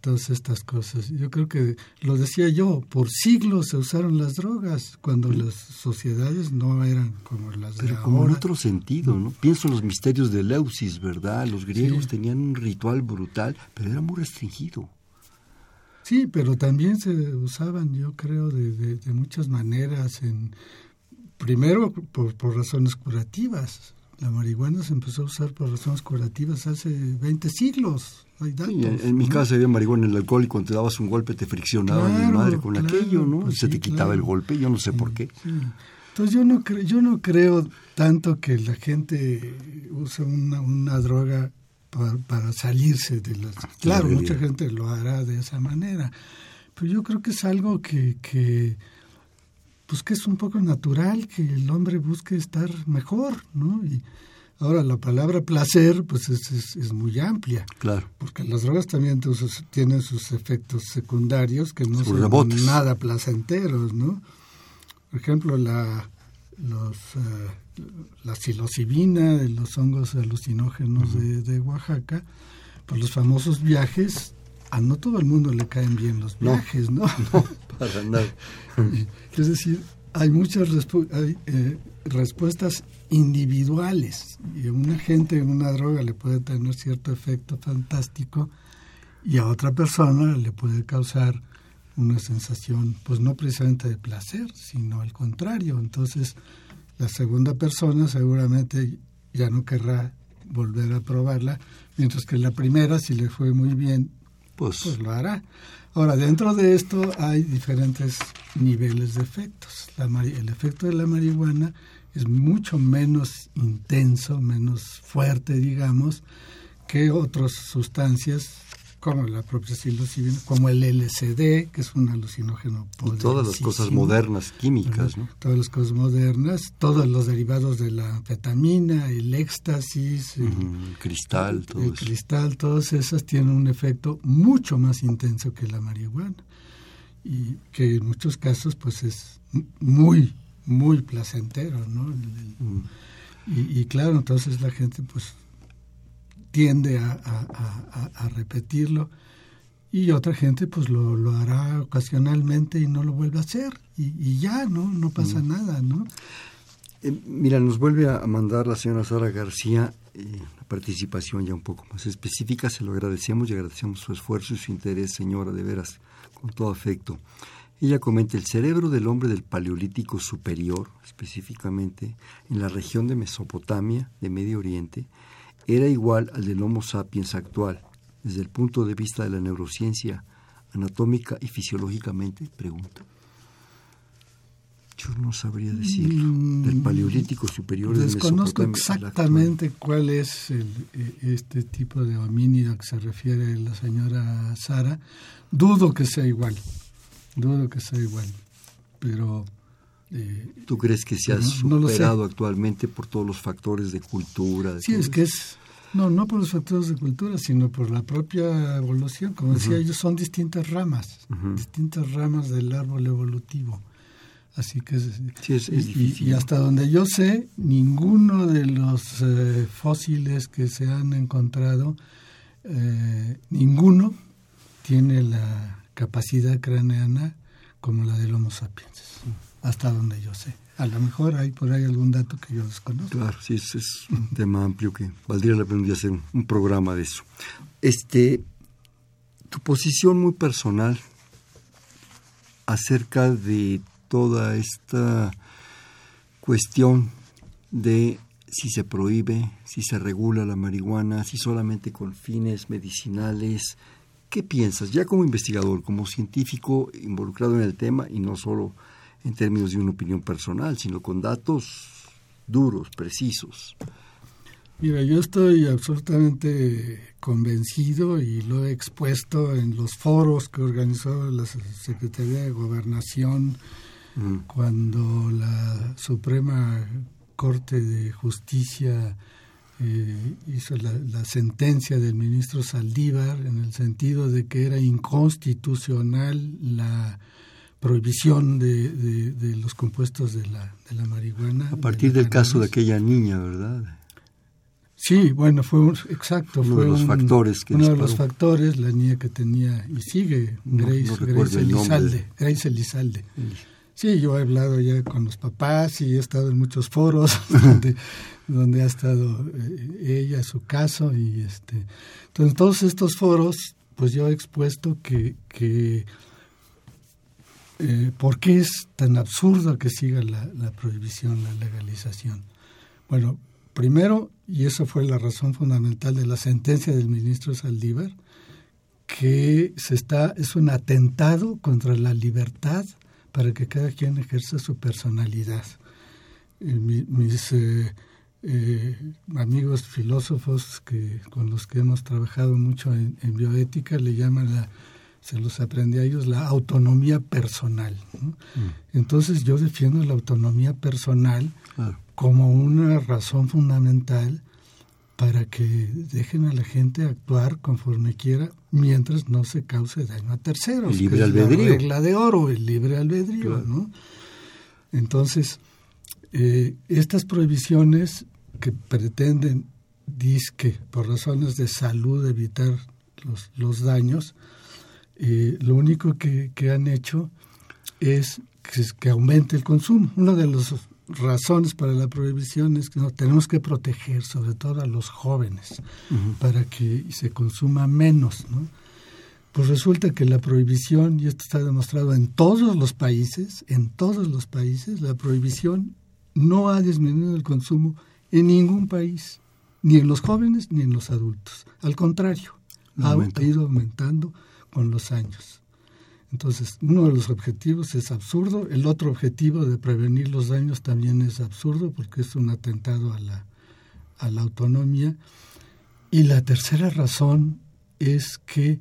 todas 0.00 0.30
estas 0.30 0.62
cosas. 0.62 1.08
Yo 1.08 1.30
creo 1.30 1.48
que, 1.48 1.76
lo 2.02 2.16
decía 2.16 2.48
yo, 2.48 2.80
por 2.90 3.10
siglos 3.10 3.68
se 3.70 3.76
usaron 3.76 4.18
las 4.18 4.34
drogas 4.34 4.98
cuando 5.00 5.32
las 5.32 5.54
sociedades 5.54 6.52
no 6.52 6.84
eran 6.84 7.14
como 7.24 7.50
las 7.50 7.76
Pero 7.76 8.00
como 8.02 8.24
en 8.24 8.32
otro 8.32 8.54
sentido, 8.54 9.18
¿no? 9.18 9.32
Pienso 9.32 9.66
en 9.66 9.74
los 9.74 9.82
misterios 9.82 10.30
de 10.30 10.44
Leusis, 10.44 11.00
¿verdad? 11.00 11.48
Los 11.48 11.64
griegos 11.64 12.06
tenían 12.06 12.38
un 12.38 12.54
ritual 12.54 13.02
brutal, 13.02 13.56
pero 13.74 13.90
era 13.90 14.00
muy 14.00 14.18
restringido. 14.18 14.88
Sí, 16.04 16.28
pero 16.28 16.56
también 16.56 17.00
se 17.00 17.10
usaban, 17.34 17.92
yo 17.92 18.12
creo, 18.12 18.48
de, 18.48 18.96
de 18.96 19.12
muchas 19.12 19.48
maneras 19.48 20.22
en 20.22 20.54
primero 21.38 21.92
por, 21.92 22.34
por, 22.34 22.56
razones 22.56 22.96
curativas. 22.96 23.94
La 24.18 24.30
marihuana 24.30 24.82
se 24.82 24.94
empezó 24.94 25.22
a 25.22 25.24
usar 25.26 25.52
por 25.52 25.70
razones 25.70 26.00
curativas 26.00 26.66
hace 26.66 26.88
20 26.88 27.50
siglos. 27.50 28.26
en, 28.40 29.16
mi 29.16 29.28
casa 29.28 29.54
había 29.54 29.68
marihuana 29.68 30.06
en 30.06 30.12
el 30.12 30.16
alcohol 30.16 30.44
y 30.44 30.46
cuando 30.46 30.68
te 30.68 30.74
dabas 30.74 30.98
un 31.00 31.10
golpe 31.10 31.34
te 31.34 31.44
friccionaba 31.44 32.08
mi 32.08 32.32
madre 32.32 32.58
con 32.58 32.76
aquello, 32.78 33.26
¿no? 33.26 33.40
Pues 33.40 33.58
se 33.58 33.68
te 33.68 33.78
quitaba 33.78 34.14
el 34.14 34.22
golpe, 34.22 34.58
yo 34.58 34.70
no 34.70 34.78
sé 34.78 34.92
por 34.92 35.12
qué. 35.12 35.28
Entonces 36.16 36.34
yo 36.34 36.44
no, 36.46 36.64
creo, 36.64 36.80
yo 36.80 37.02
no 37.02 37.20
creo 37.20 37.68
tanto 37.94 38.40
que 38.40 38.56
la 38.56 38.74
gente 38.74 39.54
use 39.90 40.22
una, 40.22 40.62
una 40.62 40.98
droga 40.98 41.52
para, 41.90 42.16
para, 42.16 42.52
salirse 42.54 43.20
de 43.20 43.36
las... 43.36 43.54
Claro, 43.82 44.08
mucha 44.08 44.34
gente 44.34 44.70
lo 44.70 44.88
hará 44.88 45.24
de 45.24 45.38
esa 45.38 45.60
manera, 45.60 46.10
pero 46.74 46.90
yo 46.90 47.02
creo 47.02 47.20
que 47.20 47.32
es 47.32 47.44
algo 47.44 47.82
que... 47.82 48.16
que 48.22 48.78
pues 49.86 50.02
que 50.02 50.14
es 50.14 50.26
un 50.26 50.36
poco 50.36 50.60
natural 50.60 51.28
que 51.28 51.42
el 51.42 51.70
hombre 51.70 51.98
busque 51.98 52.36
estar 52.36 52.70
mejor, 52.86 53.34
¿no? 53.54 53.84
Y 53.84 54.02
ahora 54.58 54.82
la 54.82 54.96
palabra 54.96 55.40
placer, 55.40 56.04
pues 56.04 56.28
es, 56.28 56.76
es, 56.76 56.92
muy 56.92 57.18
amplia. 57.20 57.64
Claro. 57.78 58.08
Porque 58.18 58.44
las 58.44 58.62
drogas 58.62 58.86
también 58.86 59.20
tienen 59.70 60.02
sus 60.02 60.32
efectos 60.32 60.84
secundarios 60.92 61.72
que 61.72 61.84
no 61.84 62.04
son 62.04 62.48
nada 62.64 62.96
placenteros, 62.96 63.92
¿no? 63.92 64.20
Por 65.10 65.20
ejemplo, 65.20 65.56
la, 65.56 66.10
los, 66.58 66.96
uh, 67.16 67.82
la 68.24 68.34
psilocibina 68.34 69.36
de 69.36 69.48
los 69.48 69.78
hongos 69.78 70.14
alucinógenos 70.14 71.14
de, 71.14 71.42
de 71.42 71.60
Oaxaca, 71.60 72.24
pues 72.86 73.00
los 73.00 73.12
famosos 73.12 73.62
viajes 73.62 74.35
a 74.70 74.80
no 74.80 74.96
todo 74.96 75.18
el 75.18 75.24
mundo 75.24 75.52
le 75.52 75.66
caen 75.68 75.96
bien 75.96 76.20
los 76.20 76.38
viajes, 76.38 76.90
¿no? 76.90 77.06
No, 77.32 77.44
para 77.78 78.02
nada. 78.04 78.26
es 79.36 79.48
decir, 79.48 79.80
hay 80.12 80.30
muchas 80.30 80.68
hay, 81.12 81.36
eh, 81.46 81.78
respuestas 82.04 82.84
individuales 83.10 84.38
y 84.54 84.68
a 84.68 84.72
una 84.72 84.98
gente 84.98 85.38
en 85.38 85.50
una 85.50 85.70
droga 85.72 86.02
le 86.02 86.14
puede 86.14 86.40
tener 86.40 86.74
cierto 86.74 87.12
efecto 87.12 87.58
fantástico 87.58 88.48
y 89.24 89.38
a 89.38 89.46
otra 89.46 89.72
persona 89.72 90.36
le 90.36 90.52
puede 90.52 90.84
causar 90.84 91.42
una 91.96 92.18
sensación, 92.18 92.94
pues 93.04 93.20
no 93.20 93.34
precisamente 93.34 93.88
de 93.88 93.96
placer, 93.96 94.52
sino 94.54 95.00
al 95.00 95.12
contrario. 95.12 95.78
Entonces, 95.78 96.36
la 96.98 97.08
segunda 97.08 97.54
persona 97.54 98.06
seguramente 98.08 98.98
ya 99.32 99.50
no 99.50 99.64
querrá 99.64 100.12
volver 100.48 100.92
a 100.92 101.00
probarla, 101.00 101.58
mientras 101.96 102.24
que 102.24 102.38
la 102.38 102.52
primera, 102.52 102.98
si 102.98 103.14
le 103.14 103.28
fue 103.28 103.52
muy 103.52 103.74
bien, 103.74 104.10
pues, 104.56 104.80
pues, 104.82 104.98
lo 104.98 105.12
hará. 105.12 105.42
Ahora, 105.94 106.16
dentro 106.16 106.54
de 106.54 106.74
esto 106.74 107.12
hay 107.18 107.42
diferentes 107.42 108.18
niveles 108.54 109.14
de 109.14 109.22
efectos. 109.22 109.88
el 109.98 110.48
efecto 110.48 110.86
de 110.86 110.94
la 110.94 111.06
marihuana 111.06 111.72
es 112.14 112.28
mucho 112.28 112.78
menos 112.78 113.50
intenso, 113.54 114.40
menos 114.40 115.00
fuerte, 115.04 115.54
digamos, 115.54 116.22
que 116.88 117.10
otras 117.10 117.52
sustancias 117.52 118.65
como 119.06 119.24
la 119.28 119.44
propia 119.44 119.76
psilocibina, 119.76 120.36
como 120.46 120.68
el 120.68 120.80
LSD, 120.80 121.70
que 121.70 121.80
es 121.80 121.94
un 121.94 122.08
alucinógeno 122.08 122.88
Y 123.04 123.10
todas 123.18 123.46
las 123.46 123.60
cosas 123.60 123.92
modernas, 123.92 124.50
químicas, 124.50 125.16
¿no? 125.16 125.28
Todas 125.38 125.56
las 125.56 125.68
cosas 125.68 125.92
modernas, 125.92 126.74
todos 126.80 127.06
los 127.06 127.28
derivados 127.28 127.78
de 127.78 127.92
la 127.92 128.16
anfetamina, 128.16 129.08
el 129.08 129.32
éxtasis, 129.32 130.38
el, 130.38 130.96
cristal, 130.98 131.64
todo 131.66 131.84
el 131.84 131.92
cristal, 131.92 132.56
todas 132.56 132.92
esas 132.92 133.22
tienen 133.22 133.50
un 133.50 133.68
efecto 133.68 134.18
mucho 134.24 134.76
más 134.76 135.04
intenso 135.04 135.54
que 135.54 135.68
la 135.68 135.80
marihuana 135.80 136.42
y 137.22 137.58
que 137.70 137.94
en 137.94 138.06
muchos 138.06 138.36
casos 138.36 138.74
pues 138.74 139.04
es 139.04 139.38
muy, 139.78 140.34
muy 140.64 141.02
placentero, 141.02 141.78
¿no? 141.86 142.12
y, 143.46 143.78
y 143.80 143.84
claro, 143.84 144.16
entonces 144.16 144.60
la 144.60 144.72
gente 144.72 145.04
pues 145.04 145.32
tiende 146.56 146.98
a, 146.98 147.20
a, 148.14 148.28
repetirlo 148.30 149.10
y 149.92 150.10
otra 150.12 150.32
gente 150.32 150.66
pues 150.66 150.88
lo, 150.88 151.14
lo, 151.14 151.36
hará 151.36 151.82
ocasionalmente 151.82 152.80
y 152.80 152.86
no 152.86 153.04
lo 153.04 153.12
vuelve 153.12 153.36
a 153.36 153.42
hacer 153.42 153.78
y, 153.94 154.38
ya, 154.38 154.64
¿no? 154.64 154.90
No 154.90 155.10
pasa 155.10 155.40
mm. 155.40 155.48
nada, 155.48 155.82
¿no? 155.82 156.06
Eh, 157.02 157.12
mira, 157.26 157.60
nos 157.60 157.78
vuelve 157.78 158.08
a 158.08 158.26
mandar 158.26 158.66
la 158.66 158.74
señora 158.74 159.04
Sara 159.04 159.28
García 159.28 159.92
eh, 160.14 160.24
la 160.56 160.64
participación 160.66 161.44
ya 161.44 161.52
un 161.52 161.60
poco 161.60 161.84
más 161.92 162.06
específica, 162.06 162.70
se 162.70 162.84
lo 162.84 162.92
agradecemos 162.92 163.50
y 163.50 163.52
agradecemos 163.52 164.00
su 164.00 164.14
esfuerzo 164.14 164.54
y 164.54 164.56
su 164.56 164.72
interés, 164.72 165.12
señora, 165.12 165.52
de 165.52 165.62
veras, 165.62 166.00
con 166.40 166.48
todo 166.48 166.70
afecto. 166.70 167.18
Ella 167.82 167.98
comenta, 167.98 168.38
el 168.38 168.46
cerebro 168.46 168.88
del 168.88 169.08
hombre 169.08 169.28
del 169.28 169.42
Paleolítico 169.42 170.20
Superior, 170.20 170.88
específicamente 171.04 172.16
en 172.48 172.60
la 172.60 172.70
región 172.70 173.08
de 173.08 173.14
Mesopotamia, 173.14 174.10
de 174.22 174.30
Medio 174.30 174.58
Oriente, 174.58 175.06
era 175.66 175.86
igual 175.86 176.30
al 176.34 176.44
del 176.44 176.62
Homo 176.62 176.82
sapiens 176.82 177.34
actual, 177.34 177.82
desde 178.22 178.40
el 178.40 178.48
punto 178.48 178.84
de 178.84 178.94
vista 178.94 179.24
de 179.24 179.30
la 179.30 179.40
neurociencia 179.40 180.24
anatómica 180.72 181.36
y 181.40 181.48
fisiológicamente, 181.48 182.48
pregunta. 182.56 183.02
Yo 184.98 185.10
no 185.20 185.32
sabría 185.32 185.72
decirlo. 185.72 186.32
Del 186.66 186.80
Paleolítico 186.80 187.46
Superior 187.48 187.96
de 187.98 188.06
Desconozco 188.06 188.62
exactamente 188.62 189.70
cuál 189.78 190.08
es 190.08 190.50
el, 190.50 190.66
e, 190.94 191.34
este 191.34 191.62
tipo 191.62 192.02
de 192.02 192.16
homínido 192.16 192.76
que 192.78 192.86
se 192.86 192.98
refiere 192.98 193.58
la 193.58 193.74
señora 193.74 194.56
Sara. 194.56 194.98
Dudo 195.50 195.92
que 195.92 196.06
sea 196.06 196.26
igual. 196.26 196.56
Dudo 197.34 197.68
que 197.68 197.80
sea 197.80 197.98
igual. 197.98 198.26
Pero. 198.98 199.44
Eh, 200.12 200.64
¿Tú 200.66 200.78
crees 200.78 201.04
que 201.04 201.16
se 201.18 201.32
ha 201.32 201.42
superado 201.42 202.24
actualmente 202.24 202.86
por 202.86 203.06
todos 203.06 203.26
los 203.26 203.40
factores 203.40 203.92
de 203.92 204.00
cultura? 204.00 204.80
sí, 204.80 204.94
es 204.94 205.08
que 205.08 205.22
es. 205.22 205.58
No, 205.94 206.10
no 206.10 206.26
por 206.26 206.40
los 206.40 206.50
factores 206.50 206.88
de 206.88 206.96
cultura, 206.96 207.38
sino 207.38 207.70
por 207.70 207.90
la 207.90 208.02
propia 208.02 208.76
evolución. 208.76 209.32
Como 209.32 209.54
decía, 209.54 209.78
ellos 209.78 209.96
son 209.96 210.14
distintas 210.14 210.68
ramas, 210.68 211.26
distintas 211.54 212.12
ramas 212.12 212.50
del 212.50 212.72
árbol 212.72 213.06
evolutivo. 213.06 213.80
Así 214.56 214.80
que 214.80 214.96
es, 214.96 215.68
y, 215.68 216.32
hasta 216.32 216.58
donde 216.58 216.90
yo 216.90 217.04
sé, 217.04 217.48
ninguno 217.58 218.46
de 218.46 218.64
los 218.64 219.20
eh, 219.20 219.66
fósiles 219.70 220.48
que 220.48 220.68
se 220.68 220.90
han 220.90 221.12
encontrado, 221.12 221.94
eh, 222.64 223.38
ninguno 223.50 224.14
tiene 224.82 225.22
la 225.22 225.84
capacidad 225.92 226.58
craneana 226.58 227.36
como 227.80 228.04
la 228.04 228.16
del 228.18 228.34
Homo 228.34 228.50
sapiens, 228.50 229.20
hasta 229.66 229.90
donde 229.90 230.20
yo 230.20 230.32
sé. 230.32 230.54
A 230.78 230.86
lo 230.86 231.00
mejor 231.00 231.34
hay 231.34 231.50
por 231.50 231.72
ahí 231.72 231.84
algún 231.84 232.12
dato 232.12 232.38
que 232.38 232.54
yo 232.54 232.64
desconozco. 232.64 233.18
Claro, 233.18 233.36
sí, 233.40 233.54
es, 233.54 233.74
es 233.74 234.06
un 234.10 234.28
tema 234.28 234.64
amplio 234.64 234.92
que 234.92 235.10
valdría 235.26 235.56
la 235.56 235.64
pena 235.64 235.92
hacer 235.92 236.12
un 236.32 236.46
programa 236.46 236.94
de 236.94 237.02
eso. 237.02 237.24
Este, 237.82 238.44
tu 239.48 239.58
posición 239.60 240.20
muy 240.20 240.32
personal 240.32 241.00
acerca 242.66 243.30
de 243.30 243.80
toda 244.08 244.56
esta 244.56 245.32
cuestión 246.40 247.10
de 247.72 248.20
si 248.46 248.70
se 248.70 248.84
prohíbe, 248.84 249.50
si 249.64 249.82
se 249.82 249.98
regula 249.98 250.46
la 250.46 250.56
marihuana, 250.56 251.24
si 251.24 251.38
solamente 251.38 251.90
con 251.90 252.14
fines 252.14 252.70
medicinales. 252.70 253.76
¿Qué 254.30 254.42
piensas, 254.42 254.92
ya 254.92 255.06
como 255.06 255.24
investigador, 255.24 255.82
como 255.82 256.06
científico 256.06 256.90
involucrado 256.94 257.56
en 257.56 257.62
el 257.62 257.74
tema 257.74 258.06
y 258.08 258.20
no 258.20 258.36
solo 258.36 258.72
en 259.26 259.34
términos 259.34 259.72
de 259.72 259.78
una 259.78 259.90
opinión 259.90 260.22
personal, 260.22 260.78
sino 260.78 261.00
con 261.00 261.20
datos 261.20 262.06
duros, 262.46 262.88
precisos? 262.96 263.76
Mira, 264.78 265.02
yo 265.02 265.18
estoy 265.18 265.66
absolutamente 265.66 267.14
convencido 267.18 268.20
y 268.20 268.42
lo 268.42 268.66
he 268.66 268.70
expuesto 268.70 269.56
en 269.56 269.74
los 269.74 269.94
foros 269.96 270.48
que 270.48 270.62
organizó 270.62 271.30
la 271.30 271.44
Secretaría 271.46 272.42
de 272.42 272.50
Gobernación 272.50 273.58
cuando 274.46 275.30
la 275.30 275.94
Suprema 275.96 276.86
Corte 277.34 277.80
de 277.80 278.12
Justicia 278.12 279.16
eh, 279.80 280.34
hizo 280.46 280.76
la, 280.76 281.24
sentencia 281.24 281.98
del 281.98 282.14
ministro 282.14 282.62
Saldívar 282.62 283.38
en 283.44 283.58
el 283.64 283.74
sentido 283.74 284.30
de 284.30 284.46
que 284.46 284.66
era 284.66 284.78
inconstitucional 284.78 286.56
la 286.62 287.18
prohibición 287.80 288.58
de, 288.58 288.90
de, 288.90 289.56
los 289.56 289.74
compuestos 289.74 290.32
de 290.32 290.46
la, 290.46 290.74
de 290.88 290.96
la 290.96 291.04
marihuana. 291.04 291.68
A 291.70 291.76
partir 291.76 292.12
del 292.12 292.28
caso 292.28 292.58
de 292.58 292.66
aquella 292.66 292.98
niña, 292.98 293.38
¿verdad? 293.38 293.98
Sí, 294.96 295.30
bueno, 295.32 295.62
fue 295.62 295.80
un, 295.80 295.96
exacto. 296.08 296.62
Uno 296.62 296.74
fue 296.74 296.84
de 296.84 296.90
los 296.90 297.04
factores 297.04 297.64
que 297.64 297.74
Uno 297.74 297.90
de 297.90 297.96
los 297.96 298.16
factores, 298.16 298.78
la 298.78 298.90
niña 298.90 299.16
que 299.16 299.28
tenía, 299.28 299.86
y 299.88 300.00
sigue, 300.00 300.58
Grace, 300.64 301.12
Grace 301.20 301.60
Elizalde. 301.60 302.26
Grace 302.38 302.68
Elizalde. 302.68 303.24
Sí, 303.94 304.20
yo 304.20 304.38
he 304.38 304.42
hablado 304.42 304.80
ya 304.80 305.02
con 305.02 305.26
los 305.26 305.36
papás 305.36 306.00
y 306.00 306.16
he 306.16 306.18
estado 306.18 306.50
en 306.50 306.58
muchos 306.58 306.88
foros 306.88 307.38
donde, 307.48 307.94
donde 308.48 308.82
ha 308.82 308.86
estado 308.86 309.46
eh, 309.54 310.24
ella, 310.26 310.42
su 310.42 310.64
caso 310.64 311.14
y 311.14 311.42
este. 311.42 311.86
Entonces, 312.28 312.52
en 312.52 312.54
todos 312.54 312.82
estos 312.82 313.16
foros, 313.16 313.76
pues 313.94 314.12
yo 314.12 314.28
he 314.28 314.32
expuesto 314.32 314.98
que, 315.02 315.36
que 315.48 316.06
eh, 317.78 318.10
por 318.16 318.38
qué 318.38 318.58
es 318.58 318.88
tan 318.96 319.18
absurdo 319.18 319.78
que 319.78 319.90
siga 319.90 320.22
la, 320.22 320.70
prohibición, 320.72 321.44
la 321.44 321.52
legalización. 321.54 322.42
Bueno, 323.08 323.38
primero, 323.74 324.30
y 324.48 324.64
esa 324.64 324.86
fue 324.86 325.04
la 325.04 325.18
razón 325.18 325.52
fundamental 325.52 326.14
de 326.14 326.26
la 326.26 326.36
sentencia 326.36 326.94
del 326.96 327.08
ministro 327.08 327.54
Saldívar, 327.54 328.10
que 329.06 329.74
se 329.76 329.94
está, 329.94 330.34
es 330.36 330.56
un 330.56 330.70
atentado 330.70 331.58
contra 331.58 331.94
la 331.94 332.14
libertad 332.14 332.84
para 333.30 333.52
que 333.52 333.68
cada 333.68 333.90
quien 333.90 334.16
ejerza 334.18 334.58
su 334.58 334.76
personalidad. 334.76 335.64
Eh, 336.60 336.74
mis 336.74 337.52
eh, 337.52 337.92
amigos 339.36 339.82
filósofos 339.82 340.80
que, 340.80 341.20
con 341.30 341.50
los 341.50 341.66
que 341.66 341.80
hemos 341.80 342.04
trabajado 342.04 342.56
mucho 342.56 342.94
en, 342.94 343.16
bioética 343.34 343.98
le 343.98 344.14
llaman 344.14 344.54
la, 344.54 344.68
se 345.26 345.40
los 345.40 345.58
aprendí 345.58 345.98
a 345.98 346.04
ellos, 346.04 346.28
la 346.28 346.46
autonomía 346.46 347.18
personal. 347.18 347.96
Mm. 348.12 348.96
Entonces 348.96 349.42
yo 349.42 349.58
defiendo 349.58 350.04
la 350.04 350.12
autonomía 350.12 350.72
personal 350.72 351.50
como 352.14 352.52
una 352.52 353.00
razón 353.00 353.48
fundamental 353.48 354.40
para 355.16 355.44
que 355.46 355.64
dejen 355.64 356.44
a 356.44 356.52
la 356.52 356.62
gente 356.62 357.02
actuar 357.02 357.58
conforme 357.58 358.14
quiera 358.14 358.52
mientras 358.70 359.28
no 359.28 359.42
se 359.42 359.64
cause 359.64 360.06
daño 360.06 360.30
a 360.30 360.36
terceros. 360.36 360.92
El 360.92 360.98
libre 360.98 361.24
albedrío. 361.24 361.70
la 361.70 361.70
regla 361.70 362.00
de 362.00 362.14
oro, 362.14 362.48
el 362.48 362.64
libre 362.64 362.96
albedrío, 362.96 363.64
¿no? 363.66 363.90
Entonces, 364.92 365.58
eh, 366.32 366.76
estas 366.88 367.24
prohibiciones 367.24 368.26
que 368.60 368.70
pretenden, 368.70 369.66
disque, 370.06 370.78
por 370.92 371.08
razones 371.08 371.56
de 371.56 371.66
salud, 371.66 372.24
evitar 372.28 372.78
los, 373.24 373.50
los 373.56 373.80
daños, 373.80 374.36
eh, 375.18 375.58
lo 375.60 375.74
único 375.74 376.14
que, 376.14 376.50
que, 376.54 376.70
han 376.70 376.86
hecho 376.86 377.30
es 378.00 378.40
que, 378.62 378.84
que 378.98 379.10
aumente 379.10 379.56
el 379.56 379.64
consumo. 379.64 380.10
Uno 380.16 380.34
de 380.34 380.46
los 380.46 380.74
razones 381.08 381.74
para 381.74 381.92
la 381.92 382.08
prohibición 382.08 382.76
es 382.76 382.90
que 382.90 383.00
no, 383.00 383.10
tenemos 383.10 383.46
que 383.46 383.60
proteger 383.60 384.22
sobre 384.22 384.54
todo 384.54 384.80
a 384.82 384.86
los 384.86 385.08
jóvenes 385.08 385.80
para 386.38 386.64
que 386.64 387.06
se 387.10 387.30
consuma 387.30 387.86
menos, 387.86 388.46
¿no? 388.50 388.66
Pues 389.52 389.68
resulta 389.68 390.10
que 390.10 390.26
la 390.26 390.38
prohibición, 390.38 391.18
y 391.18 391.28
esto 391.28 391.42
está 391.42 391.64
demostrado 391.64 392.12
en 392.12 392.26
todos 392.26 392.76
los 392.76 392.92
países, 392.92 393.64
en 393.68 393.88
todos 393.88 394.28
los 394.28 394.46
países, 394.46 395.00
la 395.00 395.14
prohibición 395.14 395.94
no 396.34 396.68
ha 396.68 396.82
disminuido 396.82 397.34
el 397.34 397.42
consumo 397.42 397.96
en 398.30 398.48
ningún 398.48 398.86
país, 398.86 399.40
ni 399.80 399.96
en 399.96 400.08
los 400.08 400.20
jóvenes 400.20 400.70
ni 400.70 400.82
en 400.82 400.92
los 400.92 401.08
adultos. 401.08 401.66
Al 401.80 401.96
contrario, 401.96 402.54
ha 403.02 403.16
ido 403.42 403.62
aumentando 403.62 404.34
con 404.76 404.90
los 404.90 405.10
años. 405.10 405.62
Entonces, 406.30 406.76
uno 406.82 407.04
de 407.04 407.14
los 407.14 407.30
objetivos 407.30 407.94
es 407.94 408.10
absurdo, 408.10 408.68
el 408.68 408.84
otro 408.84 409.10
objetivo 409.10 409.64
de 409.64 409.78
prevenir 409.78 410.28
los 410.28 410.48
daños 410.48 410.82
también 410.82 411.22
es 411.22 411.40
absurdo 411.40 411.92
porque 411.92 412.20
es 412.20 412.36
un 412.36 412.50
atentado 412.50 413.14
a 413.14 413.20
la, 413.20 413.46
a 414.18 414.30
la 414.30 414.42
autonomía. 414.42 415.16
Y 416.10 416.24
la 416.24 416.42
tercera 416.42 416.90
razón 416.90 417.58
es 418.00 418.36
que 418.36 418.78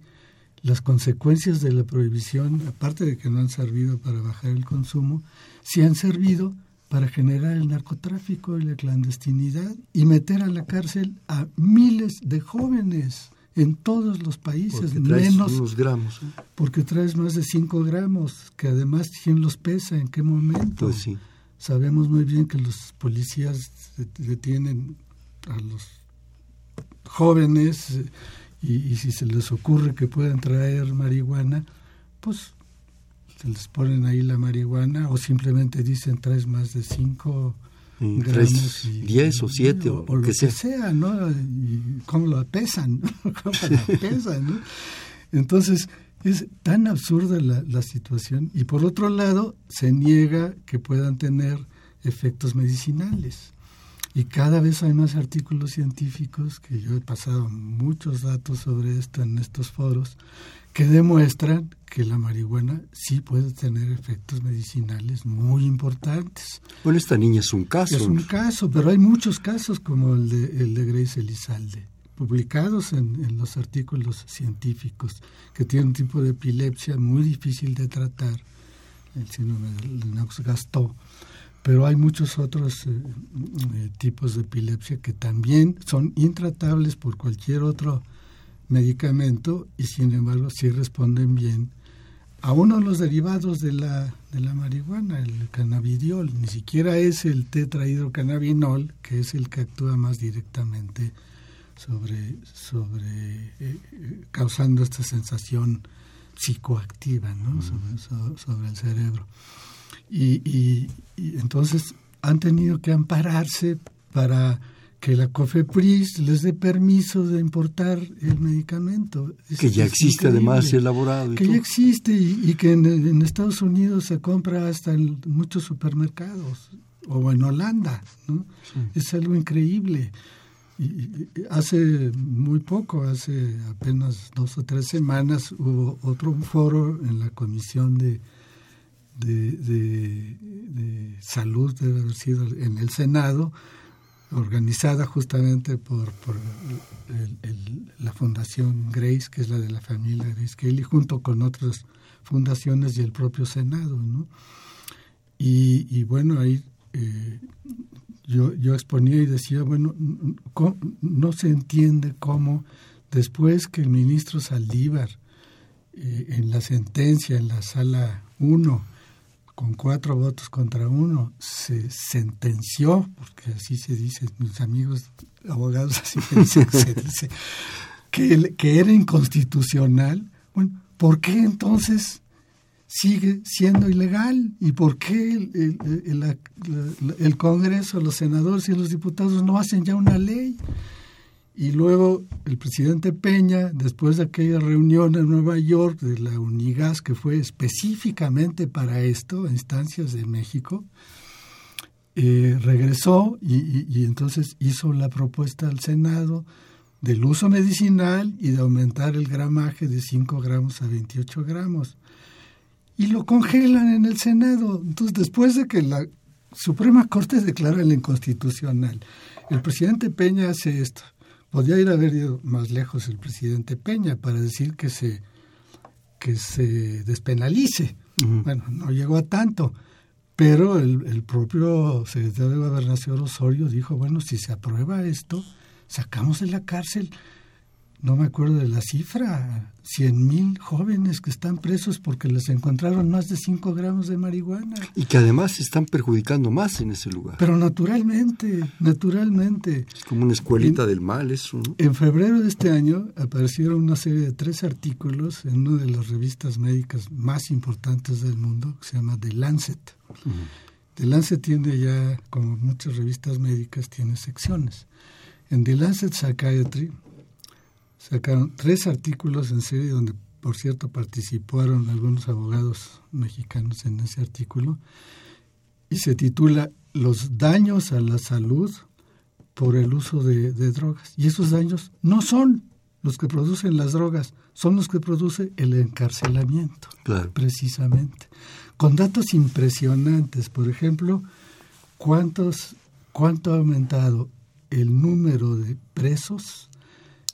las 0.63 0.81
consecuencias 0.81 1.61
de 1.61 1.71
la 1.71 1.85
prohibición, 1.85 2.61
aparte 2.67 3.05
de 3.05 3.17
que 3.17 3.29
no 3.29 3.39
han 3.39 3.47
servido 3.47 3.97
para 3.97 4.19
bajar 4.19 4.51
el 4.51 4.65
consumo, 4.65 5.23
sí 5.63 5.81
han 5.81 5.95
servido 5.95 6.53
para 6.89 7.07
generar 7.07 7.55
el 7.55 7.69
narcotráfico 7.69 8.59
y 8.59 8.65
la 8.65 8.75
clandestinidad 8.75 9.73
y 9.93 10.03
meter 10.03 10.43
a 10.43 10.47
la 10.47 10.65
cárcel 10.65 11.15
a 11.29 11.47
miles 11.55 12.19
de 12.21 12.41
jóvenes 12.41 13.29
en 13.55 13.75
todos 13.75 14.21
los 14.21 14.37
países, 14.37 14.93
menos 14.95 15.53
unos 15.53 15.75
gramos. 15.75 16.21
¿eh? 16.21 16.41
porque 16.55 16.83
traes 16.83 17.15
más 17.15 17.35
de 17.35 17.43
5 17.43 17.83
gramos, 17.83 18.51
que 18.57 18.67
además 18.67 19.09
quién 19.23 19.41
los 19.41 19.57
pesa, 19.57 19.97
en 19.97 20.09
qué 20.09 20.23
momento. 20.23 20.87
Pues 20.87 20.97
sí. 20.97 21.17
Sabemos 21.57 22.09
muy 22.09 22.25
bien 22.25 22.47
que 22.47 22.57
los 22.57 22.93
policías 22.97 23.71
detienen 24.17 24.97
a 25.47 25.57
los 25.61 25.87
jóvenes 27.07 27.99
y, 28.61 28.95
si 28.97 29.11
se 29.11 29.25
les 29.25 29.51
ocurre 29.51 29.95
que 29.95 30.07
puedan 30.07 30.39
traer 30.39 30.93
marihuana, 30.93 31.65
pues 32.19 32.53
se 33.39 33.47
les 33.47 33.67
ponen 33.67 34.05
ahí 34.05 34.21
la 34.21 34.37
marihuana 34.37 35.09
o 35.09 35.17
simplemente 35.17 35.83
dicen 35.83 36.19
traes 36.19 36.45
más 36.47 36.73
de 36.73 36.83
cinco 36.83 37.55
gramos 37.99 38.85
y, 38.85 39.01
diez 39.01 39.41
o 39.41 39.49
siete 39.49 39.89
o, 39.89 40.05
lo 40.07 40.21
que 40.21 40.33
sea. 40.33 40.91
¿no? 40.93 41.29
Y 41.31 42.01
cómo 42.05 42.27
lo 42.27 42.45
pesan, 42.47 42.99
cómo 43.23 43.57
lo 43.69 43.99
pesan, 43.99 44.45
¿no? 44.45 44.59
Entonces, 45.31 45.89
es 46.23 46.45
tan 46.63 46.87
absurda 46.87 47.39
la, 47.39 47.61
la, 47.67 47.81
situación 47.81 48.49
y 48.53 48.63
por 48.63 48.83
otro 48.83 49.09
lado 49.09 49.55
se 49.69 49.91
niega 49.91 50.55
que 50.65 50.79
puedan 50.79 51.17
tener 51.17 51.59
efectos 52.03 52.55
medicinales. 52.55 53.53
Y 54.13 54.25
cada 54.25 54.61
vez 54.61 54.81
hay 54.81 54.93
más 54.93 55.15
artículos 55.15 55.71
científicos, 55.71 56.61
que 56.61 56.79
yo 56.79 56.95
he 56.95 57.01
pasado 57.01 57.49
muchos 57.49 58.21
datos 58.21 58.59
sobre 58.59 58.97
esto 58.97 59.21
en 59.21 59.37
estos 59.37 59.71
foros, 59.71 60.17
que 60.75 60.85
demuestran 60.85 61.73
que 61.85 62.03
la 62.03 62.17
marihuana 62.17 62.81
sí 62.91 63.21
puede 63.21 63.53
tener 63.53 63.93
efectos 63.93 64.43
medicinales 64.43 65.25
muy 65.25 65.63
importantes. 65.63 66.61
Bueno, 66.83 66.99
esta 66.99 67.17
niña 67.17 67.39
es 67.39 67.53
un 67.53 67.63
caso. 67.63 67.95
Es 67.95 68.01
un 68.01 68.23
caso, 68.23 68.69
pero 68.69 68.89
hay 68.89 68.97
muchos 68.97 69.39
casos 69.39 69.79
como 69.79 70.15
el 70.15 70.27
de, 70.27 70.43
el 70.61 70.73
de 70.73 70.83
Grace 70.83 71.21
Elizalde, 71.21 71.87
publicados 72.15 72.91
en, 72.91 73.23
en 73.23 73.37
los 73.37 73.55
artículos 73.55 74.25
científicos, 74.27 75.23
que 75.53 75.63
tiene 75.63 75.85
un 75.85 75.93
tipo 75.93 76.21
de 76.21 76.31
epilepsia 76.31 76.97
muy 76.97 77.23
difícil 77.23 77.73
de 77.73 77.87
tratar, 77.87 78.37
el 79.15 79.31
síndrome 79.31 79.71
de 79.71 79.87
Lennox-Gastaut 79.87 80.93
pero 81.63 81.87
hay 81.87 81.95
muchos 81.95 82.37
otros 82.37 82.85
eh, 82.85 82.91
eh, 82.91 83.89
tipos 83.97 84.35
de 84.35 84.41
epilepsia 84.41 84.97
que 84.97 85.13
también 85.13 85.79
son 85.83 86.13
intratables 86.15 86.95
por 86.95 87.17
cualquier 87.17 87.63
otro 87.63 88.03
medicamento 88.69 89.67
y 89.77 89.83
sin 89.83 90.13
embargo 90.13 90.49
sí 90.49 90.69
responden 90.69 91.35
bien 91.35 91.71
a 92.41 92.51
uno 92.51 92.77
de 92.77 92.85
los 92.85 92.99
derivados 92.99 93.59
de 93.59 93.73
la, 93.73 94.13
de 94.31 94.39
la 94.39 94.53
marihuana, 94.53 95.19
el 95.19 95.49
cannabidiol. 95.49 96.31
Ni 96.39 96.47
siquiera 96.47 96.95
es 96.95 97.25
el 97.25 97.47
tetrahidrocannabinol, 97.47 98.93
que 99.01 99.21
es 99.21 99.33
el 99.33 99.49
que 99.49 99.61
actúa 99.61 99.97
más 99.97 100.19
directamente 100.19 101.11
sobre, 101.75 102.35
sobre 102.43 103.51
eh, 103.59 103.79
causando 104.29 104.83
esta 104.83 105.01
sensación 105.01 105.87
psicoactiva 106.35 107.33
¿no? 107.33 107.63
sobre 107.63 108.67
el 108.67 108.75
cerebro. 108.75 109.25
Y, 110.09 110.87
entonces 111.17 111.95
han 112.21 112.39
tenido 112.39 112.79
que 112.79 112.91
ampararse 112.91 113.77
para 114.13 114.59
que 115.05 115.15
la 115.15 115.27
COFEPRIS 115.27 116.17
les 116.17 116.41
dé 116.41 116.51
permiso 116.51 117.27
de 117.27 117.39
importar 117.39 117.99
el 117.99 118.39
medicamento. 118.39 119.35
que 119.59 119.69
ya 119.69 119.85
existe 119.85 120.29
además 120.29 120.73
elaborado. 120.73 121.35
que 121.35 121.47
ya 121.47 121.57
existe 121.57 122.11
y, 122.11 122.55
que 122.55 122.71
en, 122.71 123.21
Estados 123.21 123.61
Unidos 123.61 124.05
se 124.05 124.19
compra 124.19 124.67
hasta 124.67 124.93
en 124.93 125.21
muchos 125.27 125.63
supermercados 125.63 126.71
o 127.07 127.31
en 127.31 127.43
Holanda. 127.43 128.03
¿no? 128.27 128.47
Es 128.95 129.13
algo 129.13 129.35
increíble. 129.35 130.11
Y, 130.79 131.29
hace 131.51 132.11
muy 132.17 132.61
poco, 132.61 133.03
hace 133.03 133.59
apenas 133.69 134.31
dos 134.35 134.57
o 134.57 134.63
tres 134.63 134.87
semanas, 134.87 135.51
hubo 135.51 135.99
otro 136.01 136.33
foro 136.33 136.99
en 137.07 137.19
la 137.19 137.29
Comisión 137.29 137.95
de 137.99 138.21
de, 139.17 140.37
salud 141.21 141.73
debe 141.79 142.01
haber 142.01 142.15
sido 142.15 142.45
en 142.47 142.77
el 142.77 142.89
Senado, 142.89 143.53
organizada 144.35 145.05
justamente 145.05 145.77
por, 145.77 146.11
por 146.11 146.35
la 147.99 148.13
Fundación 148.13 148.91
Grace, 148.91 149.27
que 149.31 149.41
es 149.41 149.49
la 149.49 149.59
de 149.59 149.69
la 149.69 149.81
familia 149.81 150.33
Grace 150.35 150.55
Kelly, 150.55 150.83
junto 150.83 151.21
con 151.21 151.41
otras 151.41 151.85
fundaciones 152.23 152.97
y 152.97 153.01
el 153.01 153.11
propio 153.11 153.45
Senado. 153.45 153.97
¿no? 153.97 154.27
Y, 155.37 156.03
bueno, 156.03 156.39
ahí 156.39 156.63
eh, 156.93 157.39
yo, 158.25 158.53
yo 158.55 158.73
exponía 158.73 159.21
y 159.21 159.25
decía, 159.25 159.63
bueno, 159.63 159.95
no 161.01 161.33
se 161.33 161.47
entiende 161.47 162.15
cómo 162.19 162.65
después 163.11 163.67
que 163.67 163.81
el 163.81 163.89
ministro 163.89 164.39
Saldívar, 164.39 165.09
eh, 165.93 166.25
en 166.29 166.49
la 166.49 166.59
sentencia, 166.59 167.37
en 167.37 167.47
la 167.47 167.61
sala 167.61 168.23
1, 168.39 168.94
con 169.55 169.73
cuatro 169.73 170.15
votos 170.15 170.49
contra 170.49 170.87
uno, 170.87 171.33
se 171.39 171.89
sentenció, 171.89 173.09
porque 173.15 173.51
así 173.51 173.77
se 173.77 173.95
dice, 173.95 174.27
mis 174.37 174.59
amigos 174.59 175.09
abogados 175.47 175.99
así 176.03 176.19
se 176.21 176.65
dice, 177.01 177.29
que, 178.11 178.55
que 178.55 178.79
era 178.79 178.91
inconstitucional. 178.91 180.29
Bueno, 180.53 180.81
¿por 180.97 181.21
qué 181.21 181.39
entonces 181.39 182.21
sigue 182.85 183.41
siendo 183.45 183.89
ilegal? 183.89 184.51
¿Y 184.59 184.73
por 184.73 184.97
qué 184.97 185.31
el, 185.31 185.79
el, 186.05 186.37
el 187.17 187.37
Congreso, 187.37 188.01
los 188.01 188.15
senadores 188.15 188.67
y 188.67 188.73
los 188.73 188.89
diputados 188.89 189.41
no 189.41 189.57
hacen 189.57 189.85
ya 189.85 189.95
una 189.95 190.17
ley? 190.17 190.57
Y 191.57 191.71
luego 191.71 192.25
el 192.43 192.57
presidente 192.57 193.13
Peña, 193.13 193.71
después 193.73 194.17
de 194.17 194.23
aquella 194.23 194.59
reunión 194.59 195.15
en 195.15 195.29
Nueva 195.29 195.57
York 195.57 196.01
de 196.01 196.19
la 196.19 196.37
UNIGAS, 196.37 197.01
que 197.01 197.15
fue 197.15 197.37
específicamente 197.37 198.67
para 198.67 199.01
esto, 199.01 199.47
instancias 199.47 200.11
de 200.11 200.25
México, 200.25 200.83
eh, 202.15 202.57
regresó 202.61 203.37
y, 203.41 203.85
y, 203.89 204.05
entonces 204.05 204.55
hizo 204.59 204.93
la 204.93 205.09
propuesta 205.09 205.67
al 205.67 205.79
Senado 205.79 206.45
del 207.01 207.23
uso 207.23 207.49
medicinal 207.49 208.35
y 208.39 208.51
de 208.51 208.61
aumentar 208.61 209.15
el 209.15 209.27
gramaje 209.27 209.87
de 209.87 210.01
5 210.01 210.39
gramos 210.39 210.81
a 210.81 210.87
28 210.87 211.43
gramos. 211.43 211.97
Y 212.97 213.07
lo 213.07 213.25
congelan 213.25 213.93
en 213.93 214.05
el 214.05 214.17
Senado. 214.17 214.81
Entonces, 214.81 215.13
después 215.13 215.55
de 215.55 215.67
que 215.67 215.81
la 215.81 216.05
Suprema 216.53 217.05
Corte 217.07 217.41
declara 217.41 217.81
el 217.81 217.91
inconstitucional, 217.91 218.99
el 219.49 219.61
presidente 219.61 220.09
Peña 220.09 220.49
hace 220.49 220.81
esto 220.81 221.03
Podría 221.55 221.79
ir 221.79 221.87
a 221.87 221.93
haber 221.93 222.13
ido 222.13 222.41
más 222.43 222.69
lejos 222.69 223.07
el 223.07 223.17
presidente 223.17 223.77
Peña 223.77 224.17
para 224.17 224.41
decir 224.41 224.75
que 224.75 224.89
se, 224.89 225.23
que 226.19 226.35
se 226.35 227.01
despenalice. 227.05 227.95
Bueno, 228.17 228.65
no 228.69 228.91
llegó 228.91 229.15
a 229.15 229.21
tanto, 229.21 229.71
pero 230.35 230.77
el, 230.77 231.07
el, 231.07 231.23
propio 231.23 232.05
secretario 232.05 232.49
de 232.49 232.57
Gobernación 232.57 233.21
Osorio 233.21 233.69
dijo, 233.69 233.95
bueno, 233.95 234.19
si 234.19 234.37
se 234.37 234.51
aprueba 234.51 235.05
esto, 235.05 235.45
sacamos 235.87 236.41
de 236.41 236.47
la 236.47 236.65
cárcel 236.65 237.09
no 238.05 238.15
me 238.15 238.25
acuerdo 238.25 238.59
de 238.59 238.67
la 238.67 238.81
cifra, 238.81 239.73
cien 239.81 240.27
mil 240.27 240.59
jóvenes 240.59 241.21
que 241.21 241.31
están 241.31 241.57
presos 241.57 241.97
porque 241.97 242.27
les 242.27 242.49
encontraron 242.49 243.09
más 243.09 243.29
de 243.29 243.35
5 243.35 243.73
gramos 243.73 244.07
de 244.07 244.15
marihuana. 244.15 244.75
Y 244.95 245.05
que 245.05 245.17
además 245.17 245.53
se 245.53 245.63
están 245.63 245.87
perjudicando 245.87 246.51
más 246.51 246.81
en 246.81 246.91
ese 246.91 247.09
lugar. 247.09 247.37
Pero 247.39 247.57
naturalmente, 247.57 248.63
naturalmente. 248.79 249.87
Es 249.91 250.03
como 250.03 250.23
una 250.23 250.33
escuelita 250.33 250.85
del 250.85 251.01
mal 251.01 251.31
eso. 251.31 251.59
En 251.79 251.95
febrero 251.95 252.41
de 252.41 252.47
este 252.47 252.69
año 252.69 253.07
aparecieron 253.15 253.81
una 253.81 253.95
serie 253.95 254.19
de 254.19 254.33
tres 254.33 254.63
artículos 254.63 255.43
en 255.45 255.67
una 255.67 255.83
de 255.83 255.89
las 255.89 256.07
revistas 256.09 256.59
médicas 256.59 257.11
más 257.11 257.49
importantes 257.49 258.21
del 258.21 258.37
mundo, 258.37 258.77
que 258.79 258.87
se 258.87 258.97
llama 258.97 259.17
The 259.19 259.33
Lancet. 259.33 259.95
The 260.93 261.07
Lancet 261.07 261.41
tiene 261.41 261.79
ya, 261.79 262.19
como 262.29 262.55
muchas 262.55 262.97
revistas 262.97 263.39
médicas, 263.39 263.89
tiene 263.89 264.15
secciones. 264.15 264.85
En 265.49 265.63
The 265.63 265.75
Lancet 265.75 266.13
Psychiatry 266.13 266.91
sacaron 268.09 268.53
tres 268.55 268.85
artículos 268.87 269.51
en 269.51 269.61
serie 269.61 269.89
donde, 269.89 270.13
por 270.39 270.55
cierto, 270.55 270.89
participaron 270.89 271.89
algunos 271.89 272.27
abogados 272.29 273.01
mexicanos 273.11 273.85
en 273.85 273.99
ese 273.99 274.21
artículo, 274.21 274.77
y 275.89 275.97
se 275.97 276.15
titula 276.15 276.71
Los 276.93 277.37
daños 277.37 277.91
a 277.91 277.99
la 277.99 278.17
salud 278.17 278.71
por 279.53 279.75
el 279.75 279.93
uso 279.93 280.21
de, 280.21 280.51
drogas. 280.71 281.13
Y 281.17 281.27
esos 281.27 281.51
daños 281.51 281.91
no 282.01 282.21
son 282.21 282.63
los 283.01 283.17
que 283.17 283.27
producen 283.27 283.77
las 283.77 283.93
drogas, 283.93 284.33
son 284.53 284.75
los 284.75 284.87
que 284.87 284.99
produce 284.99 285.51
el 285.57 285.73
encarcelamiento, 285.73 286.89
precisamente. 287.33 288.27
Con 288.77 288.95
datos 288.95 289.33
impresionantes, 289.33 290.49
por 290.49 290.69
ejemplo, 290.69 291.23
cuántos, 291.97 292.75
cuánto 293.13 293.53
ha 293.53 293.57
aumentado 293.57 294.29
el 294.69 295.01
número 295.01 295.55
de 295.55 295.77
presos 295.93 296.69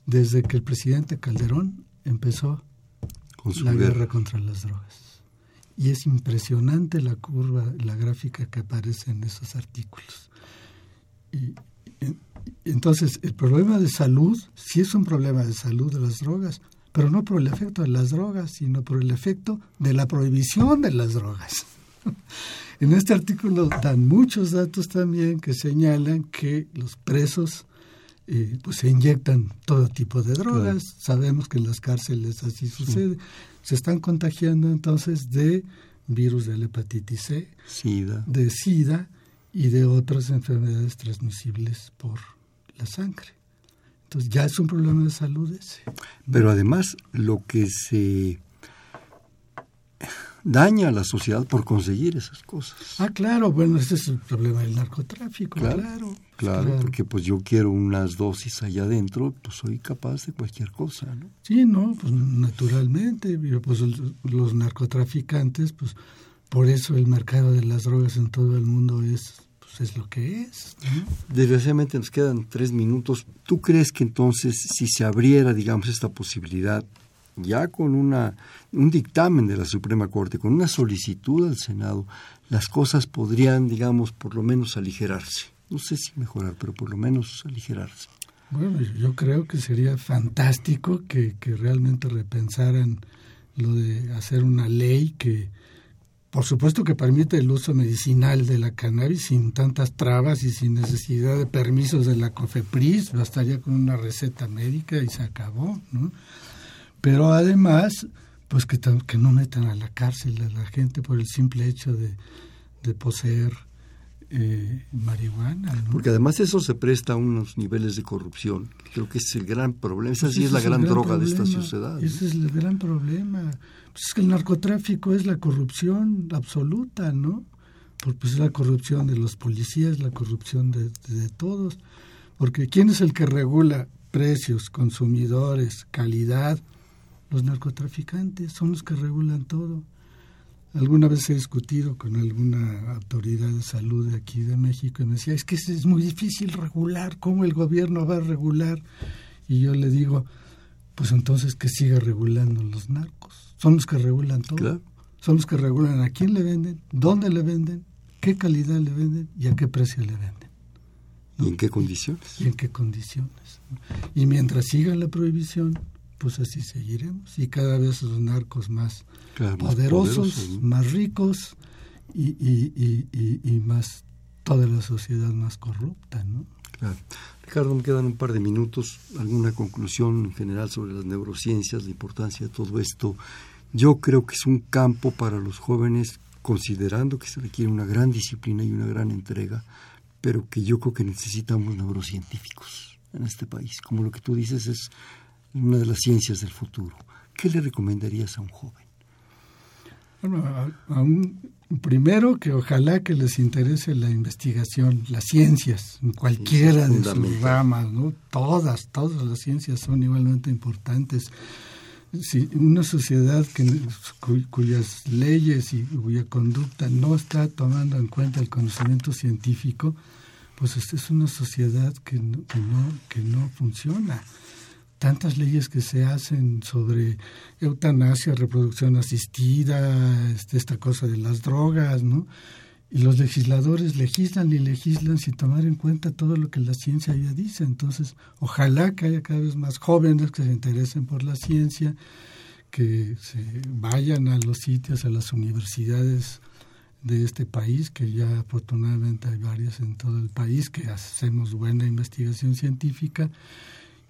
desde 0.05 0.43
que 0.43 0.57
el 0.57 0.63
presidente 0.63 1.19
Calderón 1.19 1.85
empezó 2.05 2.63
la 3.63 3.73
guerra. 3.73 4.07
contra 4.07 4.39
las 4.39 4.63
drogas. 4.63 5.23
Y 5.77 5.89
es 5.89 6.05
impresionante 6.05 7.01
la 7.01 7.15
curva, 7.15 7.65
la 7.83 7.95
gráfica 7.95 8.45
que 8.45 8.59
aparece 8.59 9.11
en 9.11 9.23
esos 9.23 9.55
artículos. 9.55 10.29
Y, 11.31 11.55
entonces, 12.65 13.19
el 13.21 13.33
problema 13.33 13.79
de 13.79 13.89
salud 13.89 14.39
sí 14.55 14.81
es 14.81 14.93
un 14.93 15.05
problema 15.05 15.43
de 15.43 15.53
salud 15.53 15.91
de 15.91 15.99
las 15.99 16.19
drogas, 16.19 16.61
pero 16.91 17.09
no 17.09 17.23
por 17.23 17.39
el 17.39 17.47
efecto 17.47 17.83
de 17.83 17.87
las 17.87 18.09
drogas, 18.09 18.51
sino 18.51 18.83
por 18.83 19.01
el 19.01 19.11
efecto 19.11 19.59
de 19.79 19.93
la 19.93 20.07
prohibición 20.07 20.81
de 20.81 20.91
las 20.91 21.13
drogas. 21.13 21.65
en 22.79 22.93
este 22.93 23.13
artículo 23.13 23.69
dan 23.81 24.07
muchos 24.07 24.51
datos 24.51 24.87
también 24.87 25.39
que 25.39 25.53
señalan 25.53 26.23
que 26.23 26.67
los 26.73 26.95
presos 26.97 27.65
eh, 28.27 28.57
pues 28.63 28.77
se 28.77 28.89
inyectan 28.89 29.51
todo 29.65 29.87
tipo 29.87 30.21
de 30.21 30.33
drogas. 30.33 30.95
Sabemos 30.99 31.47
que 31.47 31.57
en 31.57 31.67
las 31.67 31.81
cárceles 31.81 32.43
así 32.43 32.67
sucede. 32.67 33.17
Se 33.61 33.75
están 33.75 33.99
contagiando 33.99 34.69
entonces 34.69 35.31
de 35.31 35.63
virus 36.07 36.45
de 36.45 36.57
la 36.57 36.65
hepatitis 36.65 37.21
C, 37.21 37.47
SIDA. 37.67 38.23
de 38.27 38.49
SIDA 38.49 39.09
y 39.53 39.69
de 39.69 39.85
otras 39.85 40.29
enfermedades 40.29 40.97
transmisibles 40.97 41.91
por 41.97 42.19
la 42.77 42.85
sangre. 42.85 43.27
Entonces 44.03 44.29
ya 44.29 44.45
es 44.45 44.59
un 44.59 44.67
problema 44.67 45.03
de 45.03 45.09
salud 45.09 45.53
ese. 45.53 45.81
Pero 46.29 46.51
además 46.51 46.97
lo 47.13 47.43
que 47.45 47.67
se 47.67 48.39
daña 50.43 50.89
a 50.89 50.91
la 50.91 51.03
sociedad 51.03 51.45
por 51.45 51.63
conseguir 51.63 52.17
esas 52.17 52.43
cosas. 52.43 52.99
Ah, 52.99 53.09
claro, 53.09 53.51
bueno, 53.51 53.77
ese 53.77 53.95
es 53.95 54.07
el 54.07 54.19
problema 54.19 54.61
del 54.61 54.75
narcotráfico, 54.75 55.59
claro. 55.59 56.15
Claro, 56.35 56.77
porque 56.81 57.03
pues 57.03 57.23
yo 57.23 57.39
quiero 57.43 57.69
unas 57.69 58.17
dosis 58.17 58.63
allá 58.63 58.83
adentro, 58.83 59.35
pues 59.43 59.57
soy 59.57 59.77
capaz 59.77 60.25
de 60.25 60.33
cualquier 60.33 60.71
cosa, 60.71 61.13
¿no? 61.13 61.29
Sí, 61.43 61.65
no, 61.65 61.95
pues 61.99 62.11
naturalmente, 62.11 63.39
pues 63.59 63.81
los 64.23 64.53
narcotraficantes, 64.55 65.73
pues 65.73 65.95
por 66.49 66.67
eso 66.67 66.97
el 66.97 67.05
mercado 67.05 67.53
de 67.53 67.63
las 67.63 67.83
drogas 67.83 68.17
en 68.17 68.31
todo 68.31 68.57
el 68.57 68.63
mundo 68.63 69.03
es 69.03 69.41
pues 69.59 69.89
es 69.89 69.97
lo 69.97 70.09
que 70.09 70.41
es. 70.41 70.75
Desgraciadamente 71.33 71.97
nos 71.97 72.11
quedan 72.11 72.47
tres 72.49 72.71
minutos. 72.71 73.25
¿Tú 73.43 73.61
crees 73.61 73.91
que 73.91 74.03
entonces 74.03 74.67
si 74.75 74.87
se 74.87 75.05
abriera, 75.05 75.53
digamos, 75.53 75.87
esta 75.87 76.09
posibilidad 76.09 76.83
ya 77.35 77.67
con 77.67 77.95
una, 77.95 78.35
un 78.71 78.89
dictamen 78.89 79.47
de 79.47 79.57
la 79.57 79.65
Suprema 79.65 80.07
Corte, 80.07 80.39
con 80.39 80.53
una 80.53 80.67
solicitud 80.67 81.47
al 81.47 81.57
Senado, 81.57 82.05
las 82.49 82.67
cosas 82.67 83.07
podrían, 83.07 83.67
digamos, 83.67 84.11
por 84.11 84.35
lo 84.35 84.43
menos 84.43 84.77
aligerarse. 84.77 85.47
No 85.69 85.79
sé 85.79 85.97
si 85.97 86.11
mejorar, 86.17 86.55
pero 86.59 86.73
por 86.73 86.89
lo 86.89 86.97
menos 86.97 87.43
aligerarse. 87.45 88.09
Bueno, 88.49 88.81
yo 88.81 89.15
creo 89.15 89.45
que 89.47 89.57
sería 89.57 89.97
fantástico 89.97 91.03
que, 91.07 91.37
que 91.39 91.55
realmente 91.55 92.09
repensaran 92.09 92.99
lo 93.55 93.73
de 93.75 94.13
hacer 94.13 94.43
una 94.43 94.67
ley 94.67 95.15
que, 95.17 95.49
por 96.29 96.43
supuesto 96.43 96.83
que 96.83 96.95
permite 96.95 97.37
el 97.37 97.49
uso 97.49 97.73
medicinal 97.73 98.45
de 98.45 98.59
la 98.59 98.71
cannabis 98.71 99.27
sin 99.27 99.53
tantas 99.53 99.93
trabas 99.93 100.43
y 100.43 100.51
sin 100.51 100.73
necesidad 100.73 101.37
de 101.37 101.45
permisos 101.45 102.05
de 102.05 102.17
la 102.17 102.31
COFEPRIS, 102.31 103.13
bastaría 103.13 103.61
con 103.61 103.73
una 103.73 103.95
receta 103.95 104.47
médica 104.47 104.97
y 104.97 105.07
se 105.07 105.23
acabó, 105.23 105.79
¿no? 105.91 106.11
Pero 107.01 107.33
además, 107.33 108.07
pues 108.47 108.65
que, 108.65 108.79
que 108.79 109.17
no 109.17 109.31
metan 109.31 109.65
a 109.65 109.75
la 109.75 109.89
cárcel 109.89 110.41
a 110.41 110.49
la 110.49 110.65
gente 110.67 111.01
por 111.01 111.19
el 111.19 111.27
simple 111.27 111.67
hecho 111.67 111.93
de, 111.93 112.15
de 112.83 112.93
poseer 112.93 113.51
eh, 114.33 114.85
marihuana. 114.93 115.83
Porque 115.91 116.09
además 116.09 116.39
eso 116.39 116.61
se 116.61 116.73
presta 116.73 117.13
a 117.13 117.15
unos 117.17 117.57
niveles 117.57 117.97
de 117.97 118.03
corrupción. 118.03 118.69
Creo 118.93 119.09
que 119.09 119.17
es 119.17 119.35
el 119.35 119.45
gran 119.45 119.73
problema. 119.73 120.13
Esa 120.13 120.27
pues 120.27 120.35
sí 120.35 120.43
es 120.45 120.53
la 120.53 120.61
gran, 120.61 120.83
droga 120.83 121.17
de 121.17 121.25
esta 121.25 121.45
sociedad. 121.45 122.01
Ese 122.01 122.27
es 122.27 122.33
el 122.33 122.49
gran 122.49 122.77
problema. 122.77 123.51
Pues 123.91 124.05
es 124.07 124.13
que 124.13 124.21
el 124.21 124.29
narcotráfico 124.29 125.13
es 125.13 125.25
la 125.25 125.35
corrupción 125.35 126.29
absoluta, 126.31 127.11
¿no? 127.11 127.43
Porque 128.01 128.19
pues 128.19 128.33
es 128.33 128.39
la 128.39 128.51
corrupción 128.51 129.05
de 129.05 129.17
los 129.17 129.35
policías, 129.35 129.99
la 129.99 130.11
corrupción 130.11 130.71
de, 130.71 130.91
de 131.09 131.29
todos. 131.29 131.77
Porque 132.37 132.67
¿quién 132.67 132.89
es 132.89 133.01
el 133.01 133.11
que 133.11 133.25
regula 133.25 133.89
precios, 134.11 134.69
consumidores, 134.69 135.87
calidad? 135.91 136.57
Los 137.31 137.43
narcotraficantes 137.43 138.51
son 138.51 138.71
los 138.71 138.83
que 138.83 138.93
regulan 138.93 139.45
todo. 139.45 139.83
Alguna 140.73 141.07
vez 141.07 141.29
he 141.29 141.33
discutido 141.33 141.97
con 141.97 142.15
alguna 142.17 142.93
autoridad 142.93 143.49
de 143.49 143.61
salud 143.61 144.09
de 144.09 144.17
aquí 144.17 144.41
de 144.41 144.57
México 144.57 145.01
y 145.01 145.05
me 145.05 145.15
decía, 145.15 145.33
es 145.33 145.43
que 145.43 145.55
es 145.55 145.85
muy 145.85 146.01
difícil 146.01 146.51
regular, 146.51 147.17
¿cómo 147.19 147.43
el 147.43 147.53
gobierno 147.53 148.05
va 148.05 148.17
a 148.17 148.19
regular? 148.21 148.81
Y 149.47 149.61
yo 149.61 149.73
le 149.73 149.89
digo, 149.89 150.25
pues 150.95 151.11
entonces 151.11 151.55
que 151.55 151.67
siga 151.67 151.99
regulando 151.99 152.63
los 152.63 152.89
narcos. 152.89 153.55
Son 153.57 153.75
los 153.75 153.85
que 153.85 153.97
regulan 153.97 154.41
todo. 154.41 154.81
Son 155.19 155.35
los 155.35 155.45
que 155.45 155.57
regulan 155.57 156.01
a 156.01 156.09
quién 156.09 156.33
le 156.33 156.43
venden, 156.43 156.81
dónde 156.91 157.29
le 157.29 157.43
venden, 157.43 157.85
qué 158.19 158.37
calidad 158.37 158.79
le 158.79 158.91
venden 158.91 159.29
y 159.37 159.47
a 159.47 159.55
qué 159.55 159.67
precio 159.67 160.03
le 160.03 160.13
venden. 160.13 160.49
¿Y 161.39 161.47
en 161.47 161.57
qué 161.57 161.69
condiciones? 161.69 162.39
Y 162.39 162.45
en 162.45 162.53
qué 162.53 162.69
condiciones. 162.69 163.61
Y 164.15 164.25
mientras 164.25 164.65
siga 164.65 164.95
la 164.95 165.07
prohibición, 165.07 165.77
pues 166.21 166.39
así 166.39 166.61
seguiremos 166.61 167.39
y 167.39 167.47
cada 167.47 167.79
vez 167.79 168.03
los 168.03 168.19
narcos 168.19 168.69
más, 168.69 169.05
poderosos, 169.57 170.59
más, 170.61 170.91
ricos 170.91 171.57
y, 172.13 172.29
y, 172.39 173.09
y, 173.11 173.39
y, 173.43 173.59
más 173.59 174.03
toda 174.43 174.67
la 174.67 174.83
sociedad 174.83 175.29
más 175.29 175.57
corrupta, 175.57 176.23
¿no? 176.23 176.45
Claro. 176.77 176.95
Ricardo, 177.43 177.73
me 177.73 177.81
quedan 177.81 178.05
un 178.05 178.17
par 178.17 178.33
de 178.33 178.39
minutos. 178.39 178.99
¿Alguna 179.19 179.51
conclusión 179.51 180.25
en 180.25 180.33
general 180.33 180.69
sobre 180.69 180.93
las 180.93 181.05
neurociencias, 181.05 181.85
la 181.85 181.89
importancia 181.89 182.45
de 182.45 182.53
todo 182.53 182.79
esto? 182.79 183.15
Yo 183.73 183.95
creo 183.95 184.23
que 184.25 184.35
es 184.35 184.45
un 184.45 184.59
campo 184.59 185.09
para 185.09 185.39
los 185.39 185.57
jóvenes, 185.57 186.19
considerando 186.43 187.17
que 187.17 187.27
se 187.27 187.41
requiere 187.41 187.71
una 187.71 187.85
gran 187.85 188.11
disciplina 188.11 188.63
y 188.63 188.71
una 188.71 188.85
gran 188.85 189.09
entrega, 189.09 189.63
pero 190.21 190.47
que 190.49 190.61
yo 190.61 190.79
creo 190.79 190.93
que 190.93 191.03
necesitamos 191.03 191.75
neurocientíficos 191.75 192.99
en 193.13 193.23
este 193.23 193.47
país. 193.47 193.81
Como 193.81 194.03
lo 194.03 194.11
que 194.11 194.19
tú 194.19 194.35
dices 194.35 194.67
es 194.67 194.91
una 195.53 195.77
de 195.77 195.85
las 195.85 195.99
ciencias 195.99 196.41
del 196.41 196.51
futuro. 196.51 196.95
¿Qué 197.33 197.49
le 197.49 197.61
recomendarías 197.61 198.37
a 198.37 198.41
un 198.41 198.49
joven? 198.49 198.85
Bueno, 200.21 200.45
a, 200.89 201.01
un, 201.01 201.51
primero 201.81 202.37
que 202.37 202.53
ojalá 202.53 203.01
que 203.01 203.15
les 203.15 203.39
interese 203.39 203.95
la 203.95 204.09
investigación, 204.09 205.03
las 205.09 205.23
ciencias, 205.25 205.99
en 206.03 206.13
cualquiera 206.13 206.87
de 206.87 207.03
sus 207.03 207.41
ramas, 207.41 207.91
¿no? 207.91 208.13
Todas, 208.29 208.89
todas 208.91 209.23
las 209.23 209.39
ciencias 209.39 209.79
son 209.79 210.03
igualmente 210.03 210.49
importantes. 210.49 211.31
Si 212.21 212.49
una 212.53 212.83
sociedad 212.83 213.45
que, 213.47 213.65
cuyas 214.49 215.07
leyes 215.07 215.73
y 215.73 215.83
cuya 215.83 216.25
conducta 216.25 216.89
no 216.89 217.15
está 217.15 217.47
tomando 217.47 217.97
en 217.97 218.07
cuenta 218.07 218.41
el 218.41 218.49
conocimiento 218.49 219.13
científico, 219.13 219.95
pues 220.55 220.77
esta 220.77 220.97
es 220.97 221.09
una 221.09 221.27
sociedad 221.27 221.93
que 222.03 222.17
que 222.17 222.59
no, 222.59 222.91
que 223.09 223.21
no 223.21 223.49
funciona 223.55 224.21
tantas 225.01 225.39
leyes 225.39 225.67
que 225.67 225.81
se 225.81 226.05
hacen 226.05 226.61
sobre 226.61 227.17
eutanasia, 227.59 228.35
reproducción 228.35 228.97
asistida, 228.97 230.29
este, 230.29 230.57
esta 230.57 230.77
cosa 230.77 231.07
de 231.07 231.17
las 231.17 231.41
drogas, 231.41 232.03
¿no? 232.03 232.27
Y 232.91 232.99
los 232.99 233.17
legisladores 233.17 233.95
legislan 233.95 234.53
y 234.53 234.59
legislan 234.59 235.17
sin 235.17 235.33
tomar 235.33 235.65
en 235.65 235.73
cuenta 235.73 236.11
todo 236.11 236.35
lo 236.35 236.51
que 236.51 236.59
la 236.59 236.75
ciencia 236.75 237.15
ya 237.15 237.33
dice. 237.33 237.63
Entonces, 237.63 238.15
ojalá 238.39 238.93
que 238.93 239.07
haya 239.07 239.23
cada 239.23 239.39
vez 239.39 239.55
más 239.55 239.79
jóvenes 239.79 240.29
que 240.29 240.43
se 240.43 240.51
interesen 240.51 241.07
por 241.07 241.23
la 241.23 241.35
ciencia, 241.35 241.95
que 242.69 243.15
se 243.19 243.43
vayan 243.69 244.27
a 244.27 244.37
los 244.37 244.59
sitios, 244.59 245.03
a 245.03 245.09
las 245.09 245.33
universidades 245.33 246.41
de 247.01 247.23
este 247.23 247.47
país, 247.47 247.89
que 247.89 248.11
ya 248.11 248.41
afortunadamente 248.41 249.29
hay 249.29 249.39
varias 249.39 249.79
en 249.79 249.95
todo 249.95 250.19
el 250.19 250.29
país, 250.29 250.69
que 250.69 250.91
hacemos 250.91 251.55
buena 251.55 251.87
investigación 251.87 252.53
científica 252.53 253.31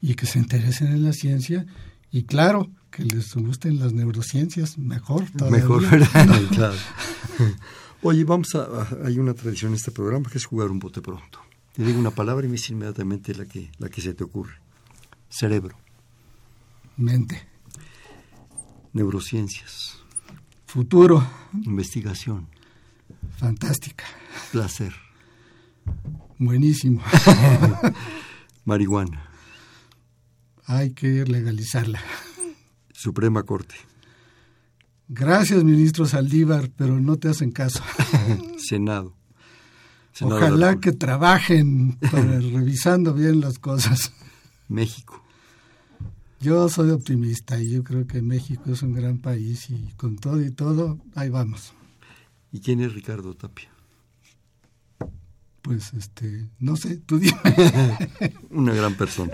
y 0.02 0.16
que 0.16 0.26
se 0.26 0.40
interesen 0.40 0.88
en 0.88 1.04
la 1.04 1.14
ciencia 1.14 1.66
y 2.12 2.24
claro, 2.24 2.70
que 2.90 3.04
les 3.04 3.34
gusten 3.36 3.80
las 3.80 3.94
neurociencias, 3.94 4.78
mejor 4.78 5.30
todavía. 5.32 5.60
Mejor, 5.60 5.82
¿verdad? 5.90 6.42
claro. 6.50 6.76
Oye, 8.04 8.24
vamos 8.24 8.56
a, 8.56 8.88
hay 9.06 9.20
una 9.20 9.34
tradición 9.34 9.72
en 9.72 9.76
este 9.78 9.92
programa 9.92 10.30
que 10.30 10.40
es 10.40 10.46
jugar 10.46 10.70
un 10.70 10.80
bote 10.80 11.02
pronto. 11.02 11.40
Te 11.74 11.86
digo 11.86 12.00
una 12.00 12.12
palabra 12.12 12.46
y 12.46 12.50
me 12.50 12.54
dice 12.54 12.74
inmediatamente 12.74 13.34
la 13.34 13.46
que, 13.46 13.72
la 13.78 13.88
que 13.88 14.02
se 14.02 14.14
te 14.14 14.24
ocurre. 14.24 14.56
Cerebro. 15.30 15.78
Mente. 16.98 17.48
Neurociencias. 18.92 20.00
Futuro. 20.66 21.26
Investigación. 21.64 22.48
Fantástica. 23.38 24.04
Placer. 24.52 24.94
Buenísimo. 26.38 27.02
Marihuana 28.66 29.31
hay 30.78 30.92
que 30.92 31.26
legalizarla. 31.26 32.02
Suprema 32.94 33.44
Corte. 33.44 33.76
Gracias, 35.08 35.64
ministro 35.64 36.06
Saldívar, 36.06 36.70
pero 36.78 37.00
no 37.00 37.18
te 37.18 37.30
hacen 37.30 37.52
caso. 37.52 37.84
Senado. 38.58 39.16
Ojalá 40.22 40.80
que 40.80 40.92
trabajen 40.92 41.98
revisando 42.02 43.14
bien 43.14 43.42
las 43.42 43.60
cosas. 43.60 44.14
México. 44.68 45.22
Yo 46.40 46.70
soy 46.70 46.92
optimista 46.92 47.62
y 47.62 47.70
yo 47.70 47.84
creo 47.84 48.08
que 48.08 48.22
México 48.22 48.72
es 48.72 48.82
un 48.82 48.94
gran 48.94 49.20
país 49.20 49.70
y 49.70 49.94
con 49.96 50.18
todo 50.18 50.42
y 50.42 50.52
todo, 50.52 51.00
ahí 51.16 51.30
vamos. 51.30 51.74
¿Y 52.52 52.62
quién 52.62 52.82
es 52.82 52.94
Ricardo 52.94 53.34
Tapia? 53.36 53.70
Pues 55.62 55.94
este, 55.94 56.48
no 56.60 56.76
sé, 56.76 56.98
tú 56.98 57.20
dime. 57.20 57.38
Una 58.50 58.74
gran 58.74 58.96
persona. 58.96 59.32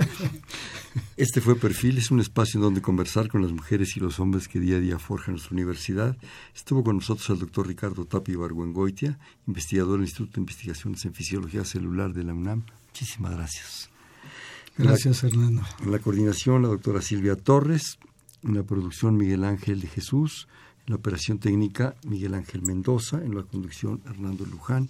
Este 1.16 1.42
fue 1.42 1.56
Perfil, 1.56 1.98
es 1.98 2.12
un 2.12 2.20
espacio 2.20 2.58
en 2.58 2.64
donde 2.64 2.82
conversar 2.82 3.28
con 3.30 3.42
las 3.42 3.52
mujeres 3.52 3.96
y 3.96 4.00
los 4.00 4.20
hombres 4.20 4.48
que 4.48 4.60
día 4.60 4.78
a 4.78 4.80
día 4.80 5.00
forjan 5.00 5.36
nuestra 5.36 5.54
universidad. 5.54 6.18
Estuvo 6.56 6.84
con 6.84 6.98
nosotros 6.98 7.30
el 7.30 7.40
doctor 7.40 7.68
Ricardo 7.68 8.06
Tapi 8.06 8.36
Barguengoitia, 8.36 9.18
investigador 9.48 9.94
del 9.94 10.08
Instituto 10.08 10.36
de 10.36 10.42
Investigaciones 10.42 11.06
en 11.06 11.14
Fisiología 11.14 11.64
Celular 11.64 12.14
de 12.14 12.24
la 12.24 12.34
UNAM. 12.34 12.64
Muchísimas 12.88 13.34
gracias. 13.34 13.90
Gracias, 14.78 15.24
Hernando. 15.24 15.64
En 15.84 15.92
la 15.92 16.00
coordinación, 16.00 16.62
la 16.62 16.68
doctora 16.68 17.02
Silvia 17.02 17.36
Torres. 17.36 17.98
En 18.44 18.54
la 18.54 18.64
producción, 18.64 19.18
Miguel 19.18 19.44
Ángel 19.44 19.82
de 19.82 19.88
Jesús. 19.88 20.48
En 20.86 20.92
la 20.92 20.98
operación 20.98 21.40
técnica, 21.40 21.96
Miguel 22.08 22.36
Ángel 22.36 22.62
Mendoza. 22.62 23.24
En 23.24 23.36
la 23.36 23.44
conducción, 23.44 24.02
Hernando 24.06 24.46
Luján. 24.46 24.90